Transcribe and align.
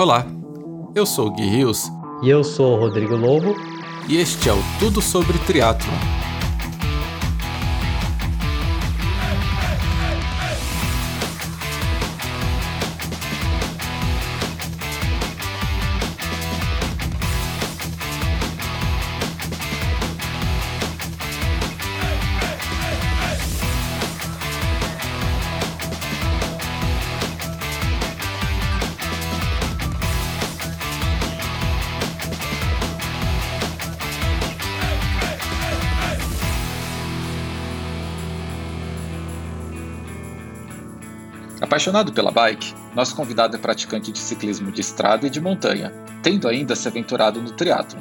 Olá, 0.00 0.24
eu 0.94 1.04
sou 1.04 1.26
o 1.26 1.30
Gui 1.30 1.46
Rios. 1.46 1.92
E 2.22 2.30
eu 2.30 2.42
sou 2.42 2.74
o 2.74 2.80
Rodrigo 2.80 3.14
Lobo. 3.14 3.54
E 4.08 4.16
este 4.16 4.48
é 4.48 4.52
o 4.54 4.56
Tudo 4.78 5.02
Sobre 5.02 5.36
Triatlon 5.40 5.92
Apaixonado 41.70 42.12
pela 42.12 42.32
bike, 42.32 42.74
nosso 42.96 43.14
convidado 43.14 43.54
é 43.54 43.58
praticante 43.60 44.10
de 44.10 44.18
ciclismo 44.18 44.72
de 44.72 44.80
estrada 44.80 45.28
e 45.28 45.30
de 45.30 45.40
montanha, 45.40 45.92
tendo 46.20 46.48
ainda 46.48 46.74
se 46.74 46.88
aventurado 46.88 47.40
no 47.40 47.52
triatlo. 47.52 47.96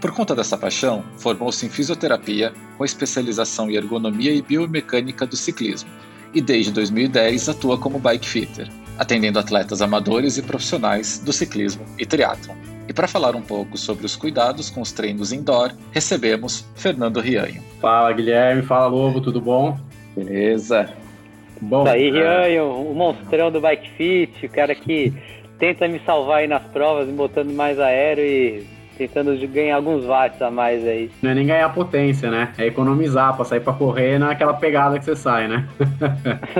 Por 0.00 0.12
conta 0.12 0.34
dessa 0.34 0.56
paixão, 0.56 1.04
formou-se 1.18 1.66
em 1.66 1.68
fisioterapia 1.68 2.54
com 2.78 2.86
especialização 2.86 3.70
em 3.70 3.74
ergonomia 3.74 4.32
e 4.32 4.40
biomecânica 4.40 5.26
do 5.26 5.36
ciclismo, 5.36 5.90
e 6.32 6.40
desde 6.40 6.72
2010 6.72 7.50
atua 7.50 7.76
como 7.76 7.98
bike 7.98 8.26
fitter, 8.26 8.66
atendendo 8.98 9.38
atletas 9.38 9.82
amadores 9.82 10.38
e 10.38 10.42
profissionais 10.42 11.18
do 11.18 11.34
ciclismo 11.34 11.84
e 11.98 12.06
triatlo. 12.06 12.56
E 12.88 12.94
para 12.94 13.06
falar 13.06 13.36
um 13.36 13.42
pouco 13.42 13.76
sobre 13.76 14.06
os 14.06 14.16
cuidados 14.16 14.70
com 14.70 14.80
os 14.80 14.90
treinos 14.90 15.34
indoor, 15.34 15.74
recebemos 15.90 16.64
Fernando 16.74 17.20
Rianho. 17.20 17.62
Fala 17.78 18.10
Guilherme, 18.14 18.62
fala 18.62 18.86
Lobo, 18.86 19.20
tudo 19.20 19.38
bom? 19.38 19.78
Beleza. 20.16 21.01
Bom, 21.62 21.84
Isso 21.84 21.92
aí, 21.92 22.10
Rian, 22.10 22.46
é... 22.48 22.62
o 22.62 22.92
monstrão 22.92 23.50
do 23.50 23.60
Bike 23.60 23.88
Fit, 23.90 24.46
o 24.46 24.50
cara 24.50 24.74
que 24.74 25.12
tenta 25.58 25.86
me 25.86 26.00
salvar 26.00 26.38
aí 26.38 26.48
nas 26.48 26.64
provas, 26.64 27.06
me 27.06 27.14
botando 27.14 27.52
mais 27.52 27.78
aéreo 27.78 28.24
e 28.24 28.66
tentando 29.08 29.36
ganhar 29.48 29.76
alguns 29.76 30.04
watts 30.04 30.40
a 30.40 30.50
mais 30.50 30.86
aí. 30.86 31.10
Não 31.20 31.30
é 31.30 31.34
nem 31.34 31.46
ganhar 31.46 31.68
potência, 31.72 32.30
né? 32.30 32.52
É 32.58 32.66
economizar 32.66 33.34
pra 33.34 33.44
sair 33.44 33.60
pra 33.60 33.72
correr 33.72 34.18
naquela 34.18 34.54
pegada 34.54 34.98
que 34.98 35.04
você 35.04 35.16
sai, 35.16 35.48
né? 35.48 35.66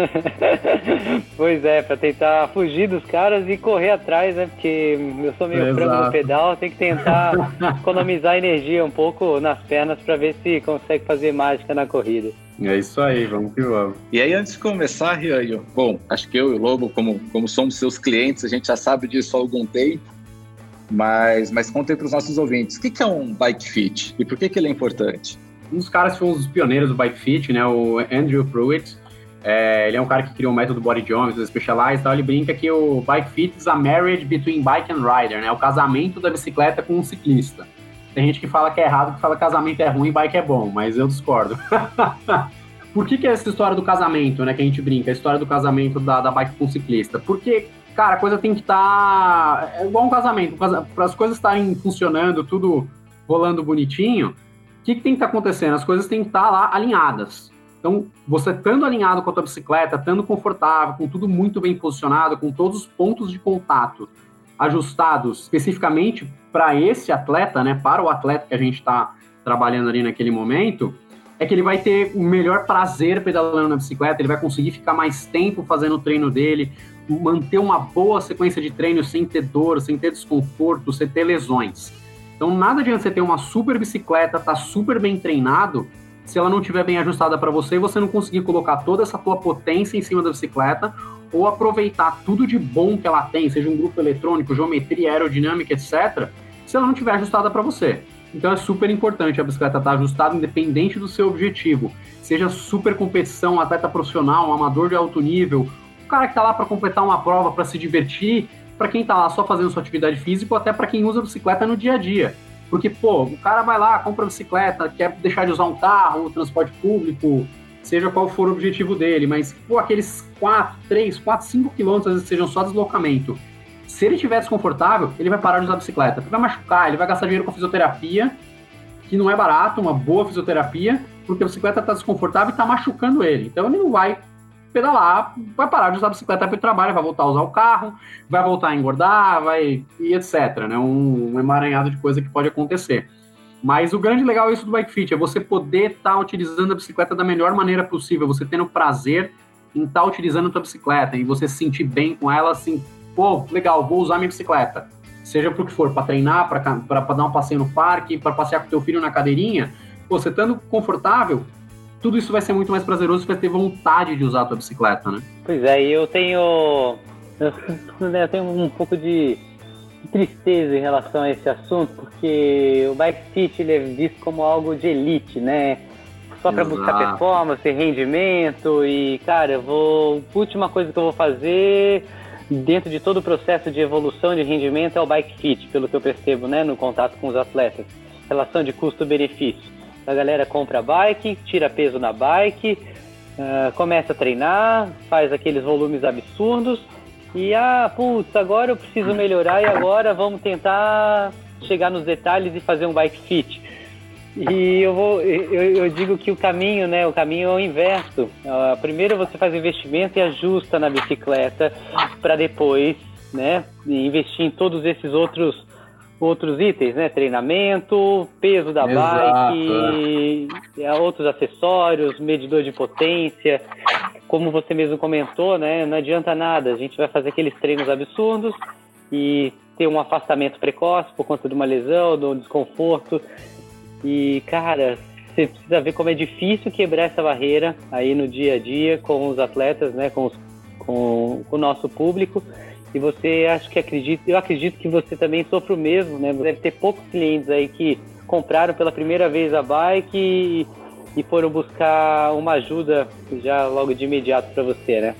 pois 1.36 1.64
é, 1.64 1.82
pra 1.82 1.96
tentar 1.96 2.48
fugir 2.48 2.88
dos 2.88 3.04
caras 3.04 3.48
e 3.48 3.56
correr 3.56 3.90
atrás, 3.90 4.34
né? 4.34 4.46
Porque 4.46 4.98
eu 5.22 5.32
sou 5.38 5.48
meio 5.48 5.74
frango 5.74 6.04
no 6.04 6.10
pedal, 6.10 6.56
tem 6.56 6.70
que 6.70 6.76
tentar 6.76 7.34
economizar 7.80 8.36
energia 8.36 8.84
um 8.84 8.90
pouco 8.90 9.40
nas 9.40 9.58
pernas 9.60 9.98
pra 10.00 10.16
ver 10.16 10.34
se 10.42 10.60
consegue 10.60 11.04
fazer 11.04 11.32
mágica 11.32 11.74
na 11.74 11.86
corrida. 11.86 12.30
É 12.60 12.76
isso 12.76 13.00
aí, 13.00 13.24
vamos 13.26 13.54
que 13.54 13.62
vamos. 13.62 13.96
E 14.12 14.20
aí, 14.20 14.32
antes 14.34 14.52
de 14.52 14.58
começar, 14.58 15.14
Rianho, 15.14 15.64
bom, 15.74 15.98
acho 16.08 16.28
que 16.28 16.36
eu 16.36 16.52
e 16.52 16.56
o 16.56 16.58
Lobo, 16.58 16.88
como, 16.90 17.18
como 17.32 17.48
somos 17.48 17.76
seus 17.76 17.98
clientes, 17.98 18.44
a 18.44 18.48
gente 18.48 18.66
já 18.66 18.76
sabe 18.76 19.08
disso 19.08 19.36
há 19.36 19.40
algum 19.40 19.66
tempo, 19.66 20.02
mas, 20.92 21.50
mas 21.50 21.70
contem 21.70 21.96
para 21.96 22.04
os 22.04 22.12
nossos 22.12 22.36
ouvintes, 22.36 22.76
o 22.76 22.80
que, 22.80 22.90
que 22.90 23.02
é 23.02 23.06
um 23.06 23.32
bike 23.32 23.68
fit 23.68 24.14
e 24.18 24.24
por 24.24 24.36
que, 24.36 24.48
que 24.48 24.58
ele 24.58 24.68
é 24.68 24.70
importante? 24.70 25.38
Um 25.72 25.78
dos 25.78 25.88
caras 25.88 26.12
que 26.12 26.18
foi 26.18 26.28
um 26.28 26.34
dos 26.34 26.46
pioneiros 26.46 26.90
do 26.90 26.94
bike 26.94 27.18
fit, 27.18 27.52
né, 27.52 27.64
o 27.64 27.98
Andrew 27.98 28.44
Pruitt, 28.44 28.96
é, 29.42 29.88
ele 29.88 29.96
é 29.96 30.00
um 30.00 30.06
cara 30.06 30.22
que 30.22 30.34
criou 30.34 30.52
o 30.52 30.56
método 30.56 30.80
Body 30.80 31.04
Geometry, 31.06 31.44
Specialized, 31.46 32.00
então 32.00 32.12
ele 32.12 32.22
brinca 32.22 32.52
que 32.52 32.70
o 32.70 33.00
bike 33.00 33.30
fit 33.30 33.54
is 33.56 33.66
a 33.66 33.74
marriage 33.74 34.24
between 34.24 34.62
bike 34.62 34.92
and 34.92 35.00
rider, 35.02 35.40
né, 35.40 35.50
o 35.50 35.56
casamento 35.56 36.20
da 36.20 36.30
bicicleta 36.30 36.82
com 36.82 36.98
um 36.98 37.02
ciclista. 37.02 37.66
Tem 38.14 38.26
gente 38.26 38.40
que 38.40 38.46
fala 38.46 38.70
que 38.70 38.80
é 38.80 38.84
errado, 38.84 39.14
que 39.14 39.20
fala 39.20 39.34
que 39.34 39.40
casamento 39.40 39.80
é 39.80 39.88
ruim 39.88 40.08
e 40.08 40.12
bike 40.12 40.36
é 40.36 40.42
bom, 40.42 40.70
mas 40.72 40.98
eu 40.98 41.08
discordo. 41.08 41.58
Por 42.92 43.06
que, 43.06 43.16
que 43.16 43.26
é 43.26 43.30
essa 43.30 43.48
história 43.48 43.74
do 43.74 43.82
casamento, 43.82 44.44
né, 44.44 44.52
que 44.52 44.60
a 44.60 44.64
gente 44.64 44.82
brinca, 44.82 45.10
a 45.10 45.14
história 45.14 45.38
do 45.38 45.46
casamento 45.46 45.98
da, 45.98 46.20
da 46.20 46.30
bike 46.30 46.56
com 46.56 46.68
ciclista? 46.68 47.18
Porque, 47.18 47.68
cara, 47.94 48.14
a 48.14 48.18
coisa 48.18 48.38
tem 48.38 48.54
que 48.54 48.60
estar. 48.60 48.76
Tá, 48.76 49.72
é 49.74 49.86
igual 49.86 50.06
um 50.06 50.10
casamento, 50.10 50.56
para 50.56 51.04
as 51.04 51.14
coisas 51.14 51.36
estarem 51.36 51.74
funcionando, 51.74 52.44
tudo 52.44 52.88
rolando 53.28 53.62
bonitinho, 53.62 54.30
o 54.30 54.84
que, 54.84 54.96
que 54.96 55.00
tem 55.00 55.12
que 55.12 55.16
estar 55.16 55.26
tá 55.26 55.30
acontecendo? 55.30 55.74
As 55.74 55.84
coisas 55.84 56.06
têm 56.06 56.22
que 56.22 56.28
estar 56.28 56.44
tá 56.44 56.50
lá 56.50 56.70
alinhadas. 56.72 57.52
Então, 57.78 58.06
você 58.28 58.50
estando 58.50 58.84
alinhado 58.84 59.22
com 59.22 59.30
a 59.30 59.32
tua 59.32 59.42
bicicleta, 59.42 59.96
estando 59.96 60.22
confortável, 60.22 60.94
com 60.94 61.08
tudo 61.08 61.28
muito 61.28 61.60
bem 61.60 61.76
posicionado, 61.76 62.36
com 62.36 62.52
todos 62.52 62.82
os 62.82 62.86
pontos 62.86 63.30
de 63.30 63.38
contato 63.38 64.08
ajustados 64.58 65.40
especificamente 65.42 66.32
para 66.52 66.78
esse 66.80 67.10
atleta, 67.10 67.64
né, 67.64 67.74
para 67.82 68.00
o 68.00 68.08
atleta 68.08 68.46
que 68.46 68.54
a 68.54 68.58
gente 68.58 68.74
está 68.74 69.14
trabalhando 69.42 69.88
ali 69.88 70.02
naquele 70.02 70.30
momento, 70.30 70.94
é 71.40 71.46
que 71.46 71.52
ele 71.52 71.62
vai 71.62 71.78
ter 71.78 72.12
o 72.14 72.22
melhor 72.22 72.66
prazer 72.66 73.24
pedalando 73.24 73.68
na 73.68 73.76
bicicleta, 73.76 74.20
ele 74.20 74.28
vai 74.28 74.40
conseguir 74.40 74.70
ficar 74.70 74.94
mais 74.94 75.26
tempo 75.26 75.64
fazendo 75.64 75.96
o 75.96 75.98
treino 75.98 76.30
dele, 76.30 76.70
manter 77.08 77.58
uma 77.58 77.78
boa 77.78 78.20
sequência 78.20 78.60
de 78.60 78.70
treino 78.70 79.02
sem 79.02 79.24
ter 79.24 79.42
dor, 79.42 79.80
sem 79.80 79.98
ter 79.98 80.10
desconforto, 80.10 80.92
sem 80.92 81.08
ter 81.08 81.24
lesões. 81.24 81.92
Então, 82.36 82.56
nada 82.56 82.80
adianta 82.80 83.02
você 83.02 83.10
ter 83.10 83.20
uma 83.20 83.38
super 83.38 83.78
bicicleta, 83.78 84.38
tá 84.38 84.54
super 84.54 84.98
bem 84.98 85.18
treinado, 85.18 85.86
se 86.24 86.38
ela 86.38 86.48
não 86.48 86.60
estiver 86.60 86.84
bem 86.84 86.98
ajustada 86.98 87.36
para 87.36 87.50
você 87.50 87.76
e 87.76 87.78
você 87.78 87.98
não 87.98 88.08
conseguir 88.08 88.42
colocar 88.42 88.78
toda 88.78 89.02
essa 89.02 89.18
tua 89.18 89.36
potência 89.36 89.96
em 89.96 90.02
cima 90.02 90.22
da 90.22 90.30
bicicleta 90.30 90.94
ou 91.32 91.46
aproveitar 91.46 92.20
tudo 92.24 92.46
de 92.46 92.58
bom 92.58 92.96
que 92.96 93.06
ela 93.06 93.22
tem, 93.22 93.48
seja 93.48 93.68
um 93.68 93.76
grupo 93.76 94.00
eletrônico, 94.00 94.54
geometria, 94.54 95.12
aerodinâmica, 95.12 95.72
etc., 95.72 96.28
se 96.66 96.76
ela 96.76 96.86
não 96.86 96.92
estiver 96.92 97.12
ajustada 97.12 97.50
para 97.50 97.62
você. 97.62 98.02
Então 98.34 98.52
é 98.52 98.56
super 98.56 98.88
importante 98.88 99.40
a 99.40 99.44
bicicleta 99.44 99.78
estar 99.78 99.90
tá 99.90 99.96
ajustada 99.96 100.36
independente 100.36 100.98
do 100.98 101.08
seu 101.08 101.28
objetivo. 101.28 101.92
Seja 102.22 102.48
super 102.48 102.96
competição, 102.96 103.60
atleta 103.60 103.88
profissional, 103.88 104.52
amador 104.52 104.88
de 104.88 104.94
alto 104.94 105.20
nível, 105.20 105.68
cara 106.12 106.26
que 106.26 106.32
está 106.32 106.42
lá 106.42 106.52
para 106.52 106.66
completar 106.66 107.02
uma 107.02 107.22
prova, 107.22 107.50
para 107.52 107.64
se 107.64 107.78
divertir, 107.78 108.46
para 108.76 108.86
quem 108.88 109.00
está 109.00 109.16
lá 109.16 109.30
só 109.30 109.46
fazendo 109.46 109.70
sua 109.70 109.80
atividade 109.80 110.20
física 110.20 110.52
ou 110.52 110.58
até 110.58 110.70
para 110.70 110.86
quem 110.86 111.04
usa 111.04 111.22
bicicleta 111.22 111.66
no 111.66 111.74
dia 111.74 111.94
a 111.94 111.96
dia. 111.96 112.36
Porque, 112.68 112.90
pô, 112.90 113.22
o 113.22 113.38
cara 113.38 113.62
vai 113.62 113.78
lá, 113.78 113.98
compra 113.98 114.26
bicicleta, 114.26 114.90
quer 114.90 115.12
deixar 115.12 115.46
de 115.46 115.52
usar 115.52 115.64
um 115.64 115.74
carro, 115.74 116.28
transporte 116.28 116.70
público, 116.82 117.46
seja 117.82 118.10
qual 118.10 118.28
for 118.28 118.46
o 118.48 118.52
objetivo 118.52 118.94
dele, 118.94 119.26
mas, 119.26 119.54
pô, 119.66 119.78
aqueles 119.78 120.28
4, 120.38 120.76
3, 120.86 121.18
4, 121.18 121.46
5 121.46 121.74
quilômetros, 121.74 122.08
às 122.08 122.12
vezes 122.14 122.28
sejam 122.28 122.46
só 122.46 122.62
deslocamento. 122.62 123.38
Se 123.86 124.04
ele 124.04 124.16
estiver 124.16 124.40
desconfortável, 124.40 125.12
ele 125.18 125.30
vai 125.30 125.38
parar 125.38 125.60
de 125.60 125.64
usar 125.64 125.76
bicicleta. 125.76 126.20
Ele 126.20 126.30
vai 126.30 126.40
machucar, 126.40 126.88
ele 126.88 126.96
vai 126.98 127.06
gastar 127.06 127.26
dinheiro 127.26 127.44
com 127.44 127.52
fisioterapia, 127.52 128.36
que 129.08 129.16
não 129.16 129.30
é 129.30 129.36
barato, 129.36 129.80
uma 129.80 129.94
boa 129.94 130.26
fisioterapia, 130.26 131.02
porque 131.26 131.42
a 131.42 131.46
bicicleta 131.46 131.80
está 131.80 131.94
desconfortável 131.94 132.48
e 132.48 132.52
está 132.52 132.66
machucando 132.66 133.22
ele. 133.22 133.46
Então 133.46 133.66
ele 133.66 133.78
não 133.78 133.90
vai 133.90 134.18
pedalar, 134.72 135.34
vai 135.56 135.68
parar 135.68 135.90
de 135.90 135.98
usar 135.98 136.08
a 136.08 136.10
bicicleta 136.10 136.48
para 136.48 136.56
o 136.56 136.60
trabalho, 136.60 136.94
vai 136.94 137.02
voltar 137.02 137.24
a 137.24 137.26
usar 137.26 137.42
o 137.42 137.50
carro, 137.50 137.94
vai 138.28 138.42
voltar 138.42 138.68
a 138.68 138.74
engordar, 138.74 139.42
vai 139.42 139.84
e 140.00 140.14
etc. 140.14 140.66
Né? 140.68 140.78
Um, 140.78 141.34
um 141.34 141.40
emaranhado 141.40 141.90
de 141.90 141.96
coisa 141.98 142.22
que 142.22 142.28
pode 142.28 142.48
acontecer. 142.48 143.08
Mas 143.62 143.92
o 143.92 143.98
grande 143.98 144.24
legal 144.24 144.50
é 144.50 144.54
isso 144.54 144.66
do 144.66 144.72
Bike 144.72 144.90
Fit, 144.90 145.14
é 145.14 145.16
você 145.16 145.38
poder 145.38 145.92
estar 145.92 146.14
tá 146.14 146.18
utilizando 146.18 146.72
a 146.72 146.74
bicicleta 146.74 147.14
da 147.14 147.22
melhor 147.22 147.54
maneira 147.54 147.84
possível, 147.84 148.26
você 148.26 148.44
tendo 148.44 148.66
prazer 148.66 149.32
em 149.74 149.84
estar 149.84 150.00
tá 150.00 150.06
utilizando 150.06 150.48
a 150.48 150.50
tua 150.50 150.62
bicicleta, 150.62 151.16
e 151.16 151.22
você 151.22 151.46
se 151.46 151.56
sentir 151.56 151.84
bem 151.84 152.16
com 152.16 152.30
ela, 152.30 152.50
assim, 152.50 152.82
pô, 153.14 153.46
legal, 153.52 153.86
vou 153.86 154.00
usar 154.00 154.16
minha 154.16 154.28
bicicleta. 154.28 154.88
Seja 155.22 155.50
para 155.52 155.62
o 155.62 155.66
que 155.66 155.72
for, 155.72 155.94
para 155.94 156.02
treinar, 156.02 156.48
para 156.48 157.14
dar 157.14 157.24
um 157.24 157.30
passeio 157.30 157.60
no 157.60 157.68
parque, 157.68 158.18
para 158.18 158.32
passear 158.32 158.64
com 158.64 158.68
teu 158.68 158.80
filho 158.80 159.00
na 159.00 159.12
cadeirinha, 159.12 159.72
pô, 160.08 160.18
você 160.18 160.28
estando 160.28 160.56
confortável, 160.68 161.44
tudo 162.02 162.18
isso 162.18 162.32
vai 162.32 162.40
ser 162.40 162.52
muito 162.52 162.70
mais 162.70 162.82
prazeroso, 162.82 163.20
você 163.20 163.28
vai 163.28 163.36
ter 163.36 163.48
vontade 163.48 164.16
de 164.16 164.24
usar 164.24 164.42
a 164.42 164.44
tua 164.44 164.56
bicicleta, 164.56 165.10
né? 165.10 165.22
Pois 165.44 165.62
é, 165.62 165.82
e 165.82 165.92
eu 165.92 166.06
tenho 166.06 166.98
eu 168.00 168.28
tenho 168.28 168.44
um 168.44 168.68
pouco 168.68 168.96
de 168.96 169.38
tristeza 170.10 170.76
em 170.76 170.80
relação 170.80 171.22
a 171.22 171.30
esse 171.30 171.48
assunto, 171.48 171.92
porque 171.94 172.88
o 172.90 172.94
bike 172.94 173.22
fit 173.32 173.62
ele 173.62 173.72
é 173.72 173.78
visto 173.78 174.20
como 174.20 174.42
algo 174.42 174.74
de 174.74 174.88
elite, 174.88 175.40
né? 175.40 175.78
Só 176.42 176.50
para 176.50 176.64
buscar 176.64 176.98
performance, 176.98 177.70
rendimento 177.70 178.84
e, 178.84 179.20
cara, 179.24 179.52
eu 179.52 179.62
vou. 179.62 180.24
A 180.34 180.38
última 180.38 180.68
coisa 180.68 180.92
que 180.92 180.98
eu 180.98 181.04
vou 181.04 181.12
fazer 181.12 182.04
dentro 182.50 182.90
de 182.90 182.98
todo 182.98 183.18
o 183.18 183.22
processo 183.22 183.70
de 183.70 183.80
evolução 183.80 184.34
de 184.34 184.42
rendimento 184.42 184.96
é 184.96 185.00
o 185.00 185.06
bike 185.06 185.38
fit, 185.38 185.68
pelo 185.68 185.88
que 185.88 185.94
eu 185.94 186.00
percebo, 186.00 186.48
né, 186.48 186.64
no 186.64 186.76
contato 186.76 187.16
com 187.20 187.28
os 187.28 187.36
atletas. 187.36 187.86
Relação 188.28 188.64
de 188.64 188.72
custo-benefício. 188.72 189.70
A 190.06 190.14
galera 190.14 190.44
compra 190.44 190.80
a 190.80 190.82
bike, 190.82 191.38
tira 191.44 191.70
peso 191.70 191.98
na 191.98 192.12
bike, 192.12 192.78
uh, 193.38 193.72
começa 193.74 194.12
a 194.12 194.16
treinar, 194.16 194.88
faz 195.08 195.32
aqueles 195.32 195.62
volumes 195.62 196.02
absurdos 196.04 196.80
e 197.34 197.54
ah, 197.54 197.90
putz, 197.94 198.34
agora 198.36 198.72
eu 198.72 198.76
preciso 198.76 199.14
melhorar 199.14 199.62
e 199.62 199.64
agora 199.64 200.12
vamos 200.12 200.40
tentar 200.40 201.32
chegar 201.62 201.90
nos 201.90 202.04
detalhes 202.04 202.54
e 202.54 202.60
fazer 202.60 202.86
um 202.86 202.92
bike 202.92 203.18
fit. 203.20 203.62
E 204.36 204.80
eu 204.80 204.94
vou, 204.94 205.20
eu, 205.20 205.76
eu 205.76 205.88
digo 205.90 206.16
que 206.16 206.30
o 206.30 206.36
caminho, 206.36 206.88
né, 206.88 207.06
o 207.06 207.12
caminho 207.12 207.50
é 207.50 207.52
o 207.54 207.60
inverso. 207.60 208.22
Uh, 208.22 208.76
primeiro 208.80 209.16
você 209.16 209.36
faz 209.36 209.52
o 209.52 209.56
investimento 209.56 210.18
e 210.18 210.22
ajusta 210.22 210.78
na 210.78 210.88
bicicleta 210.88 211.72
para 212.20 212.34
depois 212.34 212.96
né? 213.32 213.64
Investir 213.86 214.44
em 214.44 214.50
todos 214.50 214.84
esses 214.84 215.12
outros 215.12 215.56
outros 216.26 216.60
itens, 216.60 216.94
né? 216.94 217.08
Treinamento, 217.08 218.28
peso 218.40 218.72
da 218.72 218.86
bike, 218.86 220.48
é. 220.78 220.92
outros 220.94 221.26
acessórios, 221.26 222.20
medidor 222.20 222.62
de 222.62 222.70
potência. 222.70 223.60
Como 224.28 224.50
você 224.50 224.72
mesmo 224.72 224.96
comentou, 224.96 225.58
né? 225.58 225.84
Não 225.84 225.96
adianta 225.96 226.34
nada. 226.34 226.72
A 226.72 226.76
gente 226.76 226.96
vai 226.96 227.08
fazer 227.08 227.30
aqueles 227.30 227.54
treinos 227.54 227.88
absurdos 227.88 228.54
e 229.10 229.52
ter 229.76 229.88
um 229.88 229.98
afastamento 229.98 230.60
precoce 230.60 231.08
por 231.16 231.26
conta 231.26 231.48
de 231.48 231.54
uma 231.54 231.64
lesão, 231.64 232.16
de 232.16 232.24
um 232.24 232.38
desconforto. 232.38 233.20
E, 234.04 234.42
cara, 234.46 234.98
você 235.34 235.48
precisa 235.48 235.80
ver 235.80 235.92
como 235.92 236.08
é 236.08 236.14
difícil 236.14 236.70
quebrar 236.70 237.04
essa 237.04 237.22
barreira 237.22 237.74
aí 237.90 238.14
no 238.14 238.28
dia 238.28 238.54
a 238.54 238.58
dia 238.58 238.98
com 238.98 239.28
os 239.28 239.40
atletas, 239.40 239.92
né? 239.92 240.08
Com, 240.08 240.26
os, 240.26 240.34
com, 240.78 241.42
com 241.50 241.56
o 241.56 241.58
nosso 241.58 241.88
público. 241.88 242.42
E 242.94 242.98
você 242.98 243.46
acho 243.50 243.70
que 243.70 243.78
acredita, 243.78 244.22
eu 244.26 244.36
acredito 244.36 244.78
que 244.78 244.88
você 244.88 245.16
também 245.16 245.46
sofre 245.48 245.72
o 245.72 245.76
mesmo, 245.76 246.18
né? 246.18 246.32
Deve 246.32 246.58
ter 246.58 246.72
poucos 246.72 247.02
clientes 247.10 247.48
aí 247.48 247.68
que 247.68 247.98
compraram 248.26 248.74
pela 248.74 248.92
primeira 248.92 249.28
vez 249.28 249.54
a 249.54 249.62
bike 249.62 250.16
e, 250.16 250.66
e 251.16 251.22
foram 251.22 251.48
buscar 251.48 252.32
uma 252.32 252.52
ajuda 252.52 253.08
já 253.42 253.66
logo 253.66 253.94
de 253.94 254.04
imediato 254.04 254.52
para 254.52 254.62
você, 254.62 255.00
né? 255.00 255.14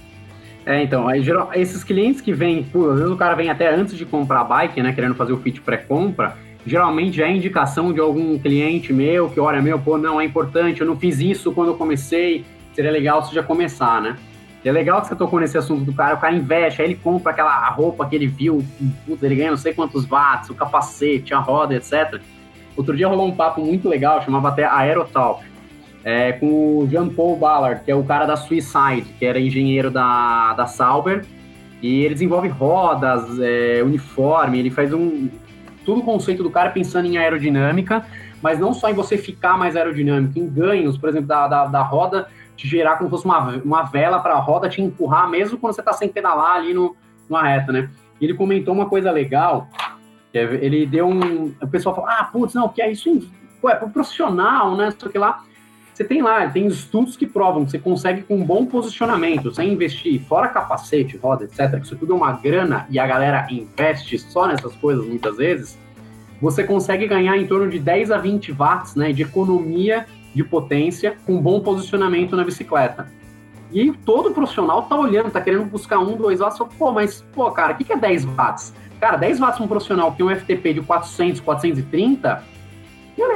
É, 0.65 0.83
então, 0.83 1.09
aí, 1.09 1.23
geral, 1.23 1.51
esses 1.55 1.83
clientes 1.83 2.21
que 2.21 2.33
vêm, 2.33 2.63
pô, 2.63 2.91
às 2.91 2.99
vezes 2.99 3.11
o 3.11 3.17
cara 3.17 3.35
vem 3.35 3.51
até 3.51 3.69
antes 3.69 3.97
de 3.97 4.05
comprar 4.05 4.43
a 4.43 4.45
bike, 4.45 4.81
né, 4.81 4.93
querendo 4.93 5.15
fazer 5.15 5.33
o 5.33 5.39
fit 5.39 5.61
pré-compra, 5.61 6.37
geralmente 6.65 7.17
já 7.17 7.27
é 7.27 7.33
indicação 7.33 7.93
de 7.93 7.99
algum 7.99 8.39
cliente 8.39 8.93
meu 8.93 9.29
que, 9.29 9.41
olha, 9.41 9.61
meu, 9.61 9.79
pô, 9.79 9.99
não, 9.99 10.21
é 10.21 10.25
importante, 10.25 10.81
eu 10.81 10.87
não 10.87 10.97
fiz 10.97 11.19
isso 11.19 11.53
quando 11.53 11.69
eu 11.69 11.75
comecei, 11.75 12.45
seria 12.75 12.93
legal 12.93 13.23
você 13.23 13.35
já 13.35 13.43
começar, 13.43 14.01
né? 14.01 14.17
E 14.64 14.69
é 14.69 14.73
legal 14.73 15.00
que 15.00 15.09
você 15.09 15.17
tocou 15.17 15.41
nesse 15.41 15.59
assunto 15.59 15.85
do 15.85 15.93
cara, 15.93 16.14
o 16.14 16.20
cara 16.20 16.35
investe, 16.35 16.81
aí 16.81 16.88
ele 16.88 16.94
compra 16.94 17.32
aquela 17.32 17.69
roupa 17.70 18.06
que 18.06 18.14
ele 18.14 18.29
viu, 18.29 18.64
puta, 19.05 19.26
ele 19.26 19.35
ganha 19.35 19.50
não 19.50 19.56
sei 19.56 19.75
quantos 19.75 20.05
watts, 20.05 20.50
o 20.50 20.55
capacete, 20.55 21.35
a 21.35 21.38
roda, 21.38 21.75
etc. 21.75 22.20
Outro 22.76 22.97
dia 22.97 23.09
rolou 23.09 23.26
um 23.26 23.35
papo 23.35 23.61
muito 23.61 23.88
legal, 23.88 24.23
chamava 24.23 24.49
até 24.49 24.64
Aerotalk, 24.64 25.44
é, 26.05 26.32
com 26.32 26.79
o 26.79 26.88
Jean-Paul 26.88 27.37
Ballard, 27.37 27.85
que 27.85 27.91
é 27.91 27.94
o 27.94 28.05
cara 28.05 28.25
da 28.25 28.37
Suicide, 28.37 29.06
que 29.19 29.26
era 29.26 29.41
engenheiro 29.41 29.91
da, 29.91 30.53
da 30.55 30.67
Sauber, 30.67 31.25
e 31.82 32.05
ele 32.05 32.14
desenvolve 32.14 32.47
rodas, 32.47 33.41
é, 33.41 33.82
uniforme, 33.82 34.61
ele 34.61 34.70
faz 34.70 34.93
um... 34.93 35.29
Tudo 35.85 36.00
o 36.00 36.05
conceito 36.05 36.44
do 36.44 36.50
cara 36.50 36.70
pensando 36.70 37.09
em 37.09 37.19
aerodinâmica, 37.19 38.06
mas 38.41 38.61
não 38.61 38.73
só 38.73 38.88
em 38.88 38.94
você 38.94 39.19
ficar 39.19 39.59
mais 39.59 39.75
aerodinâmico, 39.75 40.38
em 40.38 40.49
ganhos, 40.49 40.97
por 40.97 41.09
exemplo, 41.09 41.26
da, 41.26 41.49
da, 41.49 41.67
da 41.67 41.82
roda 41.82 42.29
te 42.62 42.69
gerar 42.69 42.97
como 42.97 43.09
se 43.09 43.11
fosse 43.11 43.25
uma, 43.25 43.56
uma 43.64 43.82
vela 43.82 44.20
para 44.20 44.35
a 44.35 44.38
roda 44.38 44.69
te 44.69 44.81
empurrar, 44.81 45.29
mesmo 45.29 45.59
quando 45.59 45.75
você 45.75 45.81
está 45.81 45.93
sem 45.93 46.09
pedalar 46.09 46.56
ali 46.56 46.73
no, 46.73 46.94
numa 47.29 47.43
reta, 47.43 47.73
né? 47.73 47.91
Ele 48.20 48.35
comentou 48.35 48.73
uma 48.73 48.87
coisa 48.87 49.11
legal, 49.11 49.67
é, 50.32 50.43
ele 50.43 50.87
deu 50.87 51.09
um... 51.09 51.53
O 51.61 51.67
pessoal 51.67 51.93
falou, 51.93 52.09
ah, 52.09 52.23
putz, 52.32 52.55
não, 52.55 52.69
que 52.69 52.81
é 52.81 52.93
isso, 52.93 53.29
pô, 53.61 53.69
é 53.69 53.75
profissional, 53.75 54.76
né? 54.76 54.94
Só 54.97 55.09
que 55.09 55.19
lá, 55.19 55.43
você 55.93 56.05
tem 56.05 56.23
lá, 56.23 56.49
tem 56.49 56.69
estudos 56.69 57.17
que 57.17 57.26
provam 57.26 57.64
que 57.64 57.73
você 57.73 57.81
consegue 57.81 58.23
com 58.23 58.37
um 58.37 58.44
bom 58.44 58.64
posicionamento, 58.64 59.53
sem 59.53 59.73
investir 59.73 60.23
fora 60.29 60.47
capacete, 60.47 61.17
roda, 61.17 61.44
etc., 61.44 61.69
que 61.81 61.87
isso 61.87 61.97
tudo 61.97 62.12
é 62.12 62.17
uma 62.17 62.31
grana 62.31 62.87
e 62.91 62.99
a 63.00 63.06
galera 63.09 63.44
investe 63.50 64.20
só 64.20 64.47
nessas 64.47 64.76
coisas 64.76 65.05
muitas 65.05 65.37
vezes, 65.37 65.76
você 66.41 66.62
consegue 66.62 67.09
ganhar 67.09 67.37
em 67.37 67.47
torno 67.47 67.69
de 67.69 67.81
10 67.81 68.12
a 68.12 68.19
20 68.19 68.53
watts 68.53 68.94
né, 68.94 69.12
de 69.12 69.23
economia 69.23 70.06
de 70.34 70.43
potência 70.44 71.17
com 71.26 71.40
bom 71.40 71.61
posicionamento 71.61 72.37
na 72.37 72.44
bicicleta. 72.44 73.06
E 73.73 73.93
todo 74.05 74.32
profissional 74.32 74.82
tá 74.82 74.96
olhando, 74.96 75.31
tá 75.31 75.40
querendo 75.40 75.64
buscar 75.64 75.99
um, 75.99 76.17
dois 76.17 76.40
watts, 76.40 76.58
pô, 76.79 76.93
mas, 76.93 77.25
pô, 77.34 77.50
cara, 77.50 77.73
o 77.73 77.76
que, 77.76 77.84
que 77.84 77.93
é 77.93 77.96
10 77.96 78.25
watts? 78.26 78.75
Cara, 79.00 79.17
10 79.17 79.40
watts 79.40 79.61
um 79.61 79.67
profissional 79.67 80.11
que 80.11 80.19
tem 80.19 80.26
um 80.26 80.34
FTP 80.34 80.75
de 80.75 80.81
400, 80.82 81.40
430, 81.40 82.43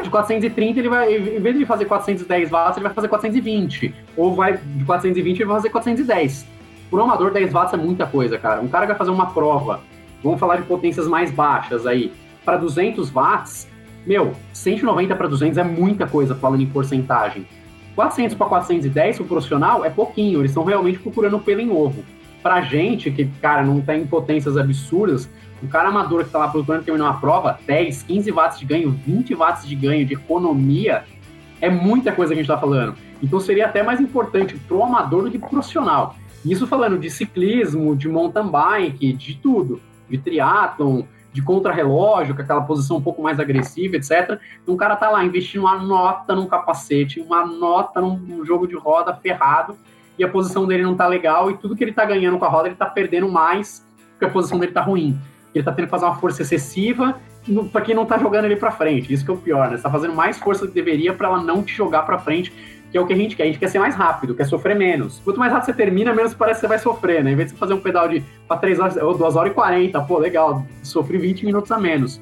de 0.06 0.10
430 0.10 0.78
ele 0.78 0.88
vai, 0.88 1.14
em 1.14 1.40
vez 1.40 1.58
de 1.58 1.66
fazer 1.66 1.84
410 1.84 2.50
watts, 2.50 2.76
ele 2.76 2.84
vai 2.84 2.94
fazer 2.94 3.08
420. 3.08 3.94
Ou 4.16 4.34
vai 4.34 4.56
de 4.56 4.84
420 4.84 5.36
ele 5.36 5.44
vai 5.44 5.56
fazer 5.56 5.70
410. 5.70 6.46
Por 6.90 7.00
um 7.00 7.04
amador, 7.04 7.32
10 7.32 7.52
watts 7.52 7.74
é 7.74 7.76
muita 7.76 8.06
coisa, 8.06 8.38
cara. 8.38 8.60
Um 8.60 8.68
cara 8.68 8.86
vai 8.86 8.96
fazer 8.96 9.10
uma 9.10 9.26
prova, 9.26 9.80
vamos 10.22 10.38
falar 10.38 10.56
de 10.56 10.62
potências 10.62 11.06
mais 11.06 11.30
baixas 11.30 11.86
aí, 11.86 12.12
para 12.44 12.56
200 12.56 13.10
watts, 13.10 13.68
meu, 14.06 14.34
190 14.52 15.16
para 15.16 15.26
200 15.26 15.58
é 15.58 15.64
muita 15.64 16.06
coisa 16.06 16.34
falando 16.34 16.62
em 16.62 16.66
porcentagem. 16.66 17.46
400 17.96 18.36
para 18.36 18.46
410 18.46 19.20
o 19.20 19.24
profissional 19.24 19.84
é 19.84 19.90
pouquinho, 19.90 20.40
eles 20.40 20.50
estão 20.50 20.64
realmente 20.64 20.98
procurando 20.98 21.38
pelo 21.40 21.60
em 21.60 21.70
ovo. 21.70 22.04
Pra 22.42 22.60
gente, 22.60 23.10
que, 23.10 23.24
cara, 23.40 23.64
não 23.64 23.80
tem 23.80 24.06
potências 24.06 24.56
absurdas, 24.56 25.28
um 25.62 25.66
cara 25.66 25.88
amador 25.88 26.24
que 26.24 26.30
tá 26.30 26.38
lá 26.38 26.48
procurando 26.48 26.84
terminar 26.84 27.06
uma 27.06 27.20
prova, 27.20 27.58
10, 27.66 28.02
15 28.04 28.30
watts 28.30 28.58
de 28.60 28.66
ganho, 28.66 28.90
20 28.90 29.34
watts 29.34 29.66
de 29.66 29.74
ganho 29.74 30.06
de 30.06 30.14
economia, 30.14 31.04
é 31.60 31.70
muita 31.70 32.12
coisa 32.12 32.32
que 32.32 32.38
a 32.38 32.42
gente 32.42 32.52
tá 32.52 32.58
falando. 32.58 32.94
Então 33.22 33.40
seria 33.40 33.66
até 33.66 33.82
mais 33.82 34.00
importante 34.00 34.54
pro 34.68 34.82
amador 34.82 35.24
do 35.24 35.30
que 35.30 35.38
pro 35.38 35.48
profissional. 35.48 36.14
Isso 36.44 36.66
falando 36.66 36.98
de 36.98 37.10
ciclismo, 37.10 37.96
de 37.96 38.08
mountain 38.08 38.48
bike, 38.48 39.12
de 39.14 39.34
tudo, 39.36 39.80
de 40.08 40.18
triatlon, 40.18 41.02
de 41.36 41.42
contrarrelógio, 41.42 42.34
com 42.34 42.40
aquela 42.40 42.62
posição 42.62 42.96
um 42.96 43.02
pouco 43.02 43.22
mais 43.22 43.38
agressiva, 43.38 43.96
etc. 43.96 44.40
Então 44.62 44.74
o 44.74 44.76
cara 44.78 44.96
tá 44.96 45.10
lá 45.10 45.22
investindo 45.22 45.60
uma 45.60 45.76
nota 45.76 46.34
num 46.34 46.46
capacete, 46.46 47.20
uma 47.20 47.44
nota 47.44 48.00
num, 48.00 48.42
jogo 48.42 48.66
de 48.66 48.74
roda 48.74 49.14
ferrado, 49.14 49.76
e 50.18 50.24
a 50.24 50.28
posição 50.28 50.66
dele 50.66 50.82
não 50.82 50.94
tá 50.94 51.06
legal, 51.06 51.50
e 51.50 51.58
tudo 51.58 51.76
que 51.76 51.84
ele 51.84 51.92
tá 51.92 52.06
ganhando 52.06 52.38
com 52.38 52.46
a 52.46 52.48
roda, 52.48 52.68
ele 52.68 52.74
tá 52.74 52.86
perdendo 52.86 53.28
mais, 53.28 53.86
porque 54.12 54.24
a 54.24 54.30
posição 54.30 54.58
dele 54.58 54.72
tá 54.72 54.80
ruim. 54.80 55.18
Ele 55.54 55.62
tá 55.62 55.72
tendo 55.72 55.84
que 55.84 55.90
fazer 55.90 56.06
uma 56.06 56.16
força 56.16 56.40
excessiva 56.40 57.20
para 57.70 57.82
quem 57.82 57.94
não 57.94 58.06
tá 58.06 58.16
jogando 58.16 58.46
ele 58.46 58.56
para 58.56 58.70
frente. 58.70 59.12
Isso 59.12 59.22
que 59.22 59.30
é 59.30 59.34
o 59.34 59.36
pior, 59.36 59.70
né? 59.70 59.76
Você 59.76 59.82
tá 59.82 59.90
fazendo 59.90 60.14
mais 60.14 60.38
força 60.38 60.64
do 60.64 60.68
que 60.68 60.74
deveria 60.74 61.12
para 61.12 61.28
ela 61.28 61.42
não 61.42 61.62
te 61.62 61.74
jogar 61.74 62.02
para 62.02 62.18
frente 62.18 62.50
que 62.90 62.98
é 62.98 63.00
o 63.00 63.06
que 63.06 63.12
a 63.12 63.16
gente 63.16 63.36
quer. 63.36 63.44
A 63.44 63.46
gente 63.46 63.58
quer 63.58 63.68
ser 63.68 63.78
mais 63.78 63.94
rápido, 63.94 64.34
quer 64.34 64.44
sofrer 64.44 64.76
menos. 64.76 65.20
Quanto 65.24 65.38
mais 65.38 65.52
rápido 65.52 65.66
você 65.66 65.72
termina, 65.72 66.14
menos 66.14 66.34
parece 66.34 66.60
que 66.60 66.66
você 66.66 66.68
vai 66.68 66.78
sofrer, 66.78 67.22
né? 67.24 67.32
Em 67.32 67.36
vez 67.36 67.48
de 67.48 67.54
você 67.54 67.58
fazer 67.58 67.74
um 67.74 67.80
pedal 67.80 68.08
de 68.08 68.22
para 68.46 68.56
3 68.58 68.78
horas 68.78 68.96
ou 68.96 69.16
2 69.16 69.36
horas 69.36 69.52
e 69.52 69.54
40, 69.54 70.00
pô, 70.02 70.18
legal, 70.18 70.64
sofri 70.82 71.18
20 71.18 71.44
minutos 71.44 71.70
a 71.72 71.78
menos. 71.78 72.20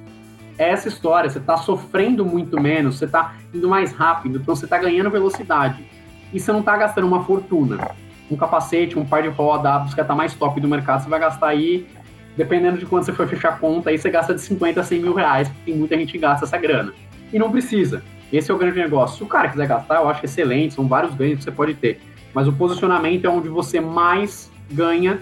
É 0.56 0.70
essa 0.70 0.88
história, 0.88 1.28
você 1.28 1.40
tá 1.40 1.56
sofrendo 1.56 2.24
muito 2.24 2.60
menos, 2.60 2.98
você 2.98 3.06
tá 3.06 3.34
indo 3.52 3.68
mais 3.68 3.92
rápido, 3.92 4.38
então 4.38 4.54
você 4.54 4.66
tá 4.66 4.78
ganhando 4.78 5.10
velocidade. 5.10 5.84
E 6.32 6.38
você 6.38 6.52
não 6.52 6.62
tá 6.62 6.76
gastando 6.76 7.06
uma 7.06 7.24
fortuna. 7.24 7.90
Um 8.30 8.36
capacete, 8.36 8.98
um 8.98 9.04
par 9.04 9.22
de 9.22 9.28
roda, 9.28 9.74
a 9.74 9.78
bicicleta 9.80 10.14
mais 10.14 10.34
top 10.34 10.60
do 10.60 10.68
mercado, 10.68 11.02
você 11.02 11.10
vai 11.10 11.20
gastar 11.20 11.48
aí, 11.48 11.86
dependendo 12.36 12.78
de 12.78 12.86
quando 12.86 13.04
você 13.04 13.12
for 13.12 13.26
fechar 13.26 13.50
a 13.50 13.56
conta, 13.56 13.90
aí 13.90 13.98
você 13.98 14.10
gasta 14.10 14.34
de 14.34 14.40
50 14.40 14.80
a 14.80 14.84
100 14.84 15.00
mil 15.00 15.14
reais, 15.14 15.48
porque 15.48 15.72
muita 15.72 15.96
gente 15.96 16.16
gasta 16.18 16.44
essa 16.44 16.56
grana. 16.56 16.92
E 17.32 17.38
não 17.38 17.50
precisa. 17.50 18.02
Esse 18.36 18.50
é 18.50 18.54
o 18.54 18.58
grande 18.58 18.78
negócio. 18.78 19.18
Se 19.18 19.22
o 19.22 19.26
cara 19.26 19.48
quiser 19.48 19.68
gastar, 19.68 19.96
eu 19.96 20.08
acho 20.08 20.24
excelente, 20.24 20.74
são 20.74 20.88
vários 20.88 21.14
ganhos 21.14 21.38
que 21.38 21.44
você 21.44 21.52
pode 21.52 21.74
ter. 21.74 22.00
Mas 22.34 22.48
o 22.48 22.52
posicionamento 22.52 23.24
é 23.24 23.28
onde 23.28 23.48
você 23.48 23.80
mais 23.80 24.50
ganha 24.72 25.20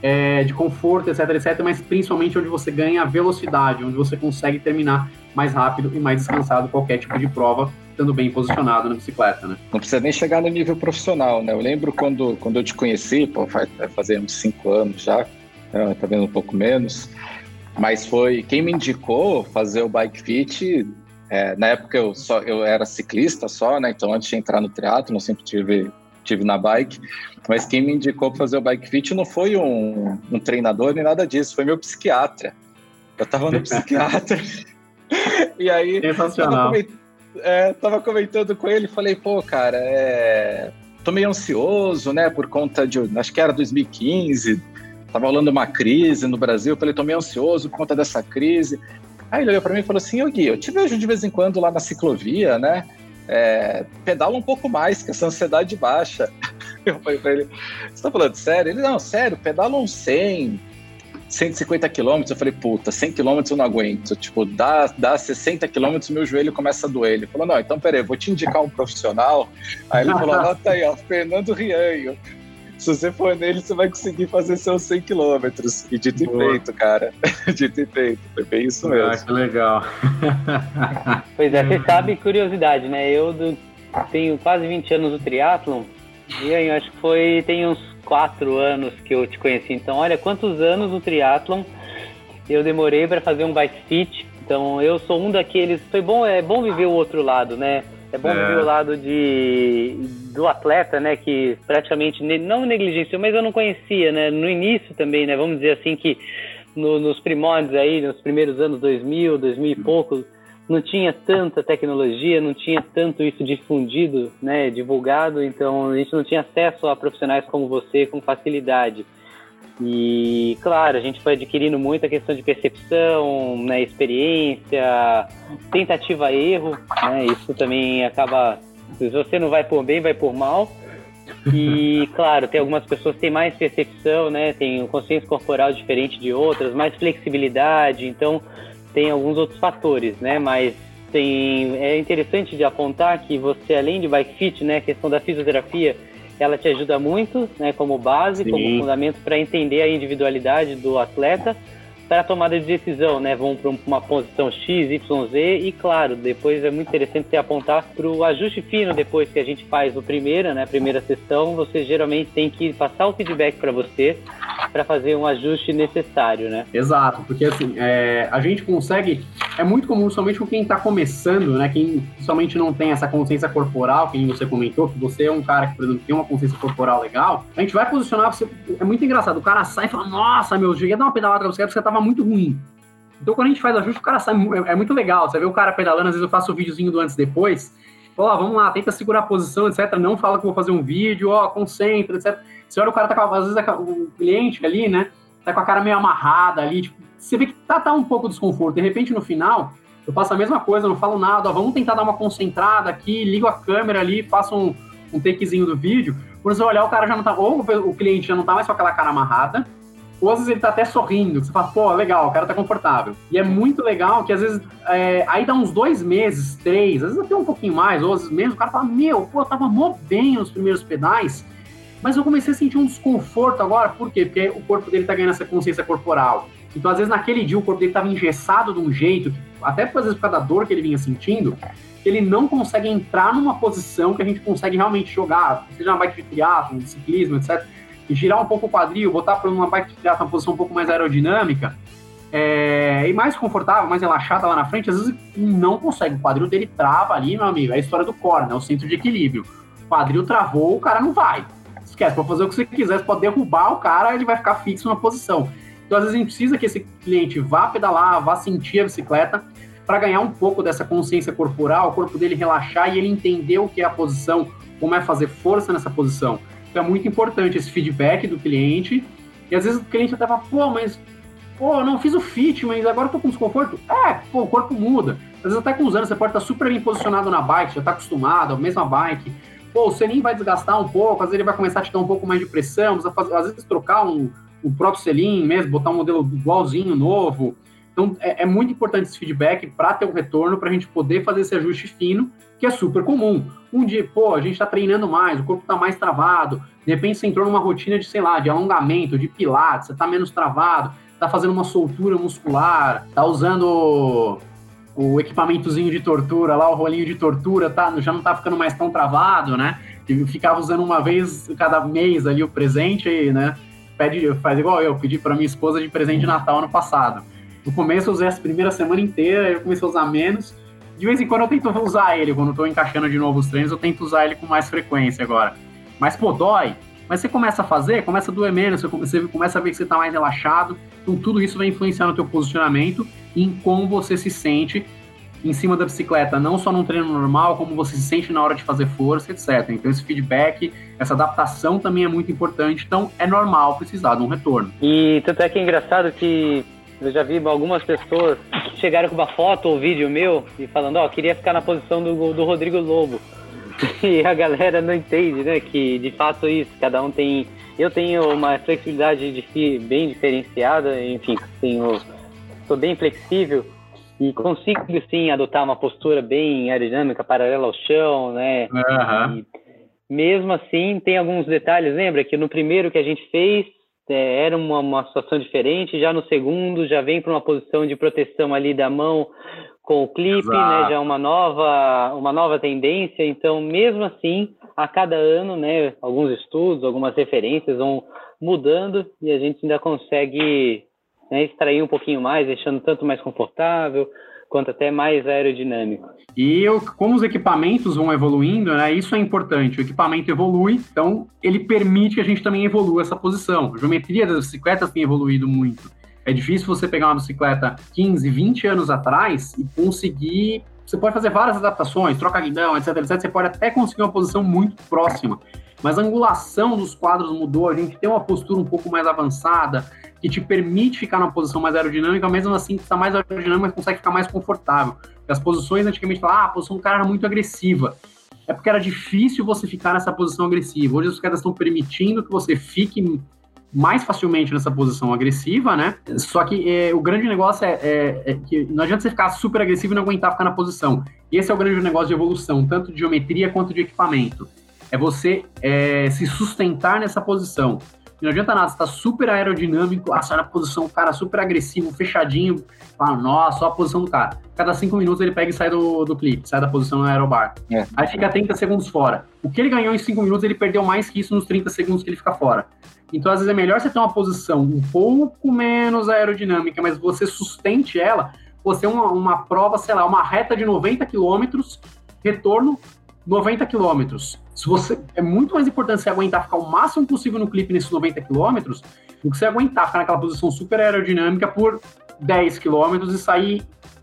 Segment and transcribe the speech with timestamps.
[0.00, 5.10] é, de conforto, etc, etc, mas principalmente onde você ganha velocidade, onde você consegue terminar
[5.34, 9.56] mais rápido e mais descansado qualquer tipo de prova, estando bem posicionado na bicicleta, né?
[9.72, 11.52] Não precisa nem chegar no nível profissional, né?
[11.52, 13.46] Eu lembro quando, quando eu te conheci, pô,
[13.94, 15.26] fazer uns cinco anos já,
[15.72, 17.08] é, tá vendo um pouco menos,
[17.78, 20.86] mas foi quem me indicou fazer o bike fit
[21.32, 23.88] é, na época eu só eu era ciclista só, né?
[23.88, 25.90] Então antes de entrar no triatlo, eu sempre tive
[26.22, 27.00] tive na bike,
[27.48, 31.02] mas quem me indicou para fazer o bike fit não foi um, um, treinador nem
[31.02, 32.54] nada disso, foi meu psiquiatra.
[33.16, 34.38] Eu tava no psiquiatra
[35.58, 36.70] e aí Sensacional.
[37.36, 40.70] É, tava comentando com ele, falei, pô, cara, é,
[41.02, 42.28] tô meio ansioso, né?
[42.28, 44.62] Por conta de, acho que era 2015,
[45.10, 48.78] tava rolando uma crise no Brasil, eu falei, tô meio ansioso por conta dessa crise.
[49.32, 51.24] Aí ele olhou para mim e falou assim: Ô Gui, eu te vejo de vez
[51.24, 52.86] em quando lá na ciclovia, né?
[53.26, 56.30] É, pedala um pouco mais, que essa ansiedade baixa.
[56.84, 57.48] Eu falei pra ele:
[57.94, 58.70] Você tá falando sério?
[58.70, 60.60] Ele: Não, sério, pedala uns 100,
[61.28, 62.30] 150 quilômetros.
[62.32, 64.14] Eu falei: Puta, 100 quilômetros eu não aguento.
[64.16, 67.14] Tipo, dá, dá 60 quilômetros, meu joelho começa a doer.
[67.14, 69.48] Ele falou: Não, então peraí, vou te indicar um profissional.
[69.88, 72.18] Aí ele falou: Anota aí, ó, Fernando Rianho
[72.82, 75.86] Se você for nele, você vai conseguir fazer seus 100 quilômetros.
[75.92, 76.46] E dito Boa.
[76.46, 77.14] e feito, cara.
[77.54, 78.18] dito e feito.
[78.34, 79.06] Foi bem isso mesmo.
[79.06, 79.84] Ah, que legal.
[81.36, 83.08] pois é, você sabe, curiosidade, né?
[83.08, 83.56] Eu do,
[84.10, 85.84] tenho quase 20 anos no triatlon.
[86.42, 87.44] E aí, acho que foi.
[87.46, 89.72] Tem uns 4 anos que eu te conheci.
[89.72, 91.62] Então, olha quantos anos no triatlon
[92.50, 94.26] eu demorei para fazer um bike fit.
[94.44, 95.80] Então, eu sou um daqueles.
[95.88, 97.84] Foi bom, é bom viver o outro lado, né?
[98.12, 98.34] É bom é.
[98.34, 99.96] ver o lado de,
[100.34, 105.26] do atleta, né, que praticamente não negligenciou, mas eu não conhecia, né, no início também,
[105.26, 106.18] né, vamos dizer assim que
[106.76, 110.24] no, nos primórdios aí, nos primeiros anos 2000, 2000 e pouco,
[110.68, 116.22] não tinha tanta tecnologia, não tinha tanto isso difundido, né, divulgado, então a gente não
[116.22, 119.06] tinha acesso a profissionais como você com facilidade.
[119.84, 125.26] E, claro, a gente foi adquirindo muita questão de percepção, né, experiência,
[125.70, 128.58] tentativa-erro, né, isso também acaba,
[128.98, 130.70] se você não vai por bem, vai por mal.
[131.52, 136.32] E, claro, tem algumas pessoas que têm mais percepção, né, tem consciência corporal diferente de
[136.32, 138.40] outras, mais flexibilidade, então
[138.94, 140.74] tem alguns outros fatores, né, mas
[141.10, 145.18] tem, é interessante de apontar que você, além de bike fit, né, a questão da
[145.18, 145.96] fisioterapia,
[146.38, 148.50] ela te ajuda muito, né, como base, Sim.
[148.50, 151.56] como fundamento para entender a individualidade do atleta
[152.08, 153.34] para a tomada de decisão, né?
[153.34, 157.84] Vão para uma posição X, Y, Z e claro, depois é muito interessante você apontar
[157.96, 160.66] para o ajuste fino depois que a gente faz o primeiro, né?
[160.66, 164.18] Primeira sessão, você geralmente tem que passar o feedback para você
[164.72, 166.64] para fazer um ajuste necessário, né?
[166.72, 169.24] Exato, porque assim, é, a gente consegue,
[169.58, 171.68] é muito comum, somente com quem está começando, né?
[171.68, 175.68] Quem somente não tem essa consciência corporal, que você comentou, que você é um cara
[175.68, 178.48] que, por exemplo, tem uma consciência corporal legal, a gente vai posicionar você.
[178.80, 181.40] É muito engraçado, o cara sai e fala, nossa, meu, eu ia dar uma pedalada
[181.40, 182.58] pra você, porque você tava muito ruim.
[183.20, 184.34] Então, quando a gente faz ajuste, o cara sai.
[184.34, 185.30] É, é, muito legal.
[185.30, 187.74] Você vê o cara pedalando, às vezes eu faço o videozinho do antes e depois.
[188.16, 189.94] Ó, vamos lá, tenta segurar a posição, etc.
[189.98, 192.38] Não fala que vou fazer um vídeo, ó, concentra, etc.
[192.68, 195.10] Você olha o cara tá com, às vezes o cliente ali, né?
[195.44, 198.28] Tá com a cara meio amarrada ali, tipo, você vê que tá, tá um pouco
[198.28, 198.74] desconforto.
[198.74, 199.72] De repente, no final,
[200.06, 203.24] eu faço a mesma coisa, não falo nada, ó, vamos tentar dar uma concentrada aqui,
[203.24, 204.74] ligo a câmera ali, faço um,
[205.12, 206.16] um takezinho do vídeo.
[206.42, 208.66] Quando você olhar, o cara já não tá, ou o cliente já não tá mais
[208.66, 209.66] com aquela cara amarrada,
[210.22, 213.16] ou às vezes ele tá até sorrindo, você fala, pô, legal, o cara tá confortável.
[213.28, 217.10] E é muito legal que às vezes, é, aí dá uns dois meses, três, às
[217.10, 219.68] vezes até um pouquinho mais, ou às vezes mesmo, o cara fala, meu, pô, tava
[219.68, 221.44] mó bem nos primeiros pedais,
[222.00, 224.24] mas eu comecei a sentir um desconforto agora, por quê?
[224.24, 226.48] Porque o corpo dele tá ganhando essa consciência corporal.
[226.74, 229.92] Então, às vezes, naquele dia, o corpo dele tava engessado de um jeito, até às
[229.92, 231.58] vezes por causa da dor que ele vinha sentindo,
[232.04, 236.22] ele não consegue entrar numa posição que a gente consegue realmente jogar, seja na bike
[236.22, 237.64] de triatlo, de ciclismo, etc.,
[238.14, 240.88] girar um pouco o quadril, botar para uma bike triatlo uma posição um pouco mais
[240.88, 241.76] aerodinâmica
[242.32, 246.14] é, e mais confortável, mais relaxada lá na frente, às vezes não consegue.
[246.14, 247.72] O quadril dele trava ali, meu amigo.
[247.72, 248.54] É a história do core, né?
[248.54, 249.44] O centro de equilíbrio.
[249.84, 251.44] O quadril travou, o cara não vai.
[251.84, 254.54] Esquece, pode fazer o que você quiser, você pode derrubar o cara, ele vai ficar
[254.56, 255.50] fixo na posição.
[255.86, 259.44] Então, às vezes, a gente precisa que esse cliente vá pedalar, vá sentir a bicicleta,
[259.86, 263.68] para ganhar um pouco dessa consciência corporal, o corpo dele relaxar e ele entender o
[263.68, 264.48] que é a posição,
[264.80, 266.38] como é fazer força nessa posição.
[266.72, 269.04] Então é muito importante esse feedback do cliente.
[269.50, 270.98] E às vezes o cliente até fala, pô, mas
[271.58, 273.78] pô, não fiz o fit, mas agora eu tô com desconforto.
[273.88, 275.18] É, pô, o corpo muda.
[275.36, 277.82] Às vezes até com os anos você pode estar super bem posicionado na bike, já
[277.82, 279.30] tá acostumado, a mesma bike.
[279.70, 281.98] Pô, o selim vai desgastar um pouco, às vezes ele vai começar a te dar
[281.98, 284.30] um pouco mais de pressão, fazer, às vezes trocar um,
[284.64, 287.54] um próprio selim mesmo, botar um modelo igualzinho, novo.
[287.92, 291.22] Então é, é muito importante esse feedback para ter um retorno, para a gente poder
[291.24, 293.46] fazer esse ajuste fino, que é super comum.
[293.72, 297.18] Um dia, pô, a gente está treinando mais, o corpo está mais travado, de repente
[297.18, 300.92] você entrou numa rotina de, sei lá, de alongamento, de pilates, você está menos travado,
[301.12, 304.38] está fazendo uma soltura muscular, está usando
[304.94, 308.74] o equipamentozinho de tortura lá, o rolinho de tortura, tá, já não está ficando mais
[308.74, 309.78] tão travado, né?
[310.26, 313.56] Ficava usando uma vez cada mês ali o presente, né?
[313.96, 317.22] Pede, faz igual eu, pedi para minha esposa de presente de Natal ano passado.
[317.64, 320.54] No começo eu usei essa primeira semana inteira, eu comecei a usar menos.
[320.98, 323.46] De vez em quando eu tento usar ele, quando eu tô encaixando de novo os
[323.46, 325.54] treinos, eu tento usar ele com mais frequência agora.
[325.98, 326.74] Mas, pô, dói.
[327.08, 329.84] Mas você começa a fazer, começa a doer menos, você começa a ver que você
[329.84, 330.76] tá mais relaxado.
[331.02, 334.84] Então, tudo isso vai influenciar no teu posicionamento e em como você se sente
[335.44, 338.54] em cima da bicicleta, não só num treino normal, como você se sente na hora
[338.54, 339.70] de fazer força, etc.
[339.70, 342.84] Então, esse feedback, essa adaptação também é muito importante.
[342.86, 344.72] Então, é normal precisar de um retorno.
[344.80, 346.64] E tanto é que é engraçado que
[347.04, 348.38] eu já vi algumas pessoas
[348.70, 351.62] que chegaram com uma foto ou vídeo meu e falando, ó, oh, queria ficar na
[351.62, 353.20] posição do, do Rodrigo Lobo.
[354.02, 355.58] E a galera não entende, né?
[355.58, 357.46] Que de fato isso, cada um tem.
[357.78, 361.98] Eu tenho uma flexibilidade de bem diferenciada, enfim, tenho,
[362.66, 363.64] sou bem flexível
[364.20, 368.68] e consigo sim adotar uma postura bem aerodinâmica, paralela ao chão, né?
[368.72, 369.38] Uhum.
[369.38, 369.46] E,
[370.14, 371.94] mesmo assim, tem alguns detalhes.
[371.94, 373.66] Lembra que no primeiro que a gente fez
[374.08, 377.96] é, era uma, uma situação diferente, já no segundo já vem para uma posição de
[377.96, 379.28] proteção ali da mão
[379.82, 380.86] com o clipe, né?
[380.90, 383.24] Já uma nova, uma nova tendência.
[383.24, 385.94] Então, mesmo assim, a cada ano, né?
[386.00, 388.04] Alguns estudos, algumas referências vão
[388.40, 390.84] mudando e a gente ainda consegue
[391.30, 394.08] né, extrair um pouquinho mais, deixando tanto mais confortável,
[394.52, 396.10] quanto até mais aerodinâmico.
[396.36, 399.78] E eu, como os equipamentos vão evoluindo, né, isso é importante.
[399.78, 403.72] O equipamento evolui, então ele permite que a gente também evolua essa posição.
[403.74, 405.90] A geometria das bicicletas tem evoluído muito.
[406.26, 410.62] É difícil você pegar uma bicicleta 15, 20 anos atrás e conseguir.
[410.84, 413.20] Você pode fazer várias adaptações, troca guidão, etc, etc.
[413.22, 415.40] Você pode até conseguir uma posição muito próxima.
[415.82, 419.84] Mas a angulação dos quadros mudou, a gente tem uma postura um pouco mais avançada,
[420.20, 423.98] que te permite ficar numa posição mais aerodinâmica, mesmo assim está mais aerodinâmica, mas consegue
[423.98, 424.96] ficar mais confortável.
[425.28, 427.96] as posições antigamente falavam, ah, a posição do cara era muito agressiva.
[428.46, 430.96] É porque era difícil você ficar nessa posição agressiva.
[430.96, 433.20] Hoje os caras estão permitindo que você fique
[433.72, 435.96] mais facilmente nessa posição agressiva, né?
[436.18, 439.62] Só que é, o grande negócio é, é, é, que não adianta você ficar super
[439.62, 441.02] agressivo e não aguentar ficar na posição.
[441.30, 444.46] Esse é o grande negócio de evolução, tanto de geometria quanto de equipamento.
[444.92, 447.78] É você é, se sustentar nessa posição.
[448.20, 452.64] Não adianta nada, você tá super aerodinâmico, sai na posição, cara super agressivo, fechadinho,
[452.96, 454.38] fala, nossa, só a posição do cara.
[454.54, 457.54] Cada cinco minutos ele pega e sai do, do clipe, sai da posição no aerobar.
[457.68, 457.84] É.
[457.96, 459.24] Aí fica 30 segundos fora.
[459.42, 462.04] O que ele ganhou em cinco minutos, ele perdeu mais que isso nos 30 segundos
[462.04, 462.66] que ele fica fora.
[463.12, 467.26] Então, às vezes, é melhor você ter uma posição um pouco menos aerodinâmica, mas você
[467.26, 468.32] sustente ela,
[468.62, 471.80] você uma, uma prova, sei lá, uma reta de 90 quilômetros,
[472.24, 472.78] retorno
[473.26, 474.41] 90 quilômetros.
[474.54, 477.90] Se você é muito mais importante você aguentar ficar o máximo possível no clipe nesses
[477.90, 478.82] 90 quilômetros
[479.22, 481.80] do que você aguentar ficar naquela posição super aerodinâmica por
[482.20, 483.62] 10 quilômetros e sair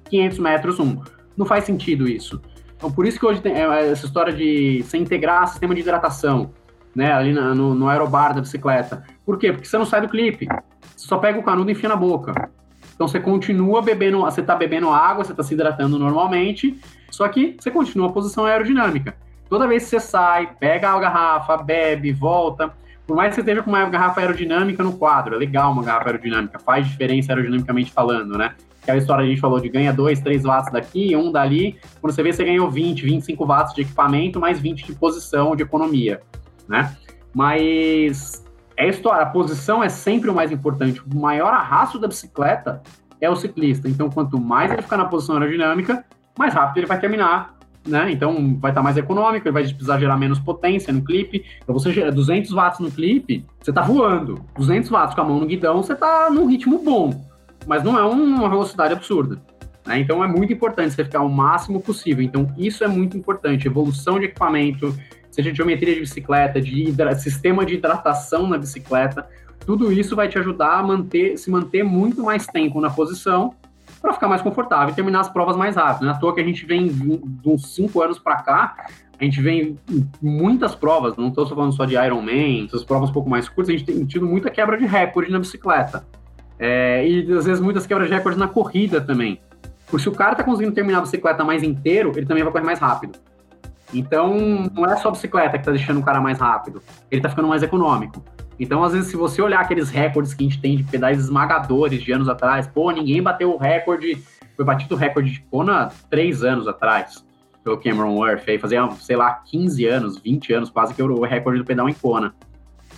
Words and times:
500 0.10 0.40
metros 0.40 0.80
um. 0.80 1.02
Não 1.38 1.46
faz 1.46 1.64
sentido 1.64 2.08
isso. 2.08 2.42
Então, 2.76 2.92
por 2.92 3.06
isso 3.06 3.20
que 3.20 3.26
hoje 3.26 3.42
tem 3.42 3.54
é, 3.54 3.92
essa 3.92 4.06
história 4.06 4.34
de 4.34 4.84
você 4.84 4.98
integrar 4.98 5.48
sistema 5.48 5.76
de 5.76 5.82
hidratação, 5.82 6.52
né, 6.96 7.12
ali 7.12 7.34
no, 7.34 7.76
no 7.76 7.88
aerobar 7.88 8.34
da 8.34 8.42
bicicleta. 8.42 9.04
Por 9.26 9.38
quê? 9.38 9.52
Porque 9.52 9.68
você 9.68 9.78
não 9.78 9.86
sai 9.86 10.02
do 10.02 10.10
clipe. 10.10 10.48
Você 10.96 11.08
só 11.08 11.18
pega 11.18 11.38
o 11.38 11.44
canudo 11.44 11.70
e 11.70 11.74
enfia 11.74 11.90
na 11.90 11.96
boca. 11.96 12.50
Então 12.96 13.08
você 13.08 13.20
continua 13.20 13.82
bebendo, 13.82 14.20
você 14.20 14.42
está 14.42 14.56
bebendo 14.56 14.90
água, 14.90 15.24
você 15.24 15.32
está 15.32 15.44
se 15.44 15.54
hidratando 15.54 15.98
normalmente, 15.98 16.78
só 17.10 17.28
que 17.30 17.56
você 17.58 17.72
continua 17.72 18.10
a 18.10 18.12
posição 18.12 18.46
aerodinâmica. 18.46 19.16
Toda 19.50 19.68
vez 19.68 19.84
que 19.84 19.90
você 19.90 20.00
sai, 20.00 20.52
pega 20.60 20.90
a 20.90 21.00
garrafa, 21.00 21.58
bebe, 21.58 22.14
volta. 22.14 22.72
Por 23.08 23.18
mais 23.18 23.30
que 23.30 23.36
você 23.36 23.42
esteja 23.42 23.64
com 23.64 23.72
uma 23.72 23.90
garrafa 23.90 24.22
aerodinâmica 24.22 24.84
no 24.84 24.94
quadro, 24.94 25.34
é 25.34 25.38
legal 25.40 25.72
uma 25.72 25.84
garrafa 25.84 26.10
aerodinâmica, 26.10 26.60
faz 26.60 26.88
diferença 26.88 27.32
aerodinamicamente 27.32 27.92
falando, 27.92 28.38
né? 28.38 28.54
Aquela 28.84 29.00
história 29.00 29.26
a 29.26 29.28
gente 29.28 29.42
falou 29.42 29.60
de 29.60 29.68
ganha 29.68 29.92
2, 29.92 30.20
3 30.20 30.44
watts 30.44 30.72
daqui, 30.72 31.16
um 31.16 31.32
dali. 31.32 31.80
Quando 32.00 32.14
você 32.14 32.22
vê, 32.22 32.32
você 32.32 32.44
ganhou 32.44 32.70
20, 32.70 33.04
25 33.04 33.46
watts 33.46 33.74
de 33.74 33.82
equipamento, 33.82 34.40
mais 34.40 34.60
20 34.60 34.86
de 34.86 34.94
posição, 34.94 35.56
de 35.56 35.64
economia, 35.64 36.22
né? 36.68 36.96
Mas 37.34 38.46
é 38.78 38.88
história, 38.88 39.24
a 39.24 39.26
posição 39.26 39.84
é 39.84 39.90
sempre 39.90 40.30
o 40.30 40.34
mais 40.34 40.52
importante. 40.52 41.02
O 41.02 41.20
maior 41.20 41.54
arrasto 41.54 42.00
da 42.00 42.08
bicicleta 42.08 42.82
é 43.20 43.30
o 43.30 43.36
ciclista. 43.36 43.90
Então, 43.90 44.10
quanto 44.10 44.40
mais 44.40 44.72
ele 44.72 44.82
ficar 44.82 44.98
na 44.98 45.06
posição 45.06 45.36
aerodinâmica, 45.36 46.06
mais 46.38 46.54
rápido 46.54 46.78
ele 46.78 46.88
vai 46.88 47.00
terminar, 47.00 47.59
né? 47.90 48.12
Então, 48.12 48.58
vai 48.60 48.72
estar 48.72 48.82
mais 48.82 48.98
econômico, 48.98 49.48
ele 49.48 49.54
vai 49.54 49.64
precisar 49.64 50.00
gerar 50.00 50.18
menos 50.18 50.40
potência 50.40 50.94
no 50.94 51.04
clipe. 51.04 51.44
Então, 51.62 51.74
você 51.74 51.92
gera 51.92 52.12
200 52.12 52.52
watts 52.52 52.80
no 52.80 52.92
clipe, 52.92 53.46
você 53.60 53.72
está 53.72 53.82
voando. 53.82 54.44
200 54.58 54.90
watts 54.90 55.16
com 55.16 55.22
a 55.22 55.24
mão 55.24 55.40
no 55.40 55.46
guidão, 55.46 55.82
você 55.82 55.94
está 55.94 56.30
num 56.30 56.46
ritmo 56.48 56.80
bom, 56.80 57.26
mas 57.66 57.84
não 57.84 57.98
é 57.98 58.04
uma 58.04 58.50
velocidade 58.50 58.94
absurda. 58.94 59.42
Né? 59.86 60.00
Então, 60.00 60.24
é 60.24 60.28
muito 60.28 60.54
importante 60.54 60.94
você 60.94 61.04
ficar 61.04 61.22
o 61.22 61.30
máximo 61.30 61.82
possível. 61.82 62.24
Então, 62.24 62.54
isso 62.58 62.84
é 62.84 62.88
muito 62.88 63.18
importante. 63.18 63.68
Evolução 63.68 64.20
de 64.20 64.26
equipamento, 64.26 64.96
seja 65.32 65.52
de 65.52 65.58
geometria 65.58 65.96
de 65.96 66.02
bicicleta, 66.02 66.62
de 66.62 66.94
sistema 67.20 67.66
de 67.66 67.74
hidratação 67.74 68.48
na 68.48 68.58
bicicleta, 68.58 69.28
tudo 69.66 69.92
isso 69.92 70.16
vai 70.16 70.28
te 70.28 70.38
ajudar 70.40 70.80
a 70.80 70.84
manter, 70.84 71.38
se 71.38 71.52
manter 71.52 71.84
muito 71.84 72.24
mais 72.24 72.46
tempo 72.48 72.80
na 72.80 72.90
posição 72.90 73.54
para 74.02 74.14
ficar 74.14 74.28
mais 74.28 74.42
confortável 74.42 74.90
e 74.90 74.96
terminar 74.96 75.22
as 75.22 75.30
provas 75.30 75.56
mais 75.56 75.76
rápido. 75.76 76.06
Não 76.06 76.14
é 76.14 76.20
toa 76.20 76.34
que 76.34 76.42
a 76.42 76.44
gente 76.44 76.66
vem 76.66 76.88
de 76.88 77.50
uns 77.50 77.74
cinco 77.74 78.02
anos 78.02 78.18
para 78.20 78.42
cá, 78.42 78.88
a 79.20 79.24
gente 79.24 79.42
vem 79.42 79.78
muitas 80.22 80.74
provas, 80.76 81.18
não 81.18 81.28
estou 81.28 81.46
falando 81.46 81.74
só 81.74 81.84
de 81.86 81.96
Ironman, 81.96 82.66
essas 82.66 82.86
provas 82.86 83.10
um 83.10 83.14
pouco 83.14 83.30
mais 83.30 83.50
curtas, 83.50 83.76
a 83.76 83.78
gente 83.78 83.86
tem 83.86 84.06
tido 84.06 84.26
muita 84.26 84.50
quebra 84.50 84.78
de 84.78 84.86
recorde 84.86 85.32
na 85.32 85.40
bicicleta. 85.40 86.06
É, 86.58 87.08
e 87.08 87.32
às 87.34 87.46
vezes 87.46 87.62
muitas 87.62 87.86
quebras 87.86 88.08
de 88.08 88.16
recorde 88.16 88.40
na 88.40 88.48
corrida 88.48 89.02
também. 89.02 89.42
Porque 89.86 90.04
se 90.04 90.10
o 90.10 90.12
cara 90.14 90.34
está 90.34 90.44
conseguindo 90.44 90.74
terminar 90.74 91.00
a 91.00 91.02
bicicleta 91.02 91.44
mais 91.44 91.64
inteiro, 91.64 92.14
ele 92.16 92.26
também 92.26 92.44
vai 92.44 92.52
correr 92.52 92.66
mais 92.66 92.80
rápido. 92.80 93.18
Então, 93.94 94.38
não 94.74 94.86
é 94.86 94.96
só 94.98 95.10
a 95.10 95.12
bicicleta 95.12 95.52
que 95.52 95.58
está 95.58 95.72
deixando 95.72 96.00
o 96.00 96.04
cara 96.04 96.22
mais 96.22 96.40
rápido, 96.40 96.82
ele 97.10 97.20
está 97.20 97.30
ficando 97.30 97.48
mais 97.48 97.64
econômico. 97.64 98.24
Então, 98.60 98.84
às 98.84 98.92
vezes, 98.94 99.10
se 99.10 99.16
você 99.16 99.42
olhar 99.42 99.62
aqueles 99.62 99.90
recordes 99.90 100.34
que 100.34 100.44
a 100.44 100.48
gente 100.48 100.60
tem 100.60 100.76
de 100.76 100.84
pedais 100.84 101.18
esmagadores 101.18 102.04
de 102.04 102.12
anos 102.12 102.28
atrás, 102.28 102.68
pô, 102.68 102.92
ninguém 102.92 103.24
bateu 103.24 103.54
o 103.54 103.58
recorde, 103.58 104.22
foi 104.56 104.66
batido 104.66 104.96
o 104.96 104.98
recorde 104.98 105.32
de 105.32 105.40
Kona 105.50 105.90
três 106.10 106.44
anos 106.44 106.68
atrás, 106.68 107.26
pelo 107.64 107.78
Cameron 107.78 108.16
Worth, 108.16 108.48
aí 108.50 108.60
fazia, 108.60 108.90
sei 109.00 109.16
lá, 109.16 109.34
15 109.46 109.86
anos, 109.86 110.18
20 110.20 110.54
anos, 110.54 110.70
quase 110.70 110.94
que 110.94 111.02
o 111.02 111.22
recorde 111.24 111.60
do 111.60 111.66
pedal 111.66 111.88
em 111.88 111.94
Kona. 111.94 112.34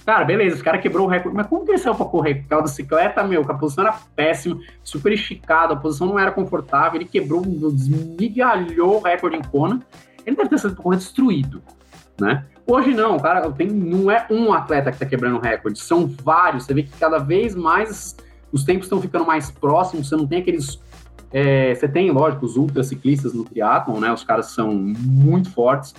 Cara, 0.03 0.25
beleza, 0.25 0.55
esse 0.55 0.63
cara 0.63 0.79
quebrou 0.79 1.05
o 1.05 1.09
recorde, 1.09 1.37
mas 1.37 1.45
como 1.45 1.63
que 1.63 1.71
ele 1.71 1.77
saiu 1.77 1.93
pra 1.93 2.05
correr? 2.07 2.35
Porque 2.35 2.53
a 2.53 2.61
bicicleta, 2.61 3.23
meu, 3.23 3.41
a 3.41 3.53
posição 3.53 3.85
era 3.85 3.95
péssima, 4.15 4.59
super 4.83 5.13
esticada, 5.13 5.73
a 5.73 5.77
posição 5.77 6.07
não 6.07 6.17
era 6.17 6.31
confortável, 6.31 6.99
ele 6.99 7.07
quebrou, 7.07 7.41
desmigalhou 7.43 8.97
o 8.97 9.01
recorde 9.01 9.37
em 9.37 9.43
Kona, 9.43 9.79
ele 10.25 10.35
deve 10.35 10.49
ter 10.49 10.57
sido 10.57 10.75
por 10.75 10.95
destruído, 10.95 11.61
né? 12.19 12.47
Hoje 12.65 12.93
não, 12.93 13.19
cara, 13.19 13.49
tem, 13.51 13.67
não 13.67 14.09
é 14.09 14.25
um 14.29 14.53
atleta 14.53 14.91
que 14.91 14.95
está 14.95 15.05
quebrando 15.05 15.39
recorde, 15.39 15.79
são 15.79 16.07
vários. 16.07 16.63
Você 16.63 16.73
vê 16.73 16.83
que 16.83 16.91
cada 16.97 17.17
vez 17.17 17.55
mais 17.55 18.15
os 18.51 18.63
tempos 18.63 18.85
estão 18.85 19.01
ficando 19.01 19.25
mais 19.25 19.49
próximos, 19.49 20.09
você 20.09 20.15
não 20.15 20.27
tem 20.27 20.39
aqueles. 20.39 20.79
É, 21.33 21.73
você 21.73 21.87
tem, 21.87 22.11
lógico, 22.11 22.45
os 22.45 22.57
ultraciclistas 22.57 23.33
no 23.33 23.43
triatlon, 23.45 23.99
né? 23.99 24.11
Os 24.11 24.23
caras 24.23 24.47
são 24.47 24.73
muito 24.73 25.49
fortes, 25.51 25.95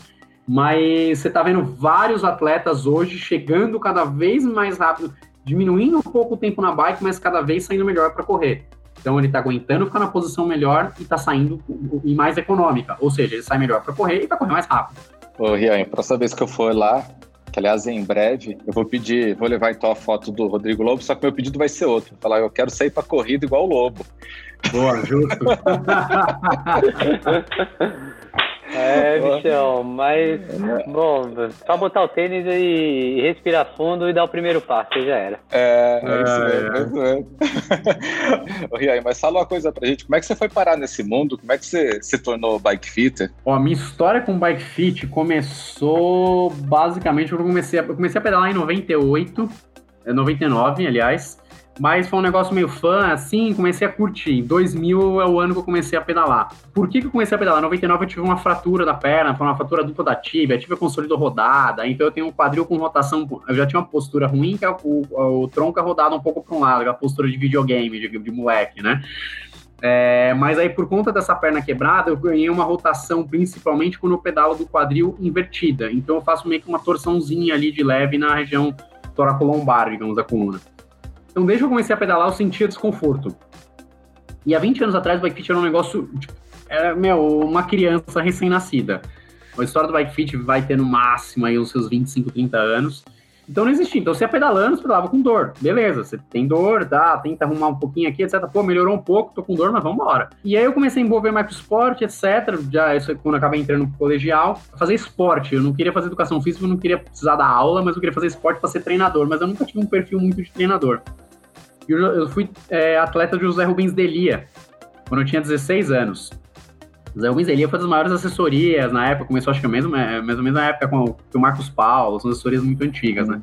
mas 0.47 1.19
você 1.19 1.29
está 1.29 1.43
vendo 1.43 1.65
vários 1.65 2.23
atletas 2.23 2.87
hoje 2.87 3.17
chegando 3.19 3.81
cada 3.81 4.05
vez 4.05 4.45
mais 4.45 4.79
rápido, 4.79 5.13
diminuindo 5.45 5.99
um 5.99 6.03
pouco 6.03 6.35
o 6.35 6.37
tempo 6.37 6.61
na 6.61 6.73
bike, 6.73 7.03
mas 7.03 7.19
cada 7.19 7.41
vez 7.41 7.65
saindo 7.65 7.85
melhor 7.85 8.13
para 8.13 8.23
correr. 8.23 8.67
Então 9.01 9.19
ele 9.19 9.27
está 9.27 9.39
aguentando 9.39 9.87
ficar 9.87 9.99
na 9.99 10.07
posição 10.07 10.47
melhor 10.47 10.93
e 10.99 11.03
está 11.03 11.19
saindo 11.19 11.61
e 12.05 12.15
mais 12.15 12.37
econômica. 12.37 12.97
Ou 13.01 13.11
seja, 13.11 13.35
ele 13.35 13.43
sai 13.43 13.59
melhor 13.59 13.83
para 13.83 13.93
correr 13.93 14.23
e 14.23 14.27
para 14.29 14.37
correr 14.37 14.53
mais 14.53 14.67
rápido. 14.67 15.01
Ô, 15.39 15.55
Rian, 15.55 15.85
próxima 15.85 16.19
vez 16.19 16.35
que 16.35 16.43
eu 16.43 16.47
for 16.47 16.75
lá, 16.75 17.07
que 17.51 17.59
aliás 17.59 17.87
em 17.87 18.05
breve, 18.05 18.59
eu 18.67 18.73
vou 18.73 18.85
pedir, 18.85 19.35
vou 19.37 19.49
levar 19.49 19.73
então 19.73 19.91
a 19.91 19.95
foto 19.95 20.33
do 20.33 20.47
Rodrigo 20.47 20.83
Lobo, 20.83 21.03
só 21.03 21.15
que 21.15 21.23
meu 21.23 21.33
pedido 21.33 21.59
vai 21.59 21.69
ser 21.69 21.87
outro. 21.87 22.15
Falar, 22.21 22.41
eu 22.41 22.51
quero 22.51 22.71
sair 22.71 22.91
para 22.91 23.03
corrida 23.03 23.45
igual 23.45 23.65
o 23.65 23.69
Lobo. 23.69 24.05
Boa, 24.71 25.05
justo. 25.05 25.45
é, 28.75 29.17
É, 29.17 29.21
bichão, 29.21 29.83
mas, 29.83 30.41
bom, 30.87 31.25
só 31.67 31.77
botar 31.77 32.03
o 32.03 32.09
tênis 32.09 32.47
e 32.47 33.21
respirar 33.23 33.75
fundo 33.77 34.09
e 34.09 34.13
dar 34.13 34.25
o 34.25 34.29
primeiro 34.29 34.61
passo, 34.61 35.01
já 35.01 35.17
era. 35.17 35.41
É, 35.51 36.01
é 36.03 36.23
isso 36.23 36.41
mesmo, 36.45 36.77
é 36.77 36.81
isso 36.81 36.93
mesmo. 36.93 37.29
Riai, 38.79 39.01
mas 39.01 39.21
fala 39.21 39.41
uma 39.41 39.47
coisa 39.47 39.71
pra 39.73 39.87
gente, 39.87 40.05
como 40.07 40.17
é 40.17 40.21
que 40.21 40.27
você 40.27 40.37
foi 40.37 40.49
parar 40.49 40.77
nesse 40.77 41.03
mundo? 41.03 41.37
Como 41.39 41.53
é 41.53 41.59
que 41.59 41.67
você 41.67 42.03
se 42.03 42.19
tornou 42.19 42.59
bike 42.59 42.91
fitter? 42.91 43.31
Ó, 43.45 43.55
a 43.55 43.61
minha 43.61 43.75
história 43.75 44.21
com 44.21 44.39
bike 44.39 44.63
fit 44.63 45.07
começou 45.07 46.51
basicamente, 46.51 47.33
eu 47.33 47.39
comecei 47.39 47.79
a, 47.79 47.83
eu 47.83 47.95
comecei 47.95 48.19
a 48.19 48.23
pedalar 48.23 48.51
em 48.51 48.55
98, 48.55 49.49
99, 50.07 50.87
aliás, 50.87 51.39
mas 51.79 52.09
foi 52.09 52.19
um 52.19 52.23
negócio 52.23 52.55
meio 52.55 52.69
fã, 52.69 53.13
assim, 53.13 53.55
comecei 53.55 53.87
a 53.87 53.91
curtir. 53.91 54.43
2000 54.43 55.21
é 55.21 55.27
o 55.27 55.41
ano 55.41 55.55
que 55.55 55.61
eu 55.61 55.65
comecei 55.65 55.99
a 55.99 56.03
pedalar. 56.03 56.49
Por 56.73 56.89
que, 56.89 57.01
que 57.01 57.07
eu 57.07 57.11
comecei 57.11 57.35
a 57.35 57.39
pedalar? 57.39 57.61
Em 57.61 57.63
99 57.63 58.05
eu 58.05 58.09
tive 58.09 58.21
uma 58.21 58.37
fratura 58.37 58.85
da 58.85 58.95
perna, 58.95 59.35
foi 59.35 59.47
uma 59.47 59.57
fratura 59.57 59.83
dupla 59.83 60.05
da 60.05 60.15
tíbia, 60.15 60.59
tive 60.59 60.75
a 60.75 60.77
consolidou 60.77 61.17
rodada, 61.17 61.87
então 61.87 62.07
eu 62.07 62.11
tenho 62.13 62.27
um 62.27 62.33
quadril 62.33 62.67
com 62.67 62.77
rotação, 62.77 63.27
eu 63.49 63.55
já 63.55 63.67
tinha 63.67 63.81
uma 63.81 63.87
postura 63.87 64.27
ruim, 64.27 64.57
que 64.57 64.65
é 64.65 64.71
o, 64.71 64.77
o, 64.83 65.43
o 65.43 65.49
tronco 65.49 65.79
é 65.79 65.83
rodado 65.83 66.15
um 66.15 66.21
pouco 66.21 66.43
para 66.43 66.57
um 66.57 66.61
lado, 66.61 66.89
a 66.89 66.95
postura 66.95 67.29
de 67.29 67.37
videogame, 67.37 67.99
de, 67.99 68.19
de 68.19 68.31
moleque, 68.31 68.83
né? 68.83 69.03
É, 69.85 70.33
mas 70.35 70.61
aí, 70.61 70.69
por 70.69 70.89
conta 70.89 71.11
dessa 71.11 71.35
perna 71.35 71.61
quebrada, 71.61 72.09
eu 72.09 72.17
ganhei 72.17 72.49
uma 72.49 72.63
rotação, 72.63 73.27
principalmente 73.27 73.99
quando 73.99 74.13
eu 74.13 74.19
pedalo 74.19 74.55
do 74.55 74.65
quadril 74.65 75.17
invertida. 75.19 75.91
Então, 75.91 76.15
eu 76.15 76.23
faço 76.23 76.47
meio 76.47 76.63
que 76.63 76.69
uma 76.69 76.79
torçãozinha 76.79 77.53
ali 77.53 77.73
de 77.73 77.83
leve 77.83 78.17
na 78.17 78.37
região 78.37 78.73
toracolombar, 79.17 79.91
digamos, 79.91 80.15
da 80.15 80.23
coluna. 80.23 80.61
Então, 81.33 81.45
desde 81.47 81.63
que 81.63 81.65
eu 81.65 81.71
comecei 81.71 81.95
a 81.95 81.99
pedalar, 81.99 82.29
eu 82.29 82.33
sentia 82.33 82.69
desconforto. 82.69 83.35
E 84.45 84.55
há 84.55 84.59
20 84.59 84.85
anos 84.85 84.95
atrás, 84.95 85.19
o 85.19 85.23
bike 85.23 85.37
fit 85.37 85.51
era 85.51 85.59
um 85.59 85.63
negócio, 85.63 86.09
tipo, 86.19 86.33
era, 86.69 86.95
meu, 86.95 87.41
uma 87.41 87.63
criança 87.63 88.21
recém-nascida. 88.21 89.01
A 89.59 89.65
história 89.65 89.87
do 89.87 89.93
bike 89.93 90.15
fit 90.15 90.37
vai 90.37 90.63
ter 90.63 90.77
no 90.77 90.85
máximo 90.85 91.47
aí 91.47 91.59
os 91.59 91.71
seus 91.71 91.89
25, 91.89 92.31
30 92.31 92.57
anos. 92.59 93.05
Então 93.49 93.65
não 93.65 93.73
existia. 93.73 94.01
Então 94.01 94.15
você 94.15 94.25
ia 94.25 94.29
pedalando, 94.29 94.77
você 94.77 94.83
pedalava 94.83 95.09
com 95.09 95.21
dor. 95.21 95.53
Beleza, 95.61 96.05
você 96.05 96.19
tem 96.31 96.47
dor, 96.47 96.85
tá, 96.85 97.17
tenta 97.19 97.45
arrumar 97.45 97.69
um 97.69 97.75
pouquinho 97.75 98.09
aqui, 98.09 98.23
etc. 98.23 98.41
Pô, 98.53 98.63
melhorou 98.63 98.95
um 98.95 99.03
pouco, 99.03 99.35
tô 99.35 99.43
com 99.43 99.55
dor, 99.55 99.73
mas 99.73 99.83
vamos 99.83 100.01
embora. 100.01 100.31
E 100.45 100.57
aí 100.57 100.65
eu 100.65 100.73
comecei 100.73 101.03
a 101.03 101.07
envolver 101.07 101.31
mais 101.31 101.47
com 101.47 101.53
esporte, 101.53 102.05
etc. 102.05 102.59
Já 102.71 102.95
isso 102.95 103.15
quando 103.17 103.35
eu 103.35 103.39
acabei 103.39 103.61
entrando 103.61 103.87
pro 103.89 103.99
colegial, 103.99 104.61
fazer 104.79 104.95
esporte. 104.95 105.55
Eu 105.55 105.63
não 105.63 105.73
queria 105.73 105.93
fazer 105.93 106.07
educação 106.07 106.41
física, 106.41 106.65
eu 106.65 106.69
não 106.69 106.77
queria 106.77 106.99
precisar 106.99 107.37
da 107.37 107.47
aula, 107.47 107.83
mas 107.83 107.95
eu 107.97 108.01
queria 108.01 108.15
fazer 108.15 108.29
esporte 108.29 108.61
para 108.61 108.69
ser 108.69 108.81
treinador. 108.83 109.27
Mas 109.29 109.41
eu 109.41 109.47
nunca 109.47 109.65
tive 109.65 109.81
um 109.81 109.87
perfil 109.87 110.21
muito 110.21 110.43
de 110.43 110.51
treinador. 110.51 111.01
Eu, 111.89 111.99
eu 111.99 112.29
fui 112.29 112.49
é, 112.69 112.99
atleta 112.99 113.37
de 113.37 113.43
José 113.43 113.65
Rubens 113.65 113.93
Delia, 113.93 114.47
quando 115.09 115.23
eu 115.23 115.27
tinha 115.27 115.41
16 115.41 115.91
anos. 115.91 116.31
Zé 117.19 117.29
Rubens 117.29 117.49
Elia 117.49 117.69
foi 117.69 117.79
das 117.79 117.89
maiores 117.89 118.13
assessorias 118.13 118.93
na 118.93 119.09
época, 119.09 119.27
começou 119.27 119.51
acho 119.51 119.61
que 119.61 119.69
mesmo, 119.69 119.95
é, 119.95 120.21
mais 120.23 120.39
ou 120.39 120.45
menos 120.45 120.59
na 120.59 120.69
época 120.69 120.89
com 120.89 121.17
o 121.35 121.41
Marcos 121.41 121.69
Paulo, 121.69 122.19
são 122.21 122.31
assessorias 122.31 122.63
muito 122.63 122.83
antigas, 122.83 123.29
né? 123.29 123.41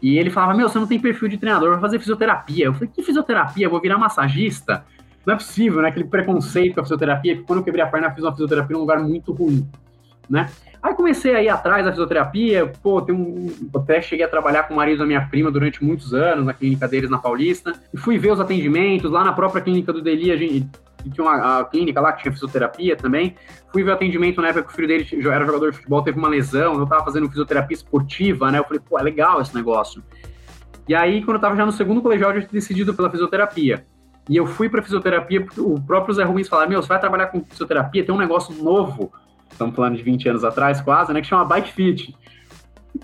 E 0.00 0.18
ele 0.18 0.30
falava, 0.30 0.54
meu, 0.54 0.68
você 0.68 0.78
não 0.78 0.86
tem 0.86 0.98
perfil 0.98 1.28
de 1.28 1.38
treinador, 1.38 1.70
vai 1.70 1.80
fazer 1.80 1.98
fisioterapia. 1.98 2.66
Eu 2.66 2.74
falei, 2.74 2.90
que 2.92 3.02
fisioterapia? 3.02 3.68
Vou 3.68 3.80
virar 3.80 3.98
massagista? 3.98 4.84
Não 5.24 5.34
é 5.34 5.36
possível, 5.36 5.80
né? 5.80 5.88
Aquele 5.88 6.06
preconceito 6.06 6.74
com 6.74 6.80
a 6.80 6.82
fisioterapia, 6.82 7.36
que 7.36 7.42
quando 7.42 7.60
eu 7.60 7.64
quebrei 7.64 7.84
a 7.84 7.86
perna, 7.86 8.10
fiz 8.10 8.24
uma 8.24 8.32
fisioterapia 8.32 8.74
num 8.74 8.80
lugar 8.80 8.98
muito 8.98 9.32
ruim, 9.32 9.66
né? 10.28 10.48
Aí 10.82 10.94
comecei 10.94 11.36
a 11.36 11.42
ir 11.42 11.48
atrás 11.48 11.84
da 11.84 11.92
fisioterapia, 11.92 12.72
pô, 12.82 13.00
tem 13.00 13.14
um, 13.14 13.48
até 13.72 14.02
cheguei 14.02 14.26
a 14.26 14.28
trabalhar 14.28 14.64
com 14.64 14.74
o 14.74 14.76
marido 14.76 14.98
da 14.98 15.06
minha 15.06 15.20
prima 15.20 15.48
durante 15.48 15.84
muitos 15.84 16.12
anos 16.12 16.44
na 16.44 16.52
clínica 16.52 16.88
deles 16.88 17.08
na 17.08 17.18
Paulista, 17.18 17.72
e 17.94 17.96
fui 17.96 18.18
ver 18.18 18.32
os 18.32 18.40
atendimentos 18.40 19.08
lá 19.08 19.22
na 19.22 19.32
própria 19.32 19.62
clínica 19.62 19.92
do 19.92 20.02
Deli, 20.02 20.32
a 20.32 20.36
gente 20.36 20.68
tinha 21.10 21.26
uma 21.26 21.60
a 21.60 21.64
clínica 21.64 22.00
lá 22.00 22.12
que 22.12 22.22
tinha 22.22 22.32
fisioterapia 22.32 22.96
também. 22.96 23.34
Fui 23.72 23.82
ver 23.82 23.90
o 23.90 23.94
atendimento 23.94 24.40
na 24.40 24.48
época 24.48 24.64
que 24.64 24.72
o 24.72 24.76
filho 24.76 24.88
dele 24.88 25.06
era 25.28 25.44
jogador 25.44 25.70
de 25.70 25.76
futebol, 25.76 26.02
teve 26.02 26.18
uma 26.18 26.28
lesão, 26.28 26.74
eu 26.74 26.86
tava 26.86 27.04
fazendo 27.04 27.28
fisioterapia 27.28 27.74
esportiva, 27.74 28.50
né? 28.50 28.58
Eu 28.58 28.64
falei, 28.64 28.80
pô, 28.80 28.98
é 28.98 29.02
legal 29.02 29.40
esse 29.40 29.54
negócio. 29.54 30.02
E 30.88 30.94
aí, 30.94 31.24
quando 31.24 31.36
eu 31.36 31.40
tava 31.40 31.56
já 31.56 31.64
no 31.64 31.72
segundo 31.72 32.02
colegial, 32.02 32.30
eu 32.30 32.40
já 32.40 32.48
tinha 32.48 32.60
decidido 32.60 32.92
pela 32.92 33.10
fisioterapia. 33.10 33.86
E 34.28 34.36
eu 34.36 34.46
fui 34.46 34.68
para 34.68 34.82
fisioterapia, 34.82 35.44
o 35.58 35.80
próprio 35.80 36.14
Zé 36.14 36.22
Rubens 36.22 36.48
falou: 36.48 36.68
Meu, 36.68 36.82
você 36.82 36.88
vai 36.88 37.00
trabalhar 37.00 37.26
com 37.26 37.44
fisioterapia, 37.44 38.04
tem 38.04 38.14
um 38.14 38.18
negócio 38.18 38.54
novo, 38.62 39.12
estamos 39.50 39.74
falando 39.74 39.96
de 39.96 40.02
20 40.02 40.28
anos 40.28 40.44
atrás 40.44 40.80
quase, 40.80 41.12
né, 41.12 41.20
que 41.20 41.26
chama 41.26 41.44
Bike 41.44 41.72
Fit. 41.72 42.16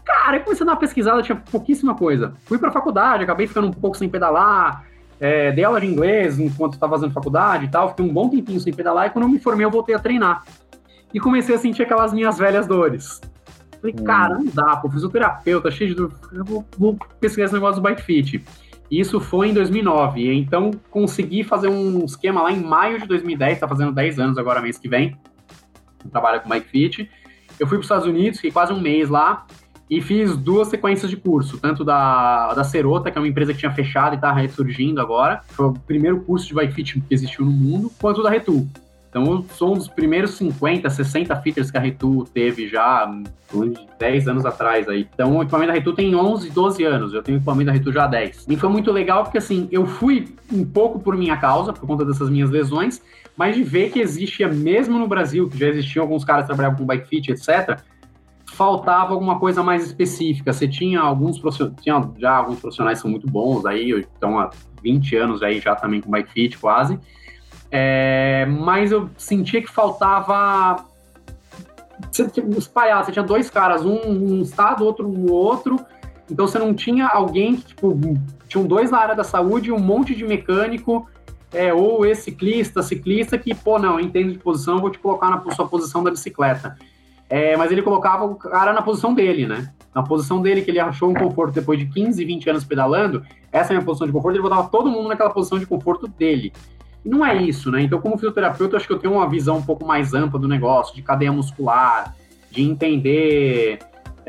Cara, 0.04 0.37
eu 0.37 0.44
comecei 0.44 0.64
a 0.64 0.66
dar 0.66 0.72
uma 0.72 0.78
pesquisada, 0.78 1.22
tinha 1.22 1.37
pouquíssima 1.37 1.94
coisa. 1.94 2.34
Fui 2.44 2.58
para 2.58 2.70
faculdade, 2.70 3.24
acabei 3.24 3.46
ficando 3.46 3.68
um 3.68 3.72
pouco 3.72 3.96
sem 3.96 4.08
pedalar, 4.08 4.84
é, 5.20 5.52
dei 5.52 5.64
aula 5.64 5.81
de 5.81 5.87
inglês 5.87 6.38
enquanto 6.38 6.74
estava 6.74 6.94
fazendo 6.94 7.12
faculdade 7.12 7.64
e 7.64 7.68
tal, 7.68 7.90
fiquei 7.90 8.04
um 8.04 8.12
bom 8.12 8.28
tempinho 8.28 8.61
sem 8.61 8.72
pedalar, 8.72 9.07
e 9.07 9.11
quando 9.11 9.24
eu 9.24 9.28
me 9.28 9.38
formei 9.38 9.64
eu 9.66 9.70
voltei 9.70 9.94
a 9.94 9.98
treinar. 9.98 10.44
E 11.12 11.18
comecei 11.18 11.54
a 11.54 11.59
sentir 11.59 11.83
aquelas 11.83 12.12
minhas 12.12 12.38
velhas 12.38 12.66
dores. 12.66 13.20
Falei, 13.81 13.94
hum. 13.98 14.04
cara, 14.04 14.38
não 14.38 14.46
dá, 14.46 14.76
pô, 14.76 14.90
fisioterapeuta, 14.90 15.70
cheio 15.70 15.90
de 15.90 15.96
dor, 15.96 16.12
eu 16.33 16.44
vou, 16.44 16.64
vou 16.76 16.98
pesquisar 17.20 17.44
esse 17.44 17.54
negócio 17.54 17.76
do 17.76 17.83
Bike 17.83 18.02
Fit. 18.02 18.44
Isso 18.90 19.20
foi 19.20 19.48
em 19.48 19.54
2009, 19.54 20.33
então 20.35 20.70
consegui 20.90 21.44
fazer 21.44 21.68
um 21.68 22.04
esquema 22.04 22.42
lá 22.42 22.50
em 22.50 22.61
maio 22.61 22.98
de 22.98 23.07
2010, 23.07 23.61
tá 23.61 23.68
fazendo 23.68 23.92
10 23.92 24.18
anos 24.18 24.38
agora, 24.38 24.62
mês 24.62 24.78
que 24.78 24.88
vem, 24.88 25.16
trabalho 26.11 26.40
com 26.40 26.48
Bike 26.48 26.68
Fit. 26.68 27.11
Eu 27.61 27.66
fui 27.66 27.76
para 27.76 27.81
os 27.81 27.87
Estados 27.87 28.07
Unidos, 28.07 28.38
fiquei 28.38 28.50
quase 28.50 28.72
um 28.72 28.81
mês 28.81 29.09
lá, 29.09 29.46
e 29.90 30.01
fiz 30.01 30.37
duas 30.37 30.68
sequências 30.68 31.11
de 31.11 31.16
curso, 31.16 31.59
tanto 31.59 31.85
da, 31.85 32.53
da 32.55 32.64
Serota, 32.64 33.11
que 33.11 33.18
é 33.18 33.20
uma 33.20 33.29
empresa 33.29 33.53
que 33.53 33.59
tinha 33.59 33.72
fechado 33.72 34.14
e 34.14 34.16
está 34.16 34.33
ressurgindo 34.33 35.01
agora, 35.01 35.42
foi 35.48 35.66
o 35.66 35.72
primeiro 35.72 36.20
curso 36.20 36.46
de 36.46 36.55
bike 36.55 36.74
fit 36.74 37.01
que 37.01 37.14
existiu 37.14 37.44
no 37.44 37.51
mundo, 37.51 37.90
quanto 37.98 38.22
da 38.22 38.31
Retu. 38.31 38.66
Então, 39.09 39.24
eu 39.24 39.44
sou 39.55 39.72
um 39.72 39.79
dos 39.79 39.88
primeiros 39.88 40.33
50, 40.33 40.88
60 40.90 41.35
fitters 41.37 41.70
que 41.70 41.79
a 41.79 41.81
Retu 41.81 42.24
teve 42.35 42.68
já 42.68 43.11
10 43.98 44.29
anos 44.29 44.44
atrás 44.44 44.87
aí. 44.87 45.09
Então, 45.14 45.38
o 45.38 45.42
equipamento 45.42 45.68
da 45.68 45.74
Retu 45.74 45.94
tem 45.94 46.14
11, 46.14 46.51
12 46.51 46.85
anos. 46.85 47.14
Eu 47.14 47.22
tenho 47.22 47.38
o 47.38 47.40
equipamento 47.40 47.66
da 47.66 47.72
Retu 47.72 47.90
já 47.90 48.05
há 48.05 48.07
10. 48.07 48.46
E 48.48 48.57
foi 48.57 48.68
muito 48.68 48.92
legal 48.92 49.24
porque, 49.24 49.38
assim, 49.38 49.66
eu 49.72 49.87
fui 49.87 50.29
um 50.53 50.64
pouco 50.64 50.98
por 51.01 51.16
minha 51.16 51.38
causa, 51.38 51.72
por 51.72 51.87
conta 51.87 52.05
dessas 52.05 52.29
minhas 52.29 52.51
lesões, 52.51 53.01
mas 53.35 53.57
de 53.57 53.62
ver 53.62 53.90
que 53.90 53.98
existia, 53.98 54.46
mesmo 54.46 54.98
no 54.98 55.09
Brasil, 55.09 55.48
que 55.48 55.59
já 55.59 55.68
existiam 55.68 56.03
alguns 56.03 56.22
caras 56.22 56.42
que 56.42 56.48
trabalhavam 56.48 56.79
com 56.79 56.85
bike 56.85 57.09
fit, 57.09 57.31
etc., 57.33 57.81
faltava 58.59 59.14
alguma 59.14 59.38
coisa 59.38 59.62
mais 59.62 59.87
específica. 59.87 60.53
Você 60.53 60.66
tinha 60.66 61.01
alguns 61.01 61.40
tinha 61.81 62.11
já 62.18 62.38
alguns 62.38 62.59
profissionais 62.59 62.99
são 62.99 63.09
muito 63.09 63.31
bons 63.31 63.64
aí, 63.64 63.90
estão 63.90 64.37
há 64.37 64.51
20 64.83 65.14
anos 65.14 65.42
aí 65.44 65.61
já 65.61 65.77
também 65.77 66.01
com 66.01 66.11
bike 66.11 66.33
fit 66.33 66.59
quase. 66.59 66.99
É, 67.71 68.47
mas 68.47 68.90
eu 68.90 69.09
sentia 69.16 69.62
que 69.62 69.71
faltava 69.71 70.85
você 72.11 72.29
espalhar, 72.57 73.05
você 73.05 73.12
tinha 73.12 73.25
dois 73.25 73.49
caras, 73.49 73.85
um 73.85 74.01
um 74.09 74.42
estado, 74.42 74.85
outro 74.85 75.07
no 75.07 75.31
outro, 75.33 75.79
então 76.29 76.47
você 76.47 76.59
não 76.59 76.75
tinha 76.75 77.07
alguém 77.07 77.57
que, 77.57 77.66
tipo, 77.66 77.97
tinham 78.49 78.66
dois 78.66 78.90
na 78.90 78.99
área 78.99 79.14
da 79.14 79.25
saúde, 79.25 79.71
um 79.71 79.79
monte 79.79 80.16
de 80.16 80.25
mecânico, 80.25 81.09
é, 81.53 81.73
ou 81.73 82.05
esse 82.05 82.23
ciclista, 82.23 82.83
ciclista 82.83 83.38
que, 83.38 83.55
pô, 83.55 83.79
não, 83.79 84.01
entendo 84.01 84.33
de 84.33 84.38
posição, 84.38 84.81
vou 84.81 84.90
te 84.90 84.99
colocar 84.99 85.31
na 85.31 85.51
sua 85.53 85.68
posição 85.68 86.03
da 86.03 86.11
bicicleta. 86.11 86.77
É, 87.28 87.56
mas 87.56 87.70
ele 87.70 87.82
colocava 87.82 88.24
o 88.24 88.34
cara 88.34 88.72
na 88.72 88.80
posição 88.80 89.12
dele, 89.12 89.46
né? 89.46 89.72
Na 89.94 90.02
posição 90.02 90.40
dele, 90.40 90.62
que 90.62 90.70
ele 90.70 90.80
achou 90.80 91.10
um 91.10 91.14
conforto 91.14 91.52
depois 91.52 91.78
de 91.78 91.86
15, 91.86 92.24
20 92.24 92.50
anos 92.50 92.64
pedalando, 92.64 93.22
essa 93.52 93.72
é 93.72 93.76
a 93.76 93.78
minha 93.78 93.84
posição 93.84 94.06
de 94.06 94.12
conforto, 94.12 94.36
ele 94.36 94.42
botava 94.42 94.68
todo 94.68 94.90
mundo 94.90 95.08
naquela 95.08 95.30
posição 95.30 95.58
de 95.58 95.66
conforto 95.66 96.08
dele. 96.08 96.52
E 97.04 97.08
não 97.08 97.24
é 97.24 97.36
isso, 97.36 97.70
né? 97.70 97.82
Então, 97.82 98.00
como 98.00 98.16
fisioterapeuta, 98.16 98.74
eu 98.74 98.76
acho 98.78 98.86
que 98.86 98.92
eu 98.92 98.98
tenho 98.98 99.14
uma 99.14 99.28
visão 99.28 99.58
um 99.58 99.62
pouco 99.62 99.84
mais 99.84 100.14
ampla 100.14 100.38
do 100.38 100.48
negócio, 100.48 100.94
de 100.94 101.02
cadeia 101.02 101.32
muscular, 101.32 102.14
de 102.50 102.62
entender 102.62 103.78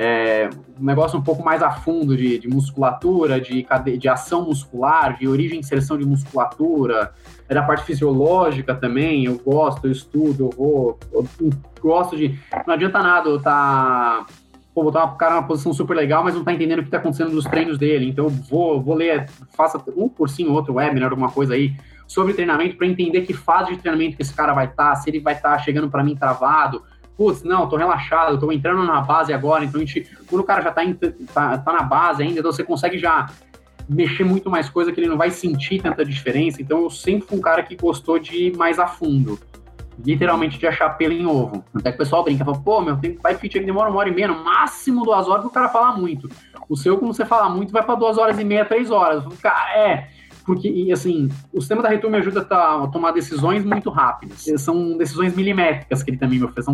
é, 0.02 0.50
um 0.80 0.86
negócio 0.86 1.20
um 1.20 1.22
pouco 1.22 1.44
mais 1.44 1.62
a 1.62 1.72
fundo 1.72 2.16
de, 2.16 2.40
de 2.40 2.48
musculatura, 2.48 3.42
de, 3.42 3.68
de 3.98 4.08
ação 4.08 4.46
muscular, 4.46 5.18
de 5.18 5.28
origem 5.28 5.58
e 5.58 5.60
inserção 5.60 5.98
de 5.98 6.06
musculatura, 6.06 7.12
é 7.50 7.54
da 7.54 7.62
parte 7.64 7.84
fisiológica 7.84 8.74
também, 8.74 9.26
eu 9.26 9.38
gosto, 9.38 9.86
eu 9.88 9.92
estudo, 9.92 10.46
eu 10.46 10.50
vou, 10.58 11.00
eu 11.12 11.28
gosto 11.82 12.16
de. 12.16 12.40
Não 12.66 12.76
adianta 12.76 13.04
nada 13.04 13.28
eu 13.28 13.42
tá. 13.42 14.26
Pô, 14.74 14.84
botar 14.84 15.04
o 15.04 15.18
cara 15.18 15.36
numa 15.36 15.48
posição 15.48 15.74
super 15.74 15.98
legal, 15.98 16.24
mas 16.24 16.34
não 16.34 16.46
tá 16.46 16.54
entendendo 16.54 16.80
o 16.80 16.84
que 16.84 16.90
tá 16.90 16.98
acontecendo 16.98 17.34
nos 17.34 17.44
treinos 17.44 17.78
dele. 17.78 18.08
Então 18.08 18.26
eu 18.26 18.30
vou, 18.30 18.82
vou 18.82 18.96
ler, 18.96 19.30
faça 19.50 19.84
um 19.98 20.08
cursinho, 20.08 20.54
outro 20.54 20.76
webinar, 20.76 21.10
alguma 21.10 21.30
coisa 21.30 21.56
aí 21.56 21.76
sobre 22.08 22.34
treinamento 22.34 22.78
para 22.78 22.88
entender 22.88 23.24
que 23.24 23.34
fase 23.34 23.72
de 23.72 23.82
treinamento 23.82 24.16
que 24.16 24.22
esse 24.22 24.34
cara 24.34 24.54
vai 24.54 24.68
estar, 24.68 24.92
tá, 24.92 24.96
se 24.96 25.10
ele 25.10 25.20
vai 25.20 25.34
estar 25.34 25.58
tá 25.58 25.60
chegando 25.60 25.90
para 25.90 26.06
mim 26.06 26.16
travado. 26.16 26.84
Putz, 27.20 27.44
não, 27.44 27.68
tô 27.68 27.76
relaxado, 27.76 28.40
tô 28.40 28.50
entrando 28.50 28.82
na 28.86 29.02
base 29.02 29.34
agora, 29.34 29.66
então 29.66 29.82
a 29.82 29.84
gente, 29.84 30.08
quando 30.30 30.42
o 30.42 30.46
cara 30.46 30.62
já 30.62 30.72
tá, 30.72 30.86
em, 30.86 30.94
tá, 30.94 31.58
tá 31.58 31.74
na 31.74 31.84
base 31.84 32.24
ainda, 32.24 32.40
então 32.40 32.50
você 32.50 32.64
consegue 32.64 32.98
já 32.98 33.26
mexer 33.90 34.24
muito 34.24 34.50
mais 34.50 34.70
coisa 34.70 34.90
que 34.90 35.02
ele 35.02 35.10
não 35.10 35.18
vai 35.18 35.30
sentir 35.30 35.82
tanta 35.82 36.06
diferença. 36.06 36.62
Então 36.62 36.82
eu 36.82 36.90
sempre 36.90 37.28
fui 37.28 37.38
um 37.38 37.42
cara 37.42 37.62
que 37.62 37.76
gostou 37.76 38.20
de 38.20 38.46
ir 38.46 38.56
mais 38.56 38.80
a 38.80 38.88
fundo. 38.88 39.38
Literalmente 40.02 40.58
de 40.58 40.66
achar 40.66 40.92
pelo 40.92 41.12
em 41.12 41.26
ovo. 41.26 41.62
Até 41.76 41.90
que 41.92 41.96
o 41.96 41.98
pessoal 41.98 42.24
brinca, 42.24 42.46
fala, 42.46 42.58
pô, 42.58 42.80
meu 42.80 42.96
tempo 42.96 43.22
vai 43.22 43.36
fit 43.36 43.60
demora 43.60 43.90
uma 43.90 44.00
hora 44.00 44.08
e 44.08 44.16
meia, 44.16 44.30
no 44.30 44.42
máximo 44.42 45.04
duas 45.04 45.28
horas, 45.28 45.44
o 45.44 45.50
cara 45.50 45.68
fala 45.68 45.98
muito. 45.98 46.30
O 46.70 46.78
seu, 46.78 46.98
como 46.98 47.14
você 47.14 47.26
fala 47.26 47.50
muito, 47.50 47.74
vai 47.74 47.84
para 47.84 47.96
duas 47.96 48.18
horas 48.18 48.40
e 48.40 48.46
meia, 48.46 48.64
três 48.64 48.92
horas. 48.92 49.26
Cara, 49.42 49.78
é. 49.78 50.08
Porque, 50.50 50.90
assim, 50.92 51.30
o 51.54 51.62
sistema 51.62 51.84
da 51.84 51.90
Retu 51.90 52.10
me 52.10 52.18
ajuda 52.18 52.42
a, 52.42 52.88
tomar 52.88 53.12
decisões 53.12 53.64
muito 53.64 53.92
rápidas. 53.92 54.48
São 54.58 54.98
decisões 54.98 55.36
milimétricas 55.36 56.02
que 56.02 56.10
ele 56.10 56.18
também 56.18 56.40
me 56.40 56.46
oferece. 56.46 56.72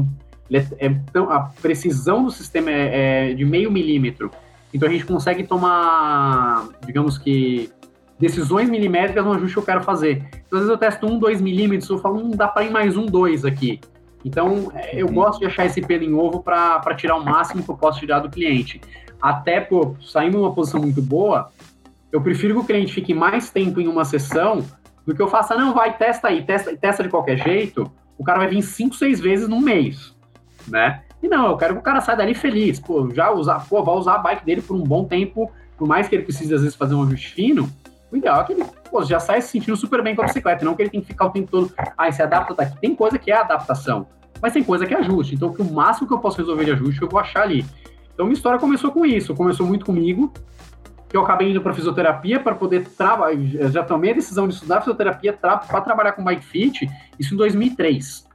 É, 0.79 0.88
é, 0.88 0.95
a 1.29 1.39
precisão 1.61 2.23
do 2.23 2.31
sistema 2.31 2.71
é, 2.71 3.31
é 3.31 3.33
de 3.33 3.43
meio 3.43 3.69
milímetro. 3.69 4.31
Então 4.73 4.88
a 4.88 4.91
gente 4.93 5.05
consegue 5.05 5.43
tomar, 5.43 6.69
digamos 6.85 7.17
que, 7.17 7.69
decisões 8.17 8.69
milimétricas 8.69 9.25
no 9.25 9.33
ajuste 9.33 9.55
que 9.55 9.59
eu 9.59 9.65
quero 9.65 9.83
fazer. 9.83 10.23
Então, 10.47 10.57
às 10.57 10.59
vezes 10.59 10.69
eu 10.69 10.77
testo 10.77 11.05
um, 11.05 11.19
dois 11.19 11.41
milímetros, 11.41 11.89
eu 11.89 11.97
falo, 11.97 12.17
hum, 12.17 12.31
dá 12.31 12.47
para 12.47 12.63
ir 12.63 12.71
mais 12.71 12.95
um, 12.95 13.05
dois 13.05 13.43
aqui. 13.43 13.81
Então, 14.23 14.71
é, 14.73 15.01
eu 15.01 15.07
uhum. 15.07 15.15
gosto 15.15 15.39
de 15.39 15.47
achar 15.47 15.65
esse 15.65 15.81
pelo 15.81 16.05
em 16.05 16.13
ovo 16.13 16.41
para 16.41 16.95
tirar 16.95 17.17
o 17.17 17.25
máximo 17.25 17.61
que 17.61 17.69
eu 17.69 17.75
posso 17.75 17.99
tirar 17.99 18.19
do 18.19 18.29
cliente. 18.29 18.79
Até, 19.21 19.59
pô, 19.59 19.97
saindo 19.99 20.39
uma 20.39 20.53
posição 20.53 20.79
muito 20.79 21.01
boa, 21.01 21.51
eu 22.15 22.21
prefiro 22.21 22.54
que 22.54 22.62
o 22.62 22.63
cliente 22.63 22.93
fique 22.93 23.13
mais 23.13 23.49
tempo 23.49 23.82
em 23.82 23.88
uma 23.88 24.06
sessão 24.06 24.65
do 25.06 25.13
que 25.13 25.21
eu 25.21 25.28
faça, 25.28 25.54
não, 25.56 25.73
vai, 25.73 25.97
testa 25.97 26.30
aí, 26.30 26.43
testa, 26.43 26.75
testa 26.75 27.04
de 27.04 27.10
qualquer 27.10 27.38
jeito, 27.38 27.91
o 28.17 28.23
cara 28.23 28.39
vai 28.39 28.47
vir 28.47 28.62
cinco, 28.62 28.95
seis 28.95 29.19
vezes 29.19 29.49
num 29.49 29.60
mês, 29.60 30.15
né? 30.65 31.04
E 31.21 31.28
não, 31.28 31.49
eu 31.49 31.58
quero 31.58 31.73
que 31.73 31.80
o 31.82 31.84
cara 31.84 31.99
saia 31.99 32.17
dali 32.17 32.34
feliz, 32.34 32.80
pô, 32.80 33.10
já 33.13 33.32
usar, 33.32 33.67
pô, 33.67 33.84
vai 33.84 33.95
usar 33.95 34.15
a 34.15 34.17
bike 34.19 34.45
dele 34.45 34.62
por 34.62 34.78
um 34.78 34.84
bom 34.84 35.04
tempo, 35.04 35.51
por 35.78 35.86
mais 35.86 36.08
que 36.08 36.15
ele 36.15 36.23
precise 36.23 36.54
às 36.54 36.62
vezes 36.62 36.75
fazer 36.75 36.95
um 36.95 37.04
ajuste 37.04 37.34
fino, 37.34 37.69
o 38.10 38.15
ideal 38.15 38.39
é 38.39 38.43
que 38.45 38.54
ele 38.54 38.63
pô, 38.89 39.04
já 39.04 39.19
saia 39.19 39.41
se 39.41 39.49
sentindo 39.49 39.75
super 39.75 40.01
bem 40.01 40.15
com 40.15 40.21
a 40.21 40.25
bicicleta, 40.25 40.63
não 40.63 40.73
que 40.73 40.84
ele 40.84 40.89
tem 40.89 41.01
que 41.01 41.08
ficar 41.08 41.25
o 41.25 41.32
tempo 41.32 41.51
todo, 41.51 41.73
ah, 41.97 42.10
se 42.10 42.21
adapta 42.21 42.54
daqui. 42.54 42.80
Tem 42.80 42.95
coisa 42.95 43.19
que 43.19 43.30
é 43.30 43.36
adaptação, 43.36 44.08
mas 44.41 44.54
tem 44.54 44.63
coisa 44.63 44.86
que 44.86 44.93
é 44.93 44.97
ajuste. 44.97 45.36
Então, 45.36 45.54
o 45.60 45.73
máximo 45.73 46.08
que 46.08 46.13
eu 46.13 46.19
posso 46.19 46.38
resolver 46.38 46.63
de 46.63 46.71
ajuste, 46.71 47.01
eu 47.01 47.10
vou 47.10 47.19
achar 47.19 47.41
ali. 47.41 47.65
Então, 48.13 48.25
minha 48.25 48.36
história 48.36 48.58
começou 48.58 48.89
com 48.91 49.06
isso, 49.06 49.36
começou 49.36 49.67
muito 49.67 49.86
comigo, 49.86 50.32
que 51.15 51.17
eu 51.17 51.23
acabei 51.23 51.49
indo 51.49 51.62
para 51.62 51.73
fisioterapia 51.73 52.41
para 52.41 52.54
poder 52.54 52.89
trabalhar. 52.89 53.69
Já 53.69 53.86
tomei 53.86 54.12
a 54.12 54.15
decisão 54.15 54.49
de 54.49 54.54
estudar 54.54 54.82
fisioterapia 54.82 55.32
para 55.32 55.80
trabalhar 55.80 56.12
com 56.12 56.21
bike 56.21 56.45
fit, 56.45 56.89
isso 57.17 57.34
em 57.34 57.38
2003. 57.38 58.28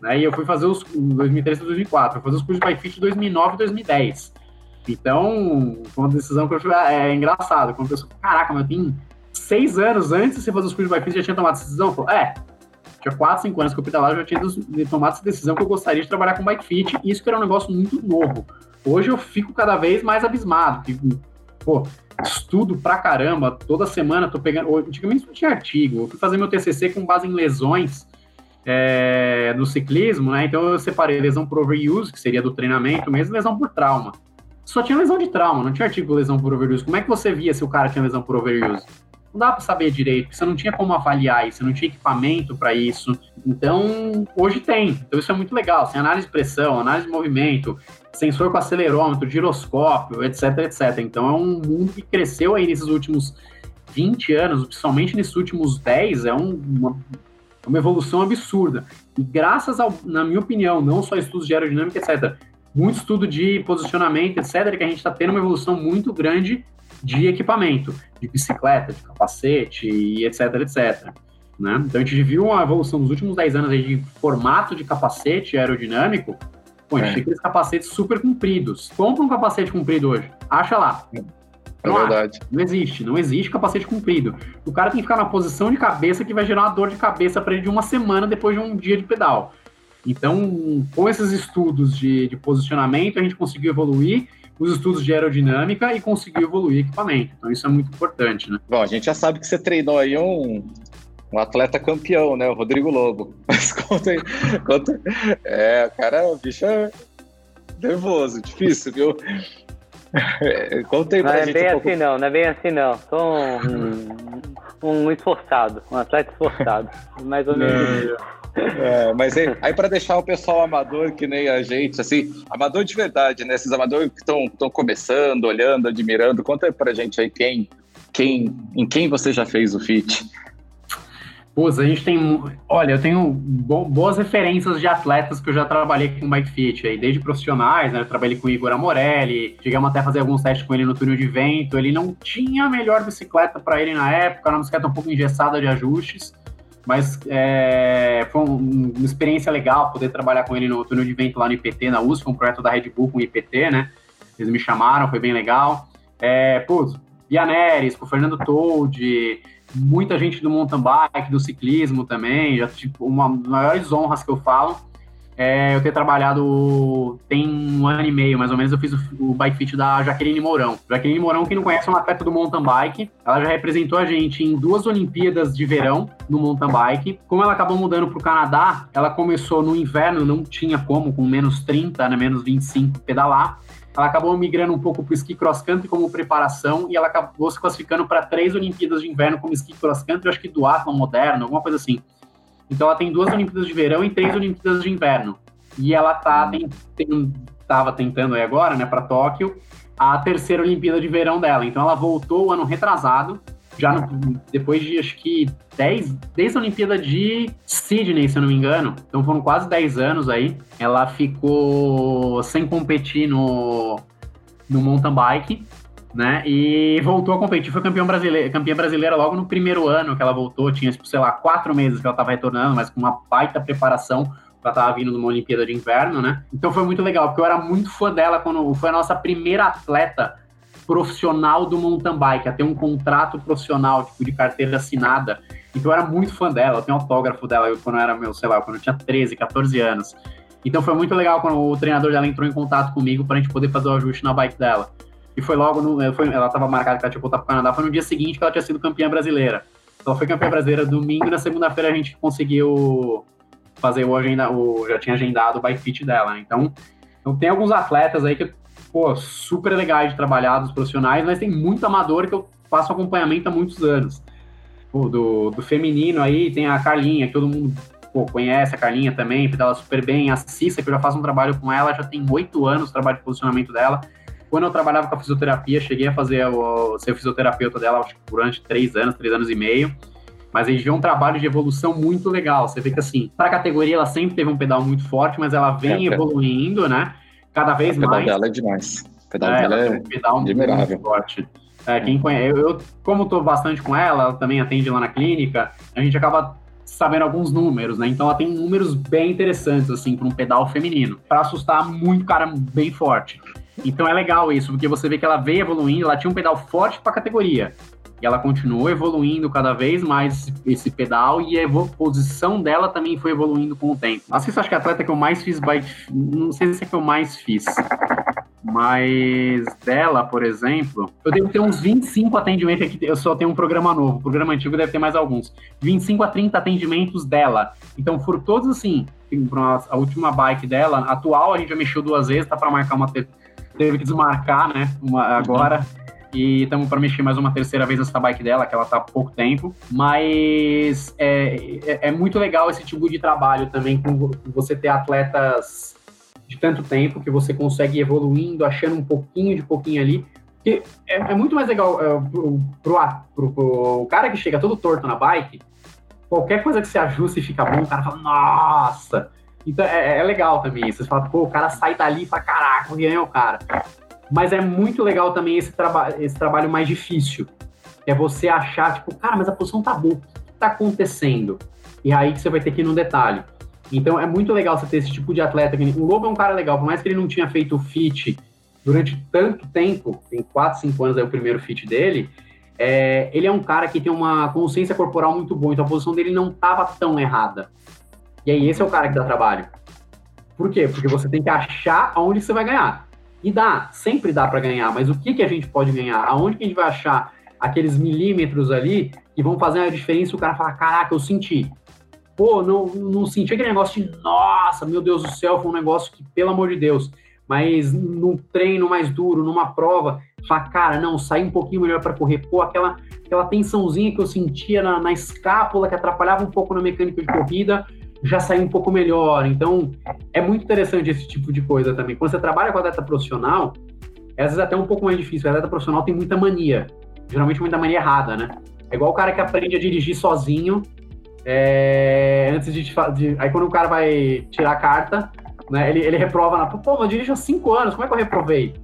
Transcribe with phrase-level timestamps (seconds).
[0.00, 0.20] Né?
[0.20, 0.84] E eu fui fazer os.
[0.94, 4.32] Em 2003 e 2004, eu fazer os cursos de bike fit em 2009 e 2010.
[4.88, 6.72] Então, foi uma decisão que eu tive.
[6.74, 7.74] É, é engraçado.
[7.74, 8.96] Quando a pessoa, caraca, mas eu tenho
[9.32, 11.64] seis anos antes de você fazer os cursos de bike fit, já tinha tomado essa
[11.64, 11.88] decisão?
[11.88, 12.34] Eu falei, é,
[13.02, 14.40] tinha 4, 5 anos que eu pedalava, já tinha
[14.88, 17.36] tomado essa decisão que eu gostaria de trabalhar com bike fit, e isso que era
[17.36, 18.46] um negócio muito novo.
[18.84, 20.96] Hoje eu fico cada vez mais abismado, que,
[21.64, 21.84] pô,
[22.22, 24.76] estudo pra caramba, toda semana tô pegando.
[24.76, 28.06] Antigamente não tinha artigo, eu fui fazer meu TCC com base em lesões
[28.64, 30.44] é, no ciclismo, né?
[30.44, 34.12] Então eu separei lesão por overuse, que seria do treinamento mesmo, lesão por trauma.
[34.64, 36.84] Só tinha lesão de trauma, não tinha artigo lesão por overuse.
[36.84, 38.84] Como é que você via se o cara tinha lesão por overuse?
[39.32, 42.56] Não dá para saber direito, você não tinha como avaliar isso, você não tinha equipamento
[42.56, 43.18] para isso.
[43.46, 44.90] Então, hoje tem.
[44.90, 45.86] Então, isso é muito legal.
[45.86, 47.78] Tem análise de pressão, análise de movimento,
[48.18, 50.98] sensor com acelerômetro, giroscópio, etc, etc.
[50.98, 53.34] Então é um mundo que cresceu aí nesses últimos
[53.92, 56.96] 20 anos, principalmente nesses últimos 10, é um, uma,
[57.66, 58.84] uma evolução absurda.
[59.16, 62.36] E graças ao, na minha opinião, não só estudos de aerodinâmica, etc.,
[62.74, 66.64] muito estudo de posicionamento, etc., que a gente está tendo uma evolução muito grande
[67.02, 71.12] de equipamento, de bicicleta, de capacete e etc, etc.
[71.58, 71.82] Né?
[71.86, 76.36] Então a gente viu uma evolução nos últimos 10 anos de formato de capacete aerodinâmico
[76.88, 77.14] Pô, a gente é.
[77.14, 78.90] tem aqueles capacetes super compridos.
[78.96, 80.30] Compra um capacete comprido hoje.
[80.48, 81.06] Acha lá.
[81.12, 81.22] É
[81.88, 82.38] não verdade.
[82.38, 82.48] Acha.
[82.50, 83.04] Não existe.
[83.04, 84.34] Não existe capacete comprido.
[84.64, 86.96] O cara tem que ficar na posição de cabeça que vai gerar uma dor de
[86.96, 89.52] cabeça para ele de uma semana depois de um dia de pedal.
[90.06, 94.26] Então, com esses estudos de, de posicionamento, a gente conseguiu evoluir
[94.58, 97.34] os estudos de aerodinâmica e conseguiu evoluir equipamento.
[97.38, 98.58] Então, isso é muito importante, né?
[98.68, 100.66] Bom, a gente já sabe que você treinou aí um,
[101.32, 102.48] um atleta campeão, né?
[102.48, 103.34] O Rodrigo Lobo.
[103.46, 104.18] Mas conta aí.
[104.66, 105.00] Conta...
[105.44, 106.90] É, cara, o bicho é
[107.80, 109.16] nervoso, difícil, viu?
[110.88, 111.54] conta aí pra não é gente.
[111.54, 111.88] Não é bem um pouco...
[111.88, 112.98] assim, não, não é bem assim, não.
[112.98, 113.38] Sou
[114.82, 116.90] um, um esforçado, um atleta esforçado.
[117.22, 118.10] Mais ou menos.
[118.10, 118.37] É,
[119.16, 122.94] mas aí, aí para deixar o pessoal amador que nem a gente, assim, amador de
[122.94, 123.54] verdade, né?
[123.54, 127.68] Esses amadores que estão começando, olhando, admirando, conta pra gente aí quem,
[128.12, 130.26] quem, em quem você já fez o fit.
[131.58, 132.40] Putz, a gente tem.
[132.68, 136.96] Olha, eu tenho boas referências de atletas que eu já trabalhei com bike fit aí,
[136.96, 137.98] desde profissionais, né?
[137.98, 140.94] Eu trabalhei com o Igor Amorelli, chegamos até a fazer alguns testes com ele no
[140.94, 141.76] túnel de vento.
[141.76, 145.10] Ele não tinha a melhor bicicleta para ele na época, era uma bicicleta um pouco
[145.10, 146.32] engessada de ajustes,
[146.88, 151.38] mas é, foi um, uma experiência legal poder trabalhar com ele no túnel de vento
[151.38, 153.90] lá no IPT, na USP, um projeto da Red Bull com o IPT, né?
[154.38, 155.86] Eles me chamaram, foi bem legal.
[156.18, 156.98] É, putz,
[157.28, 159.42] Bianeres, com o Fernando Told
[159.74, 164.30] muita gente do mountain bike, do ciclismo também, já, tipo, uma das maiores honras que
[164.30, 164.87] eu falo
[165.38, 168.98] é eu ter trabalhado tem um ano e meio, mais ou menos, eu fiz o,
[169.20, 170.76] o bike fit da Jaqueline Mourão.
[170.90, 173.08] Jaqueline Mourão, quem não conhece, é uma atleta do mountain bike.
[173.24, 177.20] Ela já representou a gente em duas Olimpíadas de verão no mountain bike.
[177.28, 181.24] Como ela acabou mudando para o Canadá, ela começou no inverno, não tinha como, com
[181.24, 183.60] menos 30, né, menos 25, pedalar.
[183.96, 187.48] Ela acabou migrando um pouco para o esqui cross country como preparação e ela acabou
[187.50, 190.92] se classificando para três Olimpíadas de inverno como esqui cross country, acho que do Athlon
[190.92, 192.00] moderno, alguma coisa assim.
[192.70, 195.38] Então ela tem duas Olimpíadas de verão e três Olimpíadas de inverno.
[195.78, 197.32] E ela tá tem, tem,
[197.66, 199.56] tava tentando aí agora, né, para Tóquio,
[199.98, 201.64] a terceira Olimpíada de verão dela.
[201.64, 203.40] Então ela voltou o ano retrasado
[203.78, 208.48] já no, depois de acho que 10, desde a Olimpíada de Sydney, se eu não
[208.48, 214.00] me engano, então foram quase 10 anos aí, ela ficou sem competir no,
[214.68, 215.64] no mountain bike,
[216.18, 216.42] né?
[216.44, 220.32] E voltou a competir, foi campeã brasileira, campeã brasileira logo no primeiro ano que ela
[220.32, 223.60] voltou, tinha, tipo, sei lá, quatro meses que ela estava retornando, mas com uma baita
[223.60, 224.22] preparação,
[224.60, 226.42] ela estava vindo numa Olimpíada de Inverno, né?
[226.52, 229.66] Então foi muito legal, porque eu era muito fã dela quando foi a nossa primeira
[229.66, 230.34] atleta
[230.88, 235.38] profissional do mountain bike, a ter um contrato profissional, tipo, de carteira assinada.
[235.72, 238.34] Então eu era muito fã dela, eu tenho autógrafo dela eu, quando eu era meu,
[238.34, 240.16] sei lá, quando eu tinha 13, 14 anos.
[240.64, 243.52] Então foi muito legal quando o treinador dela entrou em contato comigo para a gente
[243.52, 244.90] poder fazer o ajuste na bike dela.
[245.38, 247.72] E foi logo, no, foi, ela estava marcada que ela tinha voltar para o Canadá,
[247.72, 249.64] foi no dia seguinte que ela tinha sido campeã brasileira.
[250.04, 253.24] Ela foi campeã brasileira domingo e na segunda-feira a gente conseguiu
[253.76, 256.40] fazer o agenda, o, já tinha agendado o bike fit dela.
[256.40, 256.72] Então,
[257.20, 258.52] então tem alguns atletas aí que,
[258.92, 263.48] pô, super legais de trabalhar, dos profissionais, mas tem muito amador que eu faço acompanhamento
[263.48, 264.20] há muitos anos.
[264.90, 267.72] Pô, do, do feminino aí tem a Carlinha, que todo mundo
[268.12, 270.32] pô, conhece a Carlinha também, pedala super bem.
[270.32, 272.92] A Cissa, que eu já faço um trabalho com ela, já tem oito anos o
[272.92, 274.00] trabalho de posicionamento dela.
[274.50, 278.20] Quando eu trabalhava com a fisioterapia, cheguei a fazer o, ser fisioterapeuta dela acho que
[278.28, 279.94] durante três anos, três anos e meio.
[280.52, 282.66] Mas a gente vê um trabalho de evolução muito legal.
[282.66, 285.52] Você vê que, assim, para a categoria, ela sempre teve um pedal muito forte, mas
[285.52, 287.14] ela vem é, evoluindo, né?
[287.52, 288.08] Cada vez mais.
[288.08, 289.04] O pedal dela é demais.
[289.26, 290.86] O pedal é, dela é um pedal admirável.
[290.86, 291.48] muito forte.
[291.86, 295.08] É, quem conhece, eu, eu como estou bastante com ela, ela também atende lá na
[295.08, 298.08] clínica, a gente acaba sabendo alguns números, né?
[298.08, 302.52] Então ela tem números bem interessantes, assim, para um pedal feminino, para assustar muito cara
[302.56, 303.40] bem forte.
[303.84, 306.56] Então é legal isso, porque você vê que ela veio evoluindo, ela tinha um pedal
[306.56, 307.72] forte para a categoria.
[308.20, 313.30] E ela continuou evoluindo cada vez mais esse pedal e a posição dela também foi
[313.30, 314.24] evoluindo com o tempo.
[314.30, 316.94] Assim, acho que a atleta que eu mais fiz bike, não sei se é que
[316.94, 317.64] eu mais fiz,
[318.64, 323.54] mas dela, por exemplo, eu devo ter uns 25 atendimentos aqui, eu só tenho um
[323.54, 325.54] programa novo, o programa antigo deve ter mais alguns.
[325.80, 327.72] 25 a 30 atendimentos dela.
[327.96, 329.06] Então, foram todos assim,
[329.88, 333.06] a última bike dela, atual, a gente já mexeu duas vezes, tá para marcar uma
[333.78, 335.86] teve que desmarcar, né, uma, agora.
[336.34, 339.00] E estamos para mexer mais uma terceira vez nessa bike dela, que ela tá há
[339.00, 339.74] pouco tempo.
[339.90, 345.96] Mas é, é, é muito legal esse tipo de trabalho também, com você ter atletas
[346.46, 350.26] de tanto tempo que você consegue ir evoluindo, achando um pouquinho de pouquinho ali.
[350.56, 352.98] Porque é, é muito mais legal é, pro, pro,
[353.34, 355.60] pro, pro, cara que chega todo torto na bike,
[356.28, 359.30] qualquer coisa que se ajuste e fica bom, o cara fala, nossa!
[359.66, 361.02] Então é, é legal também isso.
[361.02, 363.58] Você fala, pô, o cara sai dali e fala, caraca, ganhou o cara.
[364.30, 367.46] Mas é muito legal também esse, traba esse trabalho mais difícil.
[368.04, 371.58] Que é você achar, tipo, cara, mas a posição tá boa, o que tá acontecendo?
[372.04, 373.42] E aí que você vai ter que ir no detalhe.
[373.90, 375.76] Então é muito legal você ter esse tipo de atleta.
[375.76, 378.38] O Lobo é um cara legal, por mais que ele não tinha feito o fit
[378.84, 382.30] durante tanto tempo, tem 4, 5 anos aí o primeiro fit dele,
[382.78, 386.14] é, ele é um cara que tem uma consciência corporal muito boa, então a posição
[386.14, 387.70] dele não estava tão errada.
[388.44, 389.66] E aí esse é o cara que dá trabalho.
[390.56, 390.88] Por quê?
[390.88, 393.08] Porque você tem que achar aonde você vai ganhar.
[393.42, 396.24] E dá, sempre dá para ganhar, mas o que, que a gente pode ganhar?
[396.24, 400.38] Aonde que a gente vai achar aqueles milímetros ali que vão fazer a diferença o
[400.38, 401.70] cara fala, caraca, eu senti
[402.38, 406.12] pô, não, não senti aquele negócio de, nossa, meu Deus do céu, foi um negócio
[406.12, 407.10] que, pelo amor de Deus,
[407.48, 412.12] mas num treino mais duro, numa prova, fala, cara, não, sair um pouquinho melhor para
[412.12, 412.96] correr, pô, aquela,
[413.26, 417.26] aquela tensãozinha que eu sentia na, na escápula, que atrapalhava um pouco na mecânica de
[417.26, 417.84] corrida,
[418.22, 419.46] já saiu um pouco melhor.
[419.46, 419.90] Então,
[420.32, 422.16] é muito interessante esse tipo de coisa também.
[422.16, 423.72] Quando você trabalha com atleta profissional,
[424.36, 425.46] é às vezes até um pouco mais difícil.
[425.46, 426.86] O atleta profissional tem muita mania,
[427.28, 428.48] geralmente muita mania errada, né?
[428.90, 430.82] É igual o cara que aprende a dirigir sozinho
[431.44, 435.30] é, antes de, de, Aí quando o cara vai tirar a carta,
[435.70, 436.66] né, ele, ele reprova na.
[436.66, 438.74] Pô, eu dirijo há cinco anos, como é que eu reprovei?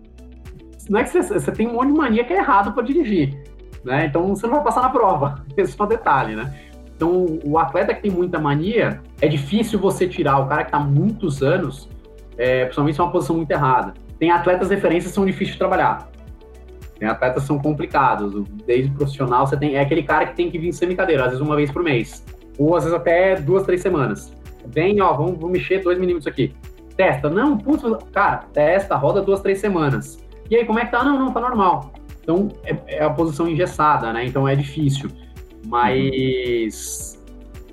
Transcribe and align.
Não 0.88 1.01
é 1.01 1.05
que 1.05 1.11
você, 1.11 1.23
você 1.23 1.53
tem 1.53 1.66
um 1.66 1.75
monte 1.75 1.92
de 1.92 1.99
mania 1.99 2.25
que 2.25 2.33
é 2.33 2.38
errado 2.38 2.73
para 2.73 2.83
dirigir. 2.83 3.42
Né? 3.85 4.07
Então 4.07 4.29
você 4.29 4.47
não 4.47 4.55
vai 4.55 4.64
passar 4.64 4.83
na 4.83 4.90
prova. 4.90 5.44
Esse 5.57 5.79
é 5.79 5.85
um 5.85 5.87
detalhe, 5.87 6.37
né? 6.37 6.55
Então, 6.97 7.39
o 7.45 7.59
atleta 7.59 7.93
que 7.95 8.03
tem 8.03 8.11
muita 8.11 8.39
mania, 8.39 9.01
é 9.21 9.29
difícil 9.29 9.79
você 9.79 10.07
tirar 10.07 10.39
o 10.39 10.47
cara 10.47 10.63
que 10.63 10.69
está 10.69 10.79
muitos 10.79 11.43
anos, 11.43 11.89
é, 12.39 12.65
principalmente 12.65 12.95
se 12.95 13.01
é 13.01 13.05
uma 13.05 13.13
posição 13.13 13.37
muito 13.37 13.51
errada. 13.51 13.95
Tem 14.19 14.31
atletas 14.31 14.71
referências 14.71 15.13
são 15.13 15.27
difíceis 15.27 15.53
de 15.53 15.59
trabalhar. 15.59 16.09
Tem 16.99 17.09
atletas 17.09 17.43
são 17.43 17.59
complicados. 17.59 18.45
Desde 18.65 18.91
profissional, 18.93 19.47
você 19.47 19.57
tem. 19.57 19.75
É 19.75 19.81
aquele 19.81 20.05
cara 20.05 20.27
que 20.27 20.37
tem 20.37 20.51
que 20.51 20.59
vir 20.59 20.73
sem 20.73 20.95
cadeira, 20.95 21.25
às 21.25 21.31
vezes 21.31 21.45
uma 21.45 21.57
vez 21.57 21.71
por 21.71 21.83
mês 21.83 22.25
ou 22.59 22.77
às 22.77 22.85
vezes 22.85 22.99
até 22.99 23.37
duas, 23.37 23.65
três 23.65 23.81
semanas. 23.81 24.33
Vem, 24.67 25.01
ó, 25.01 25.13
vamos, 25.13 25.33
vamos 25.33 25.53
mexer 25.53 25.83
dois 25.83 25.99
milímetros 25.99 26.27
aqui. 26.27 26.55
Testa. 26.97 27.29
Não, 27.29 27.59
putz, 27.59 27.83
cara, 28.13 28.45
testa, 28.53 28.97
roda 28.97 29.21
duas, 29.21 29.41
três 29.41 29.59
semanas. 29.59 30.19
E 30.51 30.57
aí, 30.57 30.65
como 30.65 30.79
é 30.79 30.85
que 30.85 30.93
tá? 30.93 31.03
Não, 31.03 31.19
não, 31.19 31.33
tá 31.33 31.41
normal. 31.41 31.93
Então, 32.23 32.49
é, 32.65 32.77
é 32.87 33.05
a 33.05 33.11
posição 33.11 33.49
engessada, 33.49 34.13
né? 34.13 34.25
Então 34.25 34.47
é 34.47 34.55
difícil. 34.55 35.11
Mas, 35.64 37.22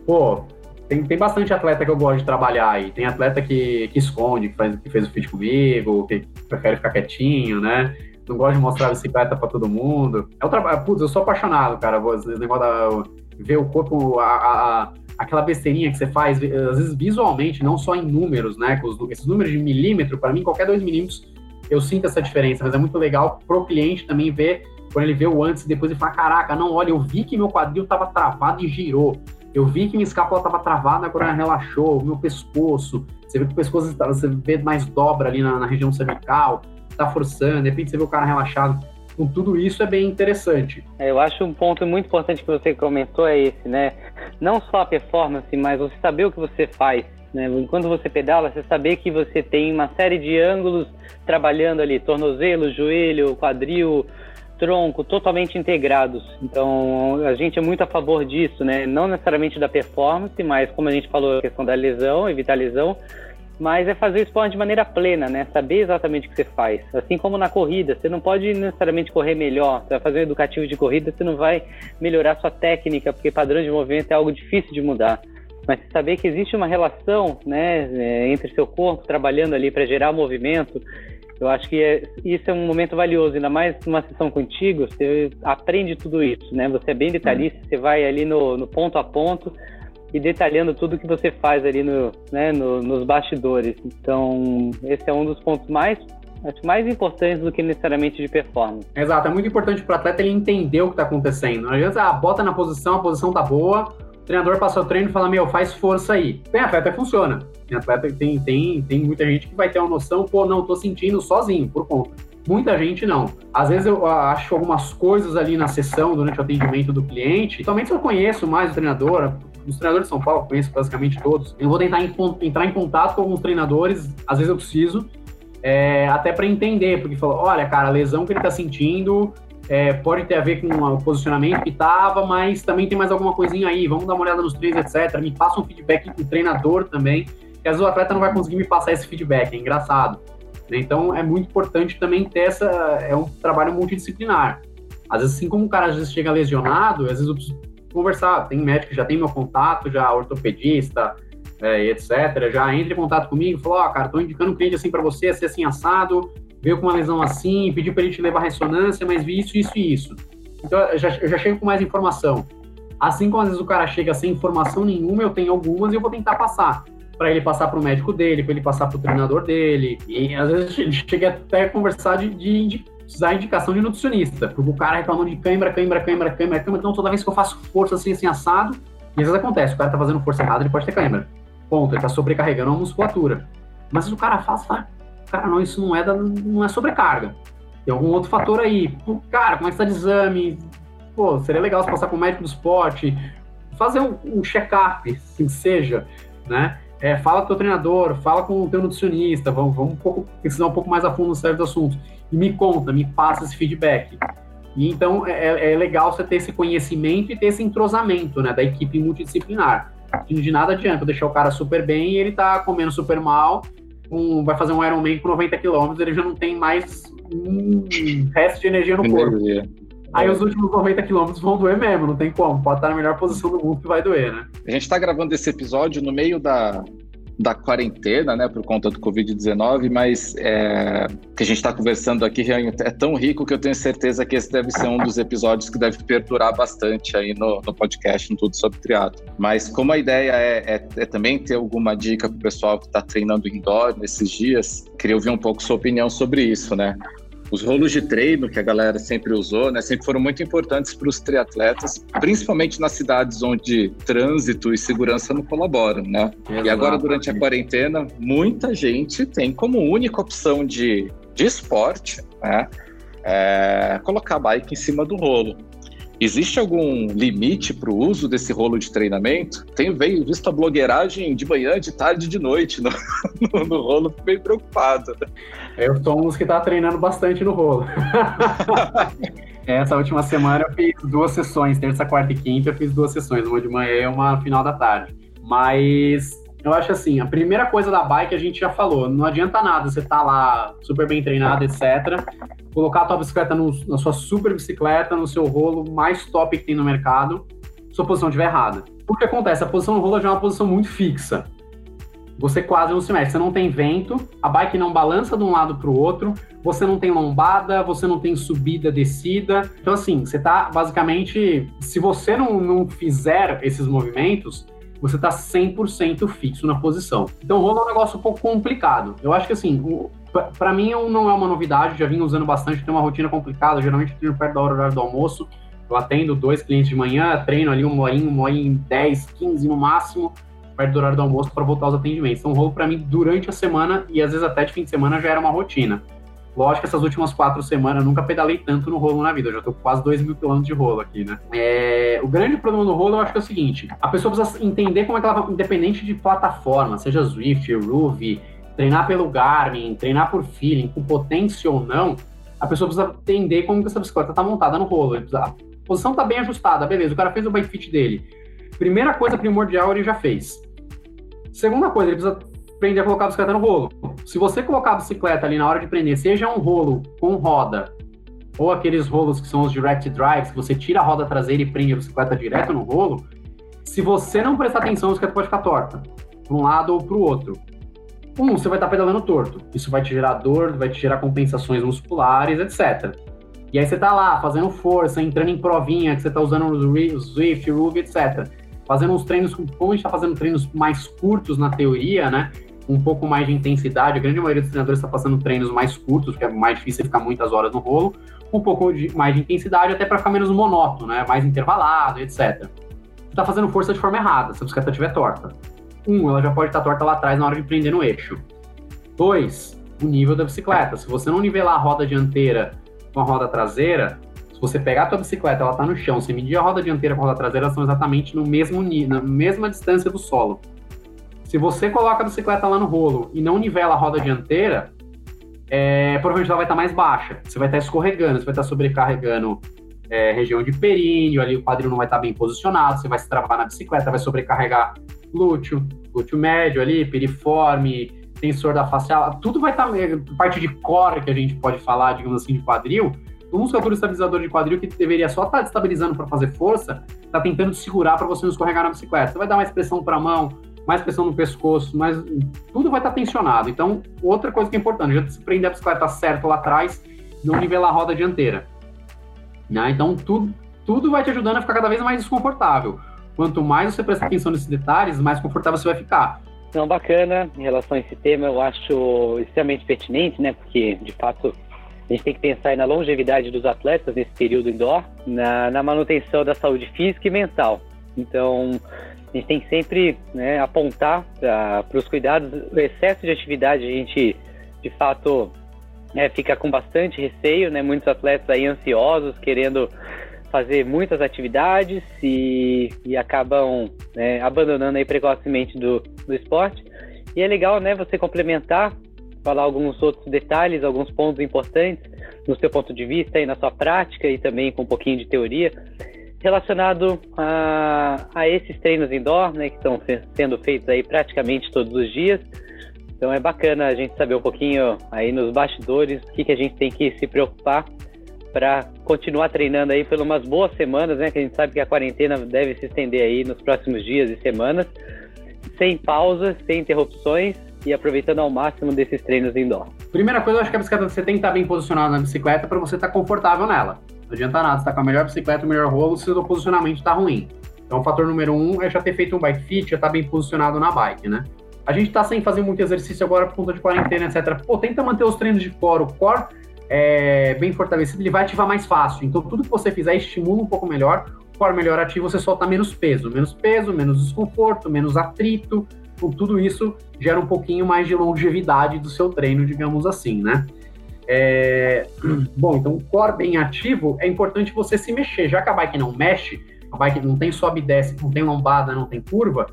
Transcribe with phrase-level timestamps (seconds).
[0.06, 0.46] pô,
[0.88, 2.92] tem, tem bastante atleta que eu gosto de trabalhar aí.
[2.92, 6.90] Tem atleta que, que esconde, que, faz, que fez o fit comigo, que prefere ficar
[6.92, 7.96] quietinho, né?
[8.28, 10.30] Não gosta de mostrar a bicicleta para todo mundo.
[10.40, 10.84] É o trabalho.
[10.86, 12.02] Putz, eu sou apaixonado, cara.
[12.16, 16.96] Esse negócio da ver o corpo, a, a, aquela besteirinha que você faz, às vezes
[16.96, 18.80] visualmente, não só em números, né?
[18.84, 21.28] Os, esses números de milímetro, para mim, qualquer dois milímetros,
[21.70, 25.28] eu sinto essa diferença, mas é muito legal pro cliente também ver, quando ele vê
[25.28, 28.08] o antes e depois ele fala, caraca, não, olha, eu vi que meu quadril tava
[28.08, 29.18] travado e girou.
[29.54, 33.06] Eu vi que minha escápula tava travada, agora relaxou, o meu pescoço.
[33.28, 36.62] Você vê que o pescoço, você vê mais dobra ali na, na região cervical,
[36.96, 38.80] tá forçando, de repente você vê o cara relaxado
[39.16, 40.84] com tudo isso é bem interessante.
[40.98, 43.94] É, eu acho um ponto muito importante que você comentou é esse, né?
[44.40, 47.06] Não só a performance, mas você saber o que você faz.
[47.34, 47.50] Né?
[47.70, 50.88] Quando você pedala, você saber que você tem uma série de ângulos
[51.26, 54.06] trabalhando ali, tornozelo, joelho, quadril,
[54.62, 56.24] tronco, totalmente integrados.
[56.40, 58.86] Então, a gente é muito a favor disso, né?
[58.86, 62.96] Não necessariamente da performance, mas como a gente falou, a questão da lesão, evitar lesão,
[63.60, 65.48] mas é fazer o esporte de maneira plena, né?
[65.52, 66.80] Saber exatamente o que você faz.
[66.94, 69.82] Assim como na corrida, você não pode necessariamente correr melhor.
[69.82, 71.64] Você vai fazer um educativo de corrida, você não vai
[72.00, 75.20] melhorar sua técnica, porque padrão de movimento é algo difícil de mudar.
[75.68, 80.12] Mas saber que existe uma relação, né, é, entre seu corpo trabalhando ali para gerar
[80.12, 80.80] movimento,
[81.42, 85.32] eu acho que é, isso é um momento valioso, ainda mais numa sessão contigo, você
[85.42, 86.70] aprende tudo isso, né?
[86.70, 89.52] Você é bem detalhista, você vai ali no, no ponto a ponto
[90.14, 93.76] e detalhando tudo que você faz ali no, né, no, nos bastidores.
[93.84, 95.98] Então, esse é um dos pontos mais
[96.44, 98.88] acho mais importantes do que necessariamente de performance.
[98.96, 101.64] Exato, é muito importante para o atleta ele entender o que está acontecendo.
[101.64, 105.10] Não adianta, ah, bota na posição, a posição tá boa, o treinador passa o treino
[105.10, 106.42] e fala, meu, faz força aí.
[106.52, 107.40] Tem atleta que funciona.
[107.68, 110.64] Tem atleta que tem, tem, tem muita gente que vai ter uma noção, pô, não,
[110.64, 112.12] tô sentindo sozinho, por conta.
[112.48, 113.32] Muita gente não.
[113.54, 117.88] Às vezes eu acho algumas coisas ali na sessão, durante o atendimento do cliente, somente
[117.88, 119.34] se eu conheço mais o treinador,
[119.68, 121.56] os treinadores de São Paulo, conheço basicamente todos.
[121.60, 125.08] Eu vou tentar em, entrar em contato com alguns treinadores, às vezes eu preciso,
[125.62, 129.34] é, até para entender, porque falou, olha, cara, a lesão que ele está sentindo
[129.70, 133.34] é, pode ter a ver com o posicionamento que estava, mas também tem mais alguma
[133.34, 135.20] coisinha aí, vamos dar uma olhada nos treinos, etc.
[135.20, 138.58] Me passa um feedback do treinador também, que às vezes o atleta não vai conseguir
[138.58, 140.20] me passar esse feedback, é engraçado.
[140.70, 140.80] Né?
[140.80, 144.62] Então é muito importante também ter essa, é um trabalho multidisciplinar.
[145.10, 147.60] Às vezes, assim como o cara às vezes chega lesionado, às vezes eu preciso
[147.94, 148.48] conversar.
[148.48, 151.16] Tem médico que já tem meu contato, já ortopedista,
[151.62, 152.50] é, etc.
[152.52, 155.02] Já entra em contato comigo falou: Ó, oh, cara, tô indicando um cliente assim para
[155.02, 159.06] você, assim, assim, assado, veio com uma lesão assim, pediu para ele te levar ressonância,
[159.06, 160.16] mas vi isso, isso e isso.
[160.64, 162.46] Então, eu já, eu já chego com mais informação.
[163.00, 166.02] Assim como às vezes o cara chega sem informação nenhuma, eu tenho algumas e eu
[166.02, 166.86] vou tentar passar.
[167.18, 169.98] Para ele passar para o médico dele, para ele passar para o treinador dele.
[170.08, 170.74] E às vezes
[171.08, 175.30] chega até a conversar de, de, de precisar indicação de nutricionista, porque o cara reclamando
[175.30, 178.26] de cãibra, cãibra, cãibra, cãibra, cãibra, então toda vez que eu faço força assim, assim,
[178.26, 178.78] assado,
[179.18, 181.28] e às vezes acontece, o cara tá fazendo força errada, ele pode ter cãibra.
[181.70, 183.48] Ponto, ele tá sobrecarregando a musculatura.
[183.92, 184.88] Mas se o cara faz, fala,
[185.32, 187.36] cara, não, isso não é, da, não é sobrecarga.
[187.86, 188.90] Tem algum outro fator aí.
[189.06, 190.60] Pô, cara, como é que tá de exame?
[191.16, 193.18] Pô, seria legal você passar com o médico do esporte,
[193.78, 196.06] fazer um, um check-up, assim seja,
[196.48, 196.78] né?
[197.00, 200.28] É, fala com o teu treinador, fala com o teu nutricionista, vamos, vamos um pouco,
[200.42, 201.98] precisar um pouco mais a fundo no certos assuntos
[202.32, 204.20] e me conta, me passa esse feedback.
[204.76, 208.54] E então é, é, é, legal você ter esse conhecimento e ter esse entrosamento né,
[208.54, 209.92] da equipe multidisciplinar.
[210.28, 213.64] De nada adianta deixar o cara super bem e ele tá comendo super mal,
[214.12, 217.04] um, vai fazer um Ironman com 90 km, ele já não tem mais
[217.34, 217.86] um
[218.36, 219.38] resto de energia no corpo.
[220.14, 222.62] Aí os últimos 90 quilômetros vão doer mesmo, não tem como.
[222.62, 224.46] Pode estar na melhor posição do mundo que vai doer, né?
[224.68, 226.84] A gente está gravando esse episódio no meio da,
[227.42, 232.46] da quarentena, né, por conta do Covid-19, mas é, que a gente está conversando aqui
[232.52, 235.80] é tão rico que eu tenho certeza que esse deve ser um dos episódios que
[235.80, 239.24] deve perdurar bastante aí no, no podcast, no Tudo Sobre Triatlo.
[239.38, 242.86] Mas como a ideia é, é, é também ter alguma dica para o pessoal que
[242.86, 246.96] está treinando indoor nesses dias, queria ouvir um pouco sua opinião sobre isso, né?
[247.52, 251.10] Os rolos de treino que a galera sempre usou, né, sempre foram muito importantes para
[251.10, 256.32] os triatletas, principalmente nas cidades onde trânsito e segurança não colaboram, né?
[256.64, 262.68] E agora, durante a quarentena, muita gente tem como única opção de, de esporte, né,
[263.24, 265.58] é, colocar a bike em cima do rolo.
[266.22, 269.66] Existe algum limite para o uso desse rolo de treinamento?
[269.76, 272.92] Tenho visto a blogueiragem de manhã, de tarde e de noite no,
[273.52, 275.16] no, no rolo, fico bem preocupado.
[275.76, 277.88] Eu sou um dos que está treinando bastante no rolo.
[279.66, 283.48] Essa última semana eu fiz duas sessões, terça, quarta e quinta eu fiz duas sessões,
[283.48, 285.16] uma de manhã e uma final da tarde.
[285.42, 289.62] Mas eu acho assim, a primeira coisa da bike a gente já falou, não adianta
[289.64, 292.24] nada você tá lá super bem treinado, etc.
[292.74, 296.66] Colocar a tua bicicleta no, na sua super bicicleta, no seu rolo mais top que
[296.66, 297.48] tem no mercado,
[297.92, 298.84] sua posição estiver errada.
[299.08, 299.64] O que acontece?
[299.64, 301.46] A posição no rolo já é uma posição muito fixa.
[302.38, 305.52] Você quase não se mexe, você não tem vento, a bike não balança de um
[305.52, 306.34] lado para o outro,
[306.64, 309.70] você não tem lombada, você não tem subida, descida.
[309.80, 311.72] Então, assim, você tá basicamente.
[311.80, 314.66] Se você não, não fizer esses movimentos,
[315.02, 317.26] você está 100% fixo na posição.
[317.44, 319.16] Então, é um negócio um pouco complicado.
[319.24, 320.10] Eu acho que, assim,
[320.58, 324.14] para mim não é uma novidade, já vim usando bastante, tem uma rotina complicada, geralmente
[324.16, 325.48] treino perto da hora do almoço,
[325.90, 329.76] eu atendo dois clientes de manhã, treino ali uma horinha, uma horinha 10, 15 no
[329.76, 330.32] máximo,
[330.78, 332.40] perto do horário do almoço para voltar aos atendimentos.
[332.40, 335.20] Então, rolo para mim, durante a semana e às vezes até de fim de semana,
[335.20, 336.02] já era uma rotina.
[336.56, 339.54] Lógico que essas últimas quatro semanas eu nunca pedalei tanto no rolo na vida, eu
[339.54, 341.40] já tô com quase 2 mil quilômetros de rolo aqui, né?
[341.54, 344.64] É, o grande problema do rolo eu acho que é o seguinte: a pessoa precisa
[344.64, 348.42] entender como é que ela vai, independente de plataforma, seja Swift, Ruby,
[348.76, 352.18] treinar pelo Garmin, treinar por feeling, com potência ou não,
[352.60, 355.24] a pessoa precisa entender como que essa bicicleta tá montada no rolo.
[355.34, 355.54] A
[355.86, 358.28] posição tá bem ajustada, beleza, o cara fez o bike fit dele.
[358.78, 360.62] Primeira coisa primordial ele já fez.
[361.54, 362.51] Segunda coisa, ele precisa
[362.82, 363.90] aprender a colocar a bicicleta no rolo.
[364.26, 367.94] Se você colocar a bicicleta ali na hora de prender, seja um rolo com roda,
[368.58, 371.66] ou aqueles rolos que são os direct drives, que você tira a roda traseira e
[371.66, 373.24] prende a bicicleta direto no rolo,
[373.84, 376.02] se você não prestar atenção, a bicicleta pode ficar torta,
[376.44, 377.54] para um lado ou para o outro.
[378.40, 379.60] Um, você vai estar pedalando torto.
[379.76, 383.16] Isso vai te gerar dor, vai te gerar compensações musculares, etc.
[383.72, 387.20] E aí você tá lá, fazendo força, entrando em provinha, que você tá usando o
[387.20, 388.50] Swift, Ruby, etc.
[388.88, 392.52] Fazendo uns treinos, como a gente tá fazendo treinos mais curtos na teoria, né?
[392.88, 394.18] Um pouco mais de intensidade.
[394.18, 397.20] A grande maioria dos treinadores está passando treinos mais curtos, que é mais difícil ficar
[397.20, 398.14] muitas horas no rolo,
[398.52, 401.26] um pouco de, mais de intensidade, até para ficar menos monótono, né?
[401.28, 402.68] mais intervalado, etc.
[403.30, 405.50] Está fazendo força de forma errada, se a bicicleta estiver torta.
[406.08, 408.38] Um, ela já pode estar tá torta lá atrás na hora de prender no eixo.
[409.16, 410.98] Dois, o nível da bicicleta.
[410.98, 412.74] Se você não nivelar a roda dianteira
[413.14, 414.20] com a roda traseira,
[414.54, 417.16] se você pegar a tua bicicleta, ela está no chão, você medir a roda dianteira
[417.16, 420.60] com a roda traseira, elas são exatamente no mesmo na mesma distância do solo.
[421.52, 424.94] Se você coloca a bicicleta lá no rolo e não nivela a roda dianteira,
[425.70, 427.42] é, provavelmente ela vai estar mais baixa.
[427.44, 429.60] Você vai estar escorregando, você vai estar sobrecarregando
[430.10, 433.28] é, região de períneo, ali o quadril não vai estar bem posicionado, você vai se
[433.28, 434.94] travar na bicicleta, vai sobrecarregar
[435.34, 438.08] glúteo, glúteo médio ali, piriforme,
[438.40, 442.14] tensor da facial, tudo vai estar, é, parte de core que a gente pode falar,
[442.14, 443.12] digamos assim, de quadril,
[443.52, 447.74] o musculatura estabilizador de quadril que deveria só estar estabilizando para fazer força, está tentando
[447.74, 449.34] segurar para você não escorregar na bicicleta.
[449.34, 450.58] Você vai dar mais pressão para a mão,
[450.88, 452.18] mais pressão no pescoço, mas
[452.74, 453.70] tudo vai estar tensionado.
[453.70, 457.04] Então, outra coisa que é importante, já se prender a bicicleta certo lá atrás,
[457.44, 458.68] não nivelar a roda dianteira.
[459.70, 459.92] Né?
[459.92, 460.54] Então, tudo,
[460.86, 463.00] tudo vai te ajudando a ficar cada vez mais desconfortável.
[463.36, 466.42] Quanto mais você prestar atenção nesses detalhes, mais confortável você vai ficar.
[466.70, 470.54] Então, bacana, em relação a esse tema, eu acho extremamente pertinente, né?
[470.54, 471.54] Porque, de fato,
[472.10, 476.44] a gente tem que pensar na longevidade dos atletas nesse período indoor, na, na manutenção
[476.44, 477.82] da saúde física e mental.
[478.18, 478.80] Então,
[479.34, 482.52] a gente tem que sempre né, apontar para os cuidados.
[482.72, 484.36] O excesso de atividade, a gente,
[484.84, 485.52] de fato,
[486.14, 487.82] né, fica com bastante receio, né?
[487.82, 489.90] Muitos atletas aí ansiosos, querendo
[490.52, 496.84] fazer muitas atividades e, e acabam né, abandonando aí precocemente do, do esporte.
[497.34, 498.92] E é legal, né, você complementar,
[499.42, 502.04] falar alguns outros detalhes, alguns pontos importantes
[502.46, 505.26] no seu ponto de vista e na sua prática e também com um pouquinho de
[505.26, 505.72] teoria
[506.44, 510.02] relacionado a, a esses treinos indoor, né, que estão
[510.36, 512.40] sendo feitos aí praticamente todos os dias.
[513.16, 516.56] Então é bacana a gente saber um pouquinho aí nos bastidores o que, que a
[516.56, 517.86] gente tem que se preocupar
[518.52, 521.32] para continuar treinando aí por umas boas semanas, né?
[521.32, 524.38] Que a gente sabe que a quarentena deve se estender aí nos próximos dias e
[524.42, 524.88] semanas,
[525.78, 529.88] sem pausas, sem interrupções e aproveitando ao máximo desses treinos indoor.
[530.12, 532.68] Primeira coisa, eu acho que a bicicleta você tem que estar bem posicionado na bicicleta
[532.68, 534.00] para você estar confortável nela.
[534.32, 537.00] Não adianta nada, você tá com a melhor bicicleta, o melhor rolo, se o posicionamento
[537.00, 537.50] está ruim.
[537.86, 540.24] Então, o fator número um é já ter feito um bike fit, já tá bem
[540.24, 541.44] posicionado na bike, né?
[541.86, 544.66] A gente tá sem fazer muito exercício agora por conta de quarentena, etc.
[544.66, 546.04] Pô, tenta manter os treinos de core.
[546.04, 546.46] O core
[546.88, 549.26] é bem fortalecido, ele vai ativar mais fácil.
[549.26, 551.26] Então, tudo que você fizer estimula um pouco melhor.
[551.54, 553.30] O core melhor ativo, você solta menos peso.
[553.30, 555.86] Menos peso, menos desconforto, menos atrito.
[556.16, 560.66] Então, tudo isso gera um pouquinho mais de longevidade do seu treino, digamos assim, né?
[561.34, 562.06] É...
[562.58, 565.48] Bom, então o core bem ativo é importante você se mexer.
[565.48, 566.62] Já que a bike não mexe,
[566.92, 569.68] a bike não tem sobe e desce, não tem lombada, não tem curva,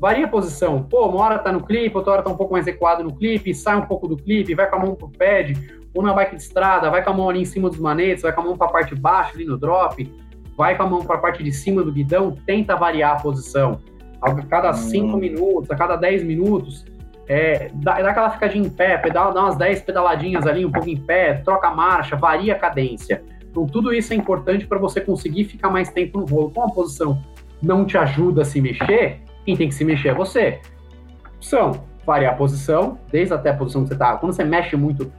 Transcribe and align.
varia 0.00 0.24
a 0.24 0.28
posição. 0.28 0.82
Pô, 0.82 1.06
uma 1.06 1.20
hora 1.20 1.38
tá 1.38 1.52
no 1.52 1.62
clipe, 1.62 1.94
outra 1.94 2.14
hora 2.14 2.22
tá 2.22 2.30
um 2.30 2.36
pouco 2.36 2.54
mais 2.54 2.66
equado 2.66 3.04
no 3.04 3.14
clipe, 3.14 3.54
sai 3.54 3.76
um 3.76 3.84
pouco 3.84 4.08
do 4.08 4.16
clipe, 4.16 4.54
vai 4.54 4.68
com 4.68 4.76
a 4.76 4.78
mão 4.78 4.94
pro 4.94 5.10
pad, 5.10 5.54
ou 5.94 6.02
na 6.02 6.14
bike 6.14 6.36
de 6.36 6.42
estrada, 6.42 6.88
vai 6.88 7.04
com 7.04 7.10
a 7.10 7.12
mão 7.12 7.28
ali 7.28 7.42
em 7.42 7.44
cima 7.44 7.68
dos 7.68 7.78
manetes, 7.78 8.22
vai 8.22 8.32
com 8.32 8.40
a 8.40 8.44
mão 8.44 8.56
para 8.56 8.66
a 8.68 8.70
parte 8.70 8.94
de 8.94 9.00
baixo 9.00 9.34
ali 9.34 9.44
no 9.44 9.58
drop, 9.58 10.10
vai 10.56 10.74
com 10.74 10.84
a 10.84 10.86
mão 10.86 11.04
para 11.04 11.16
a 11.16 11.18
parte 11.18 11.42
de 11.42 11.52
cima 11.52 11.82
do 11.82 11.92
guidão, 11.92 12.34
tenta 12.46 12.74
variar 12.76 13.18
a 13.18 13.20
posição. 13.20 13.78
A 14.22 14.34
cada 14.46 14.72
5 14.72 15.06
hum. 15.06 15.18
minutos, 15.18 15.70
a 15.70 15.76
cada 15.76 15.96
10 15.96 16.24
minutos, 16.24 16.86
é, 17.26 17.70
dá, 17.74 18.00
dá 18.00 18.10
aquela 18.10 18.30
ficadinha 18.30 18.66
em 18.66 18.70
pé, 18.70 18.98
pedala, 18.98 19.32
dá 19.32 19.42
umas 19.42 19.56
10 19.56 19.82
pedaladinhas 19.82 20.46
ali, 20.46 20.64
um 20.64 20.72
pouco 20.72 20.88
em 20.88 20.96
pé, 20.96 21.34
troca 21.34 21.68
a 21.68 21.74
marcha, 21.74 22.16
varia 22.16 22.54
a 22.54 22.58
cadência. 22.58 23.22
Então, 23.50 23.66
tudo 23.66 23.94
isso 23.94 24.12
é 24.12 24.16
importante 24.16 24.66
para 24.66 24.78
você 24.78 25.00
conseguir 25.00 25.44
ficar 25.44 25.70
mais 25.70 25.90
tempo 25.90 26.18
no 26.18 26.26
rolo. 26.26 26.50
Como 26.50 26.66
a 26.66 26.70
posição 26.70 27.22
não 27.62 27.84
te 27.84 27.96
ajuda 27.96 28.42
a 28.42 28.44
se 28.44 28.60
mexer, 28.60 29.20
quem 29.44 29.56
tem 29.56 29.68
que 29.68 29.74
se 29.74 29.84
mexer 29.84 30.08
é 30.08 30.14
você. 30.14 30.60
São 31.40 31.84
variar 32.04 32.34
a 32.34 32.36
posição, 32.36 32.98
desde 33.10 33.32
até 33.32 33.50
a 33.50 33.54
posição 33.54 33.82
que 33.82 33.88
você 33.88 33.94
está. 33.94 34.16
Quando 34.16 34.32
você 34.32 34.44
mexe 34.44 34.76
muito 34.76 35.10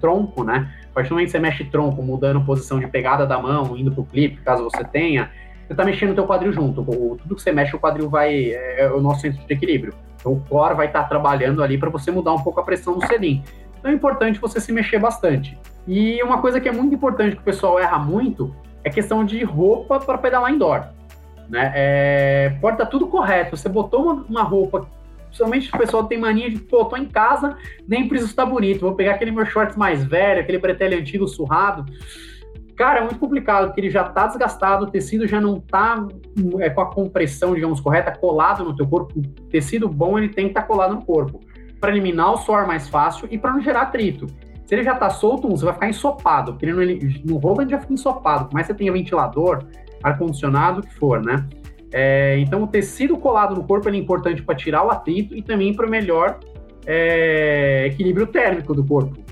tronco, 0.00 0.44
né? 0.44 0.72
A 0.90 0.94
partir 0.94 1.08
do 1.10 1.14
momento 1.14 1.26
que 1.26 1.32
você 1.32 1.38
mexe 1.38 1.64
tronco, 1.64 2.02
mudando 2.02 2.42
posição 2.44 2.78
de 2.78 2.86
pegada 2.86 3.26
da 3.26 3.38
mão, 3.38 3.76
indo 3.76 3.90
para 3.92 4.00
o 4.00 4.06
clipe, 4.06 4.40
caso 4.42 4.64
você 4.64 4.84
tenha, 4.84 5.30
você 5.66 5.72
está 5.72 5.84
mexendo 5.84 6.10
o 6.10 6.14
teu 6.14 6.26
quadril 6.26 6.52
junto. 6.52 6.84
tudo 6.84 7.34
que 7.34 7.42
você 7.42 7.52
mexe, 7.52 7.74
o 7.74 7.78
quadril 7.78 8.08
vai. 8.08 8.50
É, 8.50 8.82
é 8.82 8.90
o 8.90 9.00
nosso 9.00 9.22
centro 9.22 9.44
de 9.46 9.52
equilíbrio. 9.52 9.94
Então, 10.22 10.32
o 10.34 10.40
core 10.40 10.76
vai 10.76 10.86
estar 10.86 11.02
trabalhando 11.04 11.64
ali 11.64 11.76
para 11.76 11.90
você 11.90 12.12
mudar 12.12 12.32
um 12.32 12.40
pouco 12.40 12.60
a 12.60 12.62
pressão 12.62 12.96
do 12.96 13.04
selim. 13.04 13.42
Então, 13.78 13.90
é 13.90 13.94
importante 13.94 14.38
você 14.38 14.60
se 14.60 14.70
mexer 14.70 15.00
bastante. 15.00 15.58
E 15.86 16.22
uma 16.22 16.40
coisa 16.40 16.60
que 16.60 16.68
é 16.68 16.72
muito 16.72 16.94
importante 16.94 17.34
que 17.34 17.42
o 17.42 17.44
pessoal 17.44 17.80
erra 17.80 17.98
muito 17.98 18.54
é 18.84 18.88
questão 18.88 19.24
de 19.24 19.42
roupa 19.42 19.98
para 19.98 20.16
pedalar 20.16 20.52
indoor. 20.52 20.84
Né? 21.48 21.72
É, 21.74 22.56
pode 22.60 22.76
estar 22.76 22.86
tudo 22.86 23.08
correto. 23.08 23.56
Você 23.56 23.68
botou 23.68 24.02
uma, 24.02 24.24
uma 24.28 24.42
roupa 24.44 24.86
principalmente 25.32 25.74
o 25.74 25.78
pessoal 25.78 26.04
tem 26.04 26.18
mania 26.18 26.50
de, 26.50 26.58
pô, 26.58 26.84
tô 26.84 26.94
em 26.94 27.06
casa, 27.06 27.56
nem 27.88 28.06
preciso 28.06 28.30
estar 28.30 28.44
bonito, 28.44 28.82
vou 28.82 28.94
pegar 28.94 29.14
aquele 29.14 29.30
meu 29.30 29.46
shorts 29.46 29.76
mais 29.76 30.04
velho, 30.04 30.42
aquele 30.42 30.58
bretelle 30.58 30.94
antigo 30.94 31.26
surrado. 31.26 31.86
Cara, 32.82 32.98
é 32.98 33.02
muito 33.04 33.20
complicado, 33.20 33.66
porque 33.66 33.80
ele 33.80 33.90
já 33.90 34.02
tá 34.02 34.26
desgastado, 34.26 34.86
o 34.86 34.90
tecido 34.90 35.24
já 35.24 35.40
não 35.40 35.60
tá 35.60 36.04
é, 36.58 36.68
com 36.68 36.80
a 36.80 36.92
compressão, 36.92 37.54
digamos, 37.54 37.80
correta, 37.80 38.10
colado 38.10 38.64
no 38.64 38.74
teu 38.74 38.84
corpo. 38.88 39.20
O 39.20 39.22
tecido 39.50 39.88
bom, 39.88 40.18
ele 40.18 40.28
tem 40.28 40.46
que 40.46 40.50
estar 40.50 40.62
tá 40.62 40.66
colado 40.66 40.92
no 40.96 41.04
corpo, 41.04 41.38
para 41.80 41.92
eliminar 41.92 42.32
o 42.32 42.38
suor 42.38 42.66
mais 42.66 42.88
fácil 42.88 43.28
e 43.30 43.38
para 43.38 43.52
não 43.52 43.60
gerar 43.60 43.82
atrito. 43.82 44.26
Se 44.66 44.74
ele 44.74 44.82
já 44.82 44.96
tá 44.96 45.08
solto, 45.10 45.48
você 45.48 45.64
vai 45.64 45.74
ficar 45.74 45.88
ensopado, 45.88 46.54
porque 46.54 46.66
ele, 46.66 47.22
no 47.24 47.36
roubo 47.36 47.62
ele 47.62 47.70
já 47.70 47.78
fica 47.78 47.92
ensopado, 47.92 48.48
mas 48.52 48.66
você 48.66 48.74
tem 48.74 48.90
ventilador, 48.90 49.64
ar-condicionado, 50.02 50.80
o 50.80 50.82
que 50.82 50.92
for, 50.96 51.22
né? 51.22 51.46
É, 51.92 52.36
então, 52.40 52.64
o 52.64 52.66
tecido 52.66 53.16
colado 53.16 53.54
no 53.54 53.62
corpo 53.62 53.88
é 53.88 53.94
importante 53.94 54.42
para 54.42 54.56
tirar 54.56 54.84
o 54.84 54.90
atrito 54.90 55.36
e 55.36 55.40
também 55.40 55.72
para 55.72 55.86
o 55.86 55.88
melhor 55.88 56.40
é, 56.84 57.86
equilíbrio 57.86 58.26
térmico 58.26 58.74
do 58.74 58.84
corpo. 58.84 59.22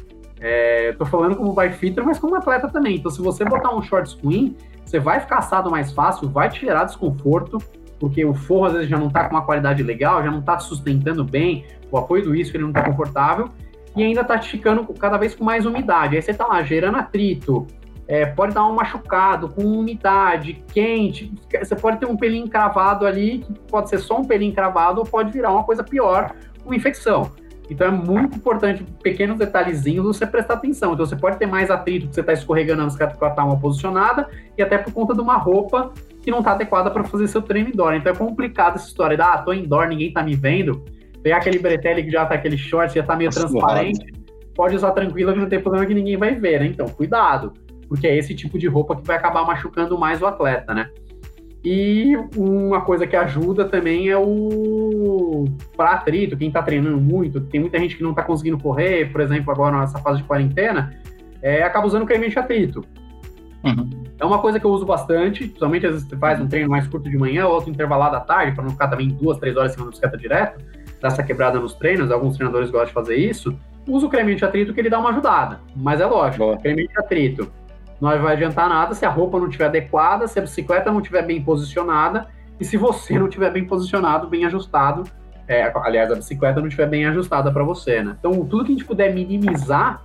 É, 0.41 0.93
tô 0.93 1.05
falando 1.05 1.37
como 1.37 1.53
bikefitter, 1.53 2.05
mas 2.05 2.19
como 2.19 2.35
atleta 2.35 2.69
também. 2.69 2.97
Então, 2.97 3.11
se 3.11 3.21
você 3.21 3.45
botar 3.45 3.75
um 3.75 3.83
shorts 3.83 4.15
ruim, 4.15 4.57
você 4.85 4.99
vai 4.99 5.21
ficar 5.21 5.39
assado 5.39 5.71
mais 5.71 5.93
fácil, 5.93 6.29
vai 6.29 6.49
te 6.49 6.61
gerar 6.61 6.85
desconforto, 6.85 7.59
porque 7.99 8.25
o 8.25 8.33
forro 8.33 8.65
às 8.65 8.73
vezes 8.73 8.89
já 8.89 8.99
não 8.99 9.09
está 9.09 9.29
com 9.29 9.35
uma 9.35 9.45
qualidade 9.45 9.83
legal, 9.83 10.23
já 10.23 10.31
não 10.31 10.41
está 10.41 10.59
sustentando 10.59 11.23
bem, 11.23 11.67
o 11.91 11.99
apoio 11.99 12.25
do 12.25 12.35
isco 12.35 12.57
ele 12.57 12.63
não 12.63 12.71
está 12.71 12.83
confortável, 12.83 13.51
e 13.95 14.03
ainda 14.03 14.23
está 14.23 14.41
ficando 14.41 14.87
cada 14.95 15.19
vez 15.19 15.35
com 15.35 15.45
mais 15.45 15.67
umidade. 15.67 16.17
Aí 16.17 16.23
você 16.23 16.31
está 16.31 16.47
lá 16.47 16.63
gerando 16.63 16.97
atrito, 16.97 17.67
é, 18.09 18.25
pode 18.25 18.55
dar 18.55 18.67
um 18.67 18.75
machucado 18.75 19.49
com 19.51 19.63
umidade, 19.63 20.65
quente, 20.73 21.33
você 21.57 21.77
pode 21.77 21.99
ter 21.99 22.07
um 22.07 22.17
pelinho 22.17 22.49
cravado 22.49 23.07
ali, 23.07 23.41
que 23.41 23.53
pode 23.71 23.91
ser 23.91 23.99
só 23.99 24.19
um 24.19 24.25
pelinho 24.25 24.55
cravado, 24.55 25.01
ou 25.01 25.07
pode 25.07 25.31
virar 25.31 25.53
uma 25.53 25.65
coisa 25.65 25.85
pior, 25.85 26.35
uma 26.65 26.75
infecção. 26.75 27.31
Então 27.71 27.87
é 27.87 27.91
muito 27.91 28.37
importante, 28.37 28.85
pequenos 29.03 29.39
detalhezinhos, 29.39 30.05
você 30.05 30.27
prestar 30.27 30.55
atenção. 30.55 30.93
Então 30.93 31.07
você 31.07 31.17
pode 31.17 31.39
ter 31.39 31.47
mais 31.47 31.71
atrito 31.71 32.09
que 32.09 32.15
você 32.15 32.21
está 32.21 32.33
escorregando 32.33 32.83
antes 32.83 32.97
que 32.97 33.03
ela 33.03 33.13
está 33.13 33.45
uma 33.45 33.59
posicionada, 33.59 34.29
e 34.59 34.63
até 34.63 34.77
por 34.77 34.93
conta 34.93 35.15
de 35.15 35.21
uma 35.21 35.37
roupa 35.37 35.93
que 36.21 36.31
não 36.31 36.41
está 36.41 36.53
adequada 36.53 36.91
para 36.91 37.05
fazer 37.05 37.29
seu 37.29 37.41
treino 37.41 37.69
indoor. 37.69 37.95
Então 37.95 38.13
é 38.13 38.17
complicado 38.17 38.75
essa 38.75 38.89
história 38.89 39.17
de, 39.17 39.23
ah, 39.23 39.39
tô 39.39 39.53
indoor, 39.53 39.87
ninguém 39.87 40.09
está 40.09 40.23
me 40.23 40.35
vendo. 40.35 40.85
Pegar 41.23 41.37
aquele 41.37 41.59
bretelle 41.59 42.03
que 42.03 42.11
já 42.11 42.27
tá 42.27 42.35
aquele 42.35 42.59
short, 42.59 42.95
já 42.95 43.03
está 43.03 43.15
meio 43.15 43.29
Nossa, 43.29 43.41
transparente, 43.41 44.13
pode 44.55 44.75
usar 44.75 44.91
tranquilo 44.91 45.33
que 45.33 45.39
não 45.39 45.49
tem 45.49 45.61
problema 45.61 45.87
que 45.87 45.95
ninguém 45.95 46.17
vai 46.17 46.35
ver, 46.35 46.61
né? 46.61 46.67
Então, 46.67 46.89
cuidado 46.89 47.53
porque 47.91 48.07
é 48.07 48.17
esse 48.17 48.37
tipo 48.37 48.57
de 48.57 48.69
roupa 48.69 48.95
que 48.95 49.05
vai 49.05 49.17
acabar 49.17 49.45
machucando 49.45 49.99
mais 49.99 50.23
o 50.23 50.27
atleta, 50.27 50.73
né? 50.73 50.89
E 51.63 52.17
uma 52.37 52.81
coisa 52.81 53.07
que 53.07 53.15
ajuda 53.15 53.67
também 53.67 54.09
é 54.09 54.17
o 54.17 55.45
para 55.77 55.93
atrito, 55.93 56.37
quem 56.37 56.49
está 56.49 56.63
treinando 56.63 56.99
muito, 56.99 57.41
tem 57.41 57.61
muita 57.61 57.79
gente 57.79 57.97
que 57.97 58.03
não 58.03 58.11
está 58.11 58.23
conseguindo 58.23 58.59
correr, 58.59 59.13
por 59.13 59.21
exemplo, 59.21 59.53
agora 59.53 59.79
nessa 59.79 59.99
fase 59.99 60.19
de 60.19 60.25
quarentena, 60.25 60.99
é, 61.43 61.63
acaba 61.63 61.87
usando 61.87 62.07
creme 62.07 62.27
anti-atrito. 62.27 62.83
Uhum. 63.63 63.91
É 64.19 64.25
uma 64.25 64.39
coisa 64.39 64.59
que 64.59 64.65
eu 64.65 64.71
uso 64.71 64.87
bastante, 64.87 65.45
principalmente 65.45 65.87
às 65.87 65.93
vezes 65.93 66.09
você 66.09 66.17
faz 66.17 66.41
um 66.41 66.49
treino 66.49 66.71
mais 66.71 66.87
curto 66.87 67.11
de 67.11 67.19
manhã, 67.19 67.47
outro 67.47 67.69
intervalado 67.69 68.17
à 68.17 68.21
tarde, 68.21 68.53
para 68.53 68.65
não 68.65 68.71
ficar 68.71 68.89
também 68.89 69.09
duas, 69.09 69.39
três 69.39 69.55
horas 69.55 69.73
em 69.73 69.75
cima 69.75 69.85
da 69.85 69.91
bicicleta 69.91 70.17
direto, 70.17 70.65
dar 70.99 71.09
essa 71.09 71.23
quebrada 71.23 71.61
nos 71.61 71.75
treinos, 71.75 72.11
alguns 72.11 72.37
treinadores 72.37 72.71
gostam 72.71 72.89
de 72.89 72.93
fazer 72.95 73.17
isso. 73.17 73.55
Usa 73.87 74.07
o 74.07 74.09
creme 74.09 74.33
anti-atrito 74.33 74.73
que 74.73 74.81
ele 74.81 74.89
dá 74.89 74.99
uma 74.99 75.11
ajudada, 75.11 75.61
mas 75.77 76.01
é 76.01 76.07
lógico, 76.07 76.45
Boa. 76.45 76.57
creme 76.57 76.85
anti-atrito 76.85 77.60
não 78.01 78.19
vai 78.19 78.33
adiantar 78.35 78.69
nada 78.69 78.95
se 78.95 79.05
a 79.05 79.11
roupa 79.11 79.39
não 79.39 79.47
estiver 79.47 79.67
adequada, 79.67 80.27
se 80.27 80.39
a 80.39 80.43
bicicleta 80.43 80.91
não 80.91 81.01
estiver 81.01 81.23
bem 81.23 81.43
posicionada 81.43 82.29
e 82.59 82.65
se 82.65 82.77
você 82.77 83.19
não 83.19 83.27
estiver 83.27 83.51
bem 83.51 83.65
posicionado, 83.65 84.29
bem 84.29 84.45
ajustado. 84.47 85.05
É, 85.47 85.71
aliás, 85.77 86.11
a 86.11 86.15
bicicleta 86.15 86.61
não 86.61 86.69
estiver 86.69 86.87
bem 86.87 87.05
ajustada 87.07 87.53
para 87.53 87.65
você, 87.65 88.03
né? 88.03 88.17
Então, 88.19 88.33
tudo 88.47 88.65
que 88.65 88.73
a 88.73 88.75
gente 88.75 88.85
puder 88.85 89.13
minimizar, 89.13 90.03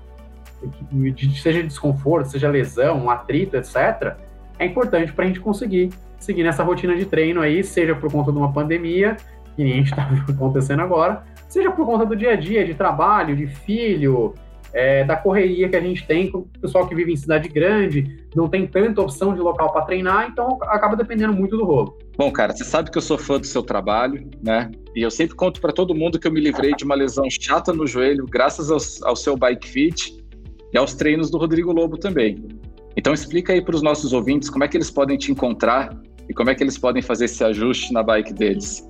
seja 1.42 1.62
desconforto, 1.62 2.26
seja 2.26 2.50
lesão, 2.50 3.06
um 3.06 3.10
atrito, 3.10 3.56
etc., 3.56 4.16
é 4.58 4.66
importante 4.66 5.14
para 5.14 5.26
a 5.26 5.28
gente 5.28 5.40
conseguir 5.40 5.92
seguir 6.18 6.44
nessa 6.44 6.64
rotina 6.64 6.96
de 6.96 7.06
treino 7.06 7.42
aí, 7.42 7.64
seja 7.64 7.94
por 7.94 8.12
conta 8.12 8.32
de 8.32 8.38
uma 8.38 8.52
pandemia, 8.52 9.18
que 9.56 9.64
a 9.64 9.68
gente 9.68 9.92
está 9.92 10.10
acontecendo 10.28 10.82
agora, 10.82 11.24
seja 11.48 11.72
por 11.72 11.86
conta 11.86 12.06
do 12.06 12.16
dia 12.16 12.32
a 12.32 12.36
dia, 12.36 12.66
de 12.66 12.74
trabalho, 12.74 13.36
de 13.36 13.48
filho, 13.48 14.34
é, 14.76 15.06
da 15.06 15.16
correria 15.16 15.70
que 15.70 15.76
a 15.78 15.80
gente 15.80 16.06
tem 16.06 16.30
com 16.30 16.40
o 16.40 16.50
pessoal 16.62 16.86
que 16.86 16.94
vive 16.94 17.14
em 17.14 17.16
cidade 17.16 17.48
grande, 17.48 18.26
não 18.36 18.50
tem 18.50 18.68
tanta 18.68 19.02
opção 19.02 19.34
de 19.34 19.40
local 19.40 19.72
para 19.72 19.84
treinar, 19.84 20.28
então 20.30 20.60
acaba 20.64 20.98
dependendo 20.98 21.34
muito 21.34 21.56
do 21.56 21.64
rolo. 21.64 21.98
Bom, 22.18 22.30
cara, 22.30 22.54
você 22.54 22.66
sabe 22.66 22.92
que 22.92 22.98
eu 22.98 23.02
sou 23.02 23.18
fã 23.18 23.40
do 23.40 23.46
seu 23.46 23.64
trabalho, 23.64 24.30
né? 24.44 24.70
E 24.94 25.02
eu 25.02 25.10
sempre 25.10 25.34
conto 25.34 25.62
para 25.62 25.72
todo 25.72 25.96
mundo 25.96 26.20
que 26.20 26.28
eu 26.28 26.32
me 26.32 26.42
livrei 26.42 26.74
de 26.76 26.84
uma 26.84 26.94
lesão 26.94 27.26
chata 27.30 27.72
no 27.72 27.88
joelho, 27.88 28.26
graças 28.26 28.70
ao, 28.70 29.10
ao 29.10 29.16
seu 29.16 29.38
bike 29.38 29.66
fit 29.66 30.22
e 30.74 30.78
aos 30.78 30.94
treinos 30.94 31.32
do 31.32 31.38
Rodrigo 31.38 31.72
Lobo 31.72 31.98
também. 31.98 32.46
Então 32.98 33.14
explica 33.14 33.54
aí 33.54 33.64
para 33.64 33.76
os 33.76 33.82
nossos 33.82 34.12
ouvintes 34.12 34.50
como 34.50 34.66
é 34.66 34.68
que 34.68 34.76
eles 34.76 34.92
podem 34.92 35.18
te 35.18 35.32
encontrar 35.32 35.90
e 36.28 36.34
como 36.34 36.50
é 36.50 36.56
que 36.56 36.62
eles 36.62 36.78
podem 36.78 37.02
fazer 37.02 37.26
esse 37.26 37.42
ajuste 37.46 37.94
na 37.94 38.04
bike 38.04 38.34
deles. 38.34 38.86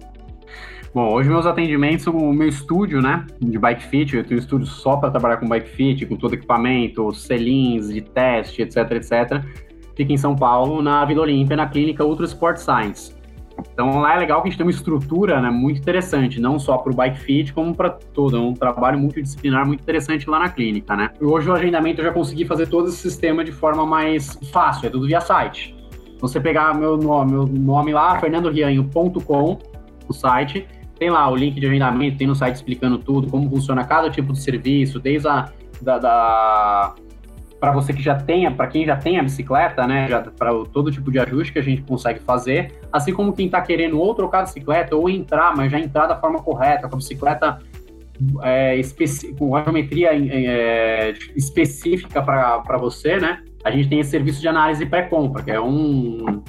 Bom, 0.95 1.11
hoje 1.11 1.27
meus 1.27 1.45
atendimentos, 1.45 2.07
o 2.07 2.31
meu 2.31 2.47
estúdio, 2.47 3.01
né, 3.01 3.25
de 3.41 3.59
bike 3.59 3.83
fit, 3.83 4.15
eu 4.15 4.23
tenho 4.23 4.39
um 4.39 4.41
estúdio 4.41 4.65
só 4.65 4.95
para 4.95 5.11
trabalhar 5.11 5.35
com 5.35 5.45
bike 5.45 5.67
fit, 5.67 6.05
com 6.05 6.15
todo 6.15 6.35
equipamento, 6.35 7.13
selins 7.13 7.89
de 7.89 7.99
teste, 7.99 8.61
etc, 8.61 8.77
etc. 8.91 9.43
Fica 9.93 10.13
em 10.13 10.15
São 10.15 10.37
Paulo, 10.37 10.81
na 10.81 11.03
Vila 11.03 11.23
Olímpia, 11.23 11.57
na 11.57 11.67
clínica 11.67 12.05
Ultra 12.05 12.25
Sport 12.25 12.59
Science. 12.59 13.13
Então 13.73 13.99
lá 13.99 14.15
é 14.15 14.19
legal 14.19 14.41
que 14.41 14.47
a 14.47 14.51
gente 14.51 14.57
tem 14.57 14.65
uma 14.65 14.71
estrutura 14.71 15.41
né, 15.41 15.49
muito 15.49 15.81
interessante, 15.81 16.39
não 16.39 16.57
só 16.57 16.77
para 16.77 16.93
o 16.93 16.95
bike 16.95 17.19
fit, 17.19 17.53
como 17.53 17.75
para 17.75 17.89
todo. 17.89 18.37
É 18.37 18.39
um 18.39 18.53
trabalho 18.53 18.97
multidisciplinar 18.97 19.67
muito 19.67 19.81
interessante 19.81 20.29
lá 20.29 20.39
na 20.39 20.47
clínica, 20.47 20.95
né? 20.95 21.09
Hoje 21.19 21.49
o 21.49 21.53
agendamento 21.53 21.99
eu 21.99 22.05
já 22.05 22.13
consegui 22.13 22.45
fazer 22.45 22.67
todo 22.67 22.87
esse 22.87 22.99
sistema 22.99 23.43
de 23.43 23.51
forma 23.51 23.85
mais 23.85 24.39
fácil, 24.49 24.87
é 24.87 24.89
tudo 24.89 25.07
via 25.07 25.19
site. 25.19 25.75
Você 26.21 26.39
pegar 26.39 26.73
meu 26.73 26.95
nome, 26.95 27.33
meu 27.33 27.45
nome 27.45 27.91
lá, 27.91 28.17
fernandorianho.com, 28.17 29.59
o 30.07 30.13
site, 30.13 30.65
tem 30.97 31.09
lá 31.09 31.29
o 31.29 31.35
link 31.35 31.59
de 31.59 31.65
agendamento, 31.65 32.17
tem 32.17 32.27
no 32.27 32.35
site 32.35 32.55
explicando 32.55 32.97
tudo, 32.97 33.27
como 33.27 33.49
funciona 33.49 33.83
cada 33.83 34.09
tipo 34.09 34.33
de 34.33 34.39
serviço, 34.39 34.99
desde 34.99 35.27
a 35.27 35.51
da, 35.81 35.97
da 35.97 36.95
para 37.59 37.71
você 37.71 37.93
que 37.93 38.01
já 38.01 38.15
tenha, 38.15 38.51
para 38.51 38.67
quem 38.67 38.85
já 38.85 38.95
tem 38.95 39.17
a 39.17 39.23
bicicleta, 39.23 39.87
né, 39.87 40.07
para 40.37 40.51
todo 40.71 40.91
tipo 40.91 41.11
de 41.11 41.17
ajuste 41.17 41.53
que 41.53 41.59
a 41.59 41.63
gente 41.63 41.81
consegue 41.81 42.19
fazer, 42.19 42.79
assim 42.91 43.13
como 43.13 43.33
quem 43.33 43.47
está 43.47 43.61
querendo 43.61 43.99
ou 43.99 44.13
trocar 44.13 44.39
a 44.39 44.43
bicicleta 44.43 44.95
ou 44.95 45.09
entrar, 45.09 45.55
mas 45.55 45.71
já 45.71 45.79
entrar 45.79 46.05
da 46.05 46.19
forma 46.19 46.43
correta, 46.43 46.87
com 46.87 46.95
a 46.95 46.97
bicicleta 46.97 47.59
é, 48.43 48.79
com 49.37 49.55
a 49.55 49.63
geometria 49.63 50.09
é, 50.13 51.13
específica 51.35 52.21
para 52.21 52.77
você, 52.77 53.17
né? 53.17 53.41
A 53.63 53.71
gente 53.71 53.89
tem 53.89 53.99
esse 53.99 54.11
serviço 54.11 54.39
de 54.39 54.47
análise 54.47 54.85
pré-compra, 54.85 55.43
que 55.43 55.51
é 55.51 55.59
um 55.59 56.43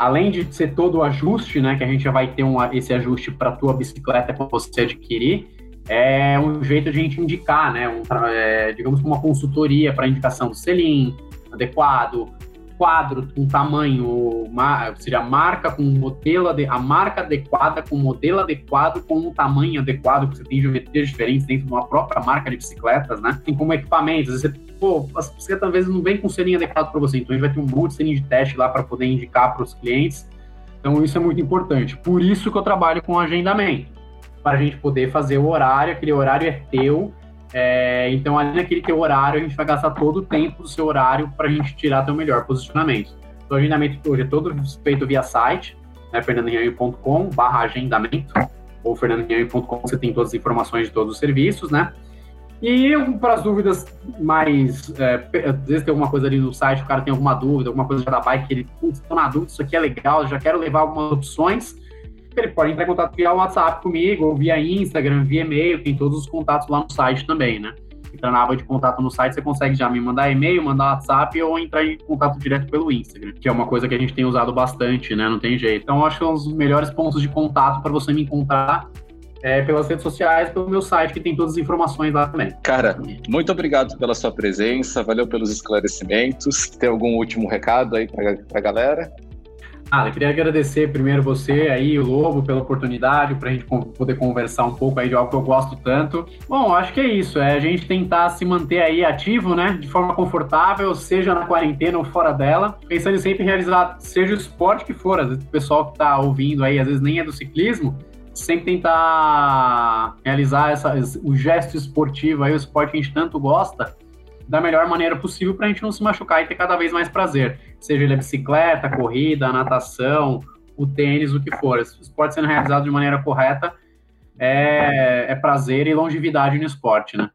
além 0.00 0.30
de 0.30 0.46
ser 0.54 0.74
todo 0.74 0.96
o 0.96 1.02
ajuste, 1.02 1.60
né, 1.60 1.76
que 1.76 1.84
a 1.84 1.86
gente 1.86 2.02
já 2.02 2.10
vai 2.10 2.28
ter 2.28 2.42
um, 2.42 2.56
esse 2.72 2.90
ajuste 2.94 3.30
para 3.30 3.50
a 3.50 3.52
tua 3.52 3.74
bicicleta 3.74 4.32
para 4.32 4.46
você 4.46 4.80
adquirir, 4.80 5.46
é 5.86 6.40
um 6.40 6.64
jeito 6.64 6.90
de 6.90 6.98
a 6.98 7.02
gente 7.02 7.20
indicar, 7.20 7.70
né, 7.70 7.86
um, 7.86 8.02
é, 8.26 8.72
digamos 8.72 9.02
uma 9.02 9.20
consultoria 9.20 9.92
para 9.92 10.08
indicação 10.08 10.48
do 10.48 10.54
selim 10.54 11.14
adequado, 11.52 12.32
quadro 12.78 13.28
com 13.34 13.46
tamanho, 13.46 14.08
uma, 14.46 14.94
seja 14.96 15.20
marca 15.20 15.70
com 15.70 15.82
modelo, 15.82 16.48
a 16.48 16.78
marca 16.78 17.20
adequada 17.20 17.82
com 17.82 17.94
modelo 17.94 18.40
adequado 18.40 19.02
com 19.02 19.18
um 19.18 19.34
tamanho 19.34 19.82
adequado, 19.82 20.30
que 20.30 20.38
você 20.38 20.44
tem 20.44 20.62
geometrias 20.62 21.10
diferentes 21.10 21.46
dentro 21.46 21.66
de 21.66 21.72
uma 21.74 21.86
própria 21.86 22.24
marca 22.24 22.48
de 22.48 22.56
bicicletas, 22.56 23.20
né? 23.20 23.38
Tem 23.44 23.54
como 23.54 23.74
equipamentos, 23.74 24.40
você, 24.40 24.50
pô, 24.80 25.08
as 25.14 25.30
bicicletas 25.30 25.68
às 25.68 25.72
vezes 25.72 25.90
não 25.90 26.02
vem 26.02 26.16
com 26.16 26.28
selinho 26.28 26.56
adequado 26.56 26.90
para 26.90 26.98
você, 26.98 27.18
então 27.18 27.36
a 27.36 27.38
gente 27.38 27.46
vai 27.46 27.54
ter 27.54 27.60
um 27.60 27.66
monte 27.66 27.90
de 27.90 27.96
selinho 27.96 28.16
de 28.16 28.26
teste 28.26 28.56
lá 28.56 28.68
para 28.68 28.82
poder 28.82 29.06
indicar 29.06 29.54
para 29.54 29.62
os 29.62 29.74
clientes. 29.74 30.28
Então 30.80 31.04
isso 31.04 31.16
é 31.18 31.20
muito 31.20 31.40
importante. 31.40 31.96
Por 31.98 32.22
isso 32.22 32.50
que 32.50 32.56
eu 32.56 32.62
trabalho 32.62 33.02
com 33.02 33.18
agendamento, 33.18 33.90
para 34.42 34.58
a 34.58 34.62
gente 34.62 34.78
poder 34.78 35.10
fazer 35.10 35.36
o 35.36 35.46
horário, 35.46 35.92
aquele 35.92 36.12
horário 36.12 36.48
é 36.48 36.52
teu, 36.70 37.12
é, 37.52 38.10
então, 38.12 38.38
ali 38.38 38.56
naquele 38.56 38.80
teu 38.80 38.98
horário, 39.00 39.40
a 39.40 39.42
gente 39.42 39.56
vai 39.56 39.66
gastar 39.66 39.90
todo 39.90 40.18
o 40.18 40.22
tempo 40.22 40.62
do 40.62 40.68
seu 40.68 40.86
horário 40.86 41.32
para 41.36 41.48
a 41.48 41.50
gente 41.50 41.74
tirar 41.76 42.04
teu 42.04 42.14
melhor 42.14 42.44
posicionamento. 42.44 43.12
Então, 43.44 43.56
o 43.56 43.60
agendamento 43.60 44.10
hoje 44.10 44.22
é 44.22 44.24
todo 44.24 44.54
feito 44.84 45.06
via 45.06 45.22
site, 45.22 45.76
né, 46.12 46.22
fernandinhanho.com 46.22 47.28
barra 47.30 47.60
agendamento, 47.60 48.32
ou 48.84 48.94
fernandinhanho.com, 48.94 49.80
você 49.80 49.98
tem 49.98 50.12
todas 50.12 50.30
as 50.30 50.34
informações 50.34 50.86
de 50.86 50.92
todos 50.92 51.14
os 51.14 51.18
serviços, 51.18 51.70
né? 51.70 51.92
E 52.62 52.94
para 53.20 53.34
as 53.34 53.42
dúvidas 53.42 53.86
mais. 54.20 54.92
É, 54.98 55.14
às 55.48 55.66
vezes 55.66 55.84
tem 55.84 55.92
alguma 55.92 56.10
coisa 56.10 56.26
ali 56.26 56.38
no 56.38 56.52
site, 56.52 56.82
o 56.82 56.86
cara 56.86 57.00
tem 57.00 57.10
alguma 57.10 57.34
dúvida, 57.34 57.70
alguma 57.70 57.86
coisa 57.86 58.04
da 58.04 58.20
bike, 58.20 58.52
ele, 58.52 58.66
putz, 58.80 59.00
estou 59.00 59.16
na 59.16 59.28
dúvida, 59.28 59.50
isso 59.50 59.62
aqui 59.62 59.76
é 59.76 59.80
legal, 59.80 60.26
já 60.26 60.38
quero 60.38 60.58
levar 60.58 60.80
algumas 60.80 61.12
opções 61.12 61.74
ele 62.36 62.48
pode 62.48 62.72
entrar 62.72 62.84
em 62.84 62.86
contato 62.86 63.14
via 63.14 63.32
WhatsApp 63.32 63.82
comigo, 63.82 64.26
ou 64.26 64.36
via 64.36 64.58
Instagram, 64.58 65.24
via 65.24 65.42
e-mail, 65.42 65.82
tem 65.82 65.96
todos 65.96 66.18
os 66.18 66.26
contatos 66.26 66.68
lá 66.68 66.80
no 66.80 66.90
site 66.90 67.26
também, 67.26 67.58
né? 67.58 67.74
Entra 68.12 68.30
na 68.30 68.42
aba 68.42 68.56
de 68.56 68.64
contato 68.64 69.00
no 69.00 69.10
site, 69.10 69.34
você 69.34 69.42
consegue 69.42 69.74
já 69.74 69.88
me 69.88 70.00
mandar 70.00 70.30
e-mail, 70.30 70.62
mandar 70.62 70.94
WhatsApp 70.94 71.40
ou 71.42 71.58
entrar 71.58 71.84
em 71.84 71.96
contato 71.98 72.38
direto 72.38 72.68
pelo 72.68 72.90
Instagram, 72.90 73.32
que 73.40 73.48
é 73.48 73.52
uma 73.52 73.66
coisa 73.66 73.86
que 73.86 73.94
a 73.94 73.98
gente 73.98 74.12
tem 74.12 74.24
usado 74.24 74.52
bastante, 74.52 75.14
né? 75.14 75.28
Não 75.28 75.38
tem 75.38 75.56
jeito. 75.56 75.82
Então, 75.82 76.04
acho 76.04 76.18
que 76.18 76.24
são 76.24 76.34
os 76.34 76.52
melhores 76.52 76.90
pontos 76.90 77.22
de 77.22 77.28
contato 77.28 77.82
para 77.82 77.92
você 77.92 78.12
me 78.12 78.22
encontrar 78.22 78.90
é, 79.42 79.62
pelas 79.62 79.88
redes 79.88 80.02
sociais, 80.02 80.50
pelo 80.50 80.68
meu 80.68 80.82
site, 80.82 81.12
que 81.12 81.20
tem 81.20 81.34
todas 81.34 81.52
as 81.52 81.58
informações 81.58 82.12
lá 82.12 82.28
também. 82.28 82.52
Cara, 82.62 82.98
muito 83.28 83.50
obrigado 83.52 83.96
pela 83.98 84.14
sua 84.14 84.32
presença, 84.32 85.02
valeu 85.02 85.26
pelos 85.26 85.50
esclarecimentos. 85.50 86.68
Tem 86.68 86.88
algum 86.88 87.16
último 87.16 87.48
recado 87.48 87.96
aí 87.96 88.06
para 88.06 88.58
a 88.58 88.60
galera? 88.60 89.12
Ah, 89.92 90.06
eu 90.06 90.12
queria 90.12 90.28
agradecer 90.28 90.92
primeiro 90.92 91.20
você 91.20 91.62
aí, 91.62 91.98
o 91.98 92.06
Lobo, 92.06 92.44
pela 92.44 92.60
oportunidade, 92.60 93.34
para 93.34 93.50
a 93.50 93.52
gente 93.52 93.64
poder 93.64 94.14
conversar 94.16 94.64
um 94.64 94.74
pouco 94.74 95.00
aí 95.00 95.08
de 95.08 95.16
algo 95.16 95.28
que 95.28 95.34
eu 95.34 95.42
gosto 95.42 95.74
tanto. 95.82 96.26
Bom, 96.48 96.72
acho 96.72 96.92
que 96.92 97.00
é 97.00 97.08
isso, 97.08 97.40
é 97.40 97.56
a 97.56 97.58
gente 97.58 97.86
tentar 97.86 98.28
se 98.28 98.44
manter 98.44 98.80
aí 98.80 99.04
ativo, 99.04 99.56
né, 99.56 99.76
de 99.80 99.88
forma 99.88 100.14
confortável, 100.14 100.94
seja 100.94 101.34
na 101.34 101.44
quarentena 101.44 101.98
ou 101.98 102.04
fora 102.04 102.30
dela, 102.30 102.78
pensando 102.86 103.16
em 103.16 103.18
sempre 103.18 103.42
realizar, 103.42 103.96
seja 103.98 104.32
o 104.32 104.36
esporte 104.36 104.84
que 104.84 104.94
for, 104.94 105.18
às 105.18 105.28
vezes 105.28 105.42
o 105.42 105.48
pessoal 105.48 105.86
que 105.86 105.92
está 105.92 106.16
ouvindo 106.20 106.62
aí, 106.62 106.78
às 106.78 106.86
vezes 106.86 107.02
nem 107.02 107.18
é 107.18 107.24
do 107.24 107.32
ciclismo, 107.32 107.98
sempre 108.40 108.64
tentar 108.64 110.16
realizar 110.24 110.70
essa, 110.70 110.94
o 111.22 111.34
gesto 111.34 111.76
esportivo 111.76 112.42
aí, 112.42 112.52
o 112.52 112.56
esporte 112.56 112.92
que 112.92 112.98
a 112.98 113.02
gente 113.02 113.14
tanto 113.14 113.38
gosta, 113.38 113.96
da 114.48 114.60
melhor 114.60 114.88
maneira 114.88 115.16
possível 115.16 115.54
para 115.54 115.66
a 115.66 115.68
gente 115.68 115.82
não 115.82 115.92
se 115.92 116.02
machucar 116.02 116.42
e 116.42 116.46
ter 116.46 116.56
cada 116.56 116.76
vez 116.76 116.92
mais 116.92 117.08
prazer. 117.08 117.58
Seja 117.78 118.02
ele 118.02 118.14
a 118.14 118.16
bicicleta, 118.16 118.88
a 118.88 118.96
corrida, 118.96 119.46
a 119.46 119.52
natação, 119.52 120.40
o 120.76 120.86
tênis, 120.86 121.32
o 121.32 121.40
que 121.40 121.54
for. 121.56 121.78
O 121.78 121.82
esporte 121.82 122.34
sendo 122.34 122.48
realizado 122.48 122.84
de 122.84 122.90
maneira 122.90 123.22
correta 123.22 123.72
é, 124.38 125.26
é 125.28 125.34
prazer 125.36 125.86
e 125.86 125.94
longevidade 125.94 126.58
no 126.58 126.64
esporte, 126.64 127.16
né? 127.16 127.30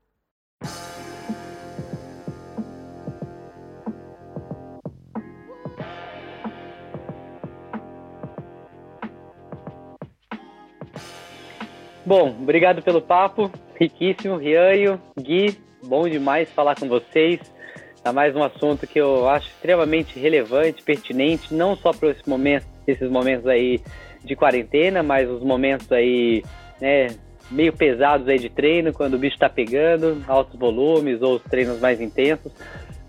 Bom, 12.06 12.30
obrigado 12.40 12.84
pelo 12.84 13.02
papo, 13.02 13.52
riquíssimo, 13.80 14.38
Rianho, 14.38 15.02
Gui, 15.20 15.58
bom 15.84 16.08
demais 16.08 16.48
falar 16.52 16.76
com 16.76 16.88
vocês. 16.88 17.40
Tá 18.04 18.14
mais 18.14 18.36
um 18.36 18.44
assunto 18.44 18.86
que 18.86 19.02
eu 19.02 19.28
acho 19.28 19.48
extremamente 19.48 20.20
relevante, 20.20 20.84
pertinente, 20.84 21.52
não 21.52 21.76
só 21.76 21.92
para 21.92 22.12
esse 22.12 22.30
momento, 22.30 22.68
esses 22.86 23.10
momentos 23.10 23.48
aí 23.48 23.82
de 24.24 24.36
quarentena, 24.36 25.02
mas 25.02 25.28
os 25.28 25.42
momentos 25.42 25.92
aí, 25.92 26.44
né, 26.80 27.08
meio 27.50 27.74
pesados 27.74 28.28
aí 28.28 28.38
de 28.38 28.50
treino, 28.50 28.94
quando 28.94 29.16
o 29.16 29.20
bicho 29.20 29.34
está 29.34 29.50
pegando, 29.50 30.24
altos 30.28 30.60
volumes 30.60 31.24
ou 31.24 31.38
os 31.38 31.42
treinos 31.42 31.80
mais 31.80 32.00
intensos. 32.00 32.52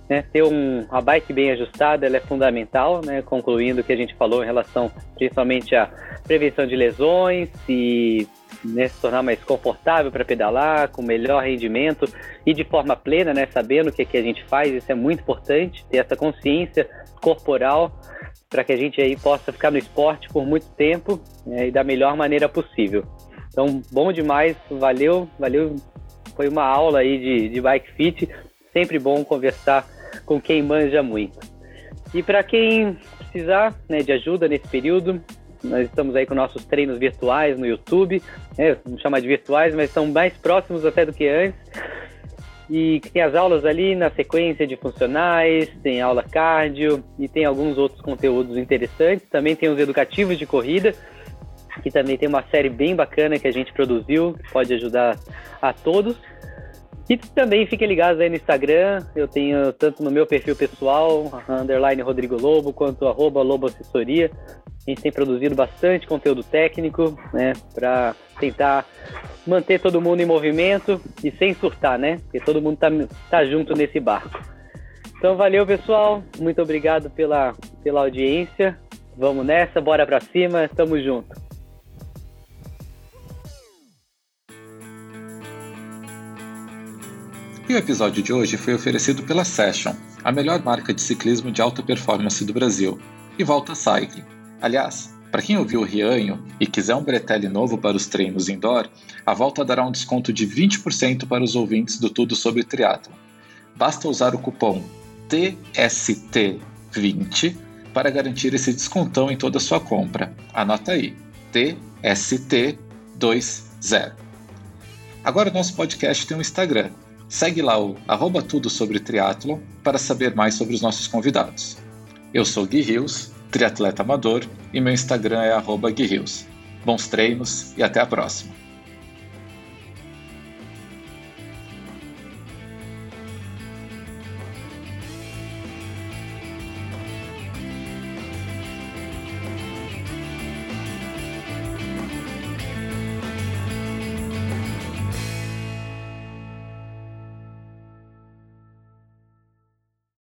Né, 0.09 0.23
ter 0.33 0.45
um, 0.45 0.87
uma 0.89 1.01
bike 1.01 1.33
bem 1.33 1.51
ajustada 1.51 2.07
é 2.07 2.21
fundamental, 2.21 3.01
né, 3.05 3.23
concluindo 3.23 3.81
o 3.81 3.85
que 3.85 3.93
a 3.93 3.97
gente 3.97 4.15
falou 4.15 4.41
em 4.41 4.47
relação 4.47 4.89
principalmente 5.17 5.75
à 5.75 5.91
prevenção 6.23 6.65
de 6.65 6.77
lesões 6.77 7.49
e 7.69 8.27
né, 8.65 8.89
se 8.89 9.01
tornar 9.01 9.23
mais 9.23 9.43
confortável 9.43 10.11
para 10.11 10.25
pedalar, 10.25 10.89
com 10.91 11.03
melhor 11.03 11.43
rendimento 11.43 12.07
e 12.45 12.55
de 12.55 12.65
forma 12.65 12.95
plena, 12.95 13.35
né, 13.35 13.49
sabendo 13.51 13.89
o 13.89 13.93
que, 13.93 14.03
é 14.03 14.05
que 14.05 14.17
a 14.17 14.23
gente 14.23 14.45
faz, 14.45 14.73
isso 14.73 14.91
é 14.91 14.95
muito 14.95 15.21
importante, 15.21 15.85
ter 15.91 15.99
essa 15.99 16.17
consciência 16.17 16.89
corporal 17.21 18.01
para 18.49 18.63
que 18.63 18.73
a 18.73 18.77
gente 18.77 19.01
aí 19.01 19.17
possa 19.17 19.53
ficar 19.53 19.71
no 19.71 19.79
esporte 19.79 20.29
por 20.29 20.47
muito 20.47 20.67
tempo 20.75 21.21
né, 21.45 21.69
e 21.69 21.71
da 21.71 21.83
melhor 21.83 22.17
maneira 22.17 22.49
possível. 22.49 23.05
Então, 23.49 23.83
bom 23.91 24.13
demais, 24.13 24.57
valeu, 24.71 25.29
valeu, 25.39 25.75
foi 26.35 26.49
uma 26.49 26.65
aula 26.65 27.01
aí 27.01 27.19
de, 27.19 27.49
de 27.49 27.61
bike 27.61 27.93
fit, 27.93 28.29
sempre 28.73 28.99
bom 28.99 29.25
conversar 29.25 29.87
com 30.25 30.41
quem 30.41 30.63
manja 30.63 31.03
muito. 31.03 31.39
E 32.15 32.23
para 32.23 32.43
quem 32.43 32.99
precisar 33.19 33.75
né, 33.89 33.99
de 33.99 34.13
ajuda 34.13 34.49
nesse 34.49 34.67
período, 34.69 35.21
nós 35.63 35.87
estamos 35.87 36.15
aí 36.15 36.25
com 36.25 36.35
nossos 36.35 36.65
treinos 36.65 36.99
virtuais 36.99 37.59
no 37.59 37.67
YouTube, 37.67 38.23
né? 38.57 38.77
vamos 38.85 39.01
chamar 39.03 39.21
de 39.21 39.27
virtuais, 39.27 39.75
mas 39.75 39.91
são 39.91 40.07
mais 40.07 40.33
próximos 40.35 40.85
até 40.85 41.05
do 41.05 41.13
que 41.13 41.29
antes. 41.29 41.59
E 42.69 43.01
tem 43.13 43.23
as 43.23 43.35
aulas 43.35 43.65
ali 43.65 43.95
na 43.95 44.11
sequência 44.11 44.67
de 44.67 44.77
funcionais, 44.77 45.71
tem 45.83 46.01
aula 46.01 46.25
cardio 46.25 47.03
e 47.19 47.29
tem 47.29 47.45
alguns 47.45 47.79
outros 47.79 48.01
conteúdos 48.01 48.57
interessantes. 48.57 49.29
Também 49.29 49.55
tem 49.55 49.69
os 49.69 49.79
educativos 49.79 50.37
de 50.37 50.47
corrida, 50.47 50.93
que 51.83 51.91
também 51.91 52.17
tem 52.17 52.29
uma 52.29 52.43
série 52.51 52.69
bem 52.69 52.97
bacana 52.97 53.39
que 53.39 53.47
a 53.47 53.53
gente 53.53 53.73
produziu, 53.73 54.35
que 54.35 54.51
pode 54.51 54.75
ajudar 54.75 55.17
a 55.63 55.73
todos. 55.73 56.17
E 57.09 57.17
também 57.17 57.67
fiquem 57.67 57.87
ligados 57.87 58.21
aí 58.21 58.29
no 58.29 58.35
Instagram, 58.35 59.05
eu 59.15 59.29
tenho 59.29 59.73
tanto 59.73 60.03
no 60.03 60.11
meu 60.11 60.27
perfil 60.27 60.57
pessoal, 60.57 61.43
underline 61.49 62.03
Rodrigo 62.03 62.37
Lobo, 62.37 62.73
quanto 62.73 63.07
arroba 63.07 63.43
Lobo 63.43 63.67
Assessoria. 63.67 64.31
A 64.87 64.91
gente 64.91 65.03
tem 65.03 65.13
produzido 65.13 65.55
bastante 65.55 66.07
conteúdo 66.07 66.43
técnico, 66.43 67.17
né, 67.33 67.53
para 67.75 68.15
tentar 68.41 68.85
manter 69.47 69.81
todo 69.81 70.01
mundo 70.01 70.21
em 70.21 70.27
movimento 70.27 71.01
e 71.23 71.31
sem 71.31 71.55
surtar, 71.55 71.99
né? 71.99 72.19
Porque 72.25 72.41
todo 72.41 72.61
mundo 72.61 72.77
tá, 72.77 72.89
tá 73.31 73.45
junto 73.45 73.75
nesse 73.75 74.01
barco. 74.01 74.41
Então 75.17 75.37
valeu, 75.37 75.65
pessoal. 75.67 76.23
Muito 76.39 76.61
obrigado 76.61 77.09
pela, 77.11 77.55
pela 77.83 78.01
audiência. 78.01 78.79
Vamos 79.17 79.47
nessa, 79.47 79.81
bora 79.81 80.07
pra 80.07 80.21
cima, 80.21 80.69
tamo 80.75 81.01
junto. 81.01 81.46
E 87.69 87.75
o 87.75 87.79
episódio 87.79 88.23
de 88.23 88.33
hoje 88.33 88.57
foi 88.57 88.75
oferecido 88.75 89.25
pela 89.25 89.45
Session, 89.45 89.93
a 90.23 90.31
melhor 90.31 90.63
marca 90.63 90.95
de 90.95 91.03
ciclismo 91.03 91.51
de 91.51 91.61
alta 91.61 91.83
performance 91.83 92.45
do 92.45 92.53
Brasil, 92.53 92.97
e 93.37 93.43
Volta 93.43 93.75
Cycling 93.75 94.23
Aliás, 94.63 95.13
para 95.33 95.43
quem 95.43 95.59
ouviu 95.59 95.81
o 95.81 95.85
Rianho 95.85 96.41
e 96.61 96.67
quiser 96.67 96.95
um 96.95 97.03
bretelle 97.03 97.49
novo 97.49 97.77
para 97.77 97.97
os 97.97 98.07
treinos 98.07 98.49
indoor, 98.49 98.89
a 99.27 99.35
Volta 99.35 99.65
dará 99.65 99.85
um 99.85 99.91
desconto 99.91 100.33
de 100.33 100.47
20% 100.47 101.27
para 101.27 101.43
os 101.43 101.57
ouvintes 101.57 101.99
do 101.99 102.09
Tudo 102.09 102.37
Sobre 102.37 102.63
Triathlon. 102.63 103.17
Basta 103.75 104.09
usar 104.09 104.33
o 104.33 104.39
cupom 104.39 104.81
TST20 105.29 107.57
para 107.93 108.11
garantir 108.11 108.55
esse 108.55 108.73
descontão 108.73 109.29
em 109.29 109.37
toda 109.37 109.59
a 109.59 109.61
sua 109.61 109.81
compra. 109.81 110.33
Anota 110.55 110.93
aí, 110.93 111.17
TST20. 111.53 114.13
Agora 115.25 115.51
o 115.51 115.53
nosso 115.53 115.75
podcast 115.75 116.25
tem 116.27 116.37
um 116.37 116.41
Instagram. 116.41 116.91
Segue 117.29 117.63
lá 117.63 117.81
o 117.81 117.97
arroba 118.07 118.43
tudo 118.43 118.71
sobre 118.71 119.01
triatlon 119.01 119.59
para 119.83 119.99
saber 119.99 120.35
mais 120.35 120.55
sobre 120.55 120.75
os 120.75 120.81
nossos 120.81 121.07
convidados. 121.07 121.77
Eu 122.33 122.45
sou 122.45 122.67
Gui 122.67 122.83
Rios 122.83 123.33
triatleta 123.51 124.03
amador, 124.03 124.45
e 124.73 124.81
meu 124.81 124.93
Instagram 124.93 125.41
é 125.41 125.53
guirrios. 125.91 126.47
Bons 126.85 127.09
treinos 127.09 127.73
e 127.77 127.83
até 127.83 128.01
a 128.01 128.07
próxima! 128.07 128.66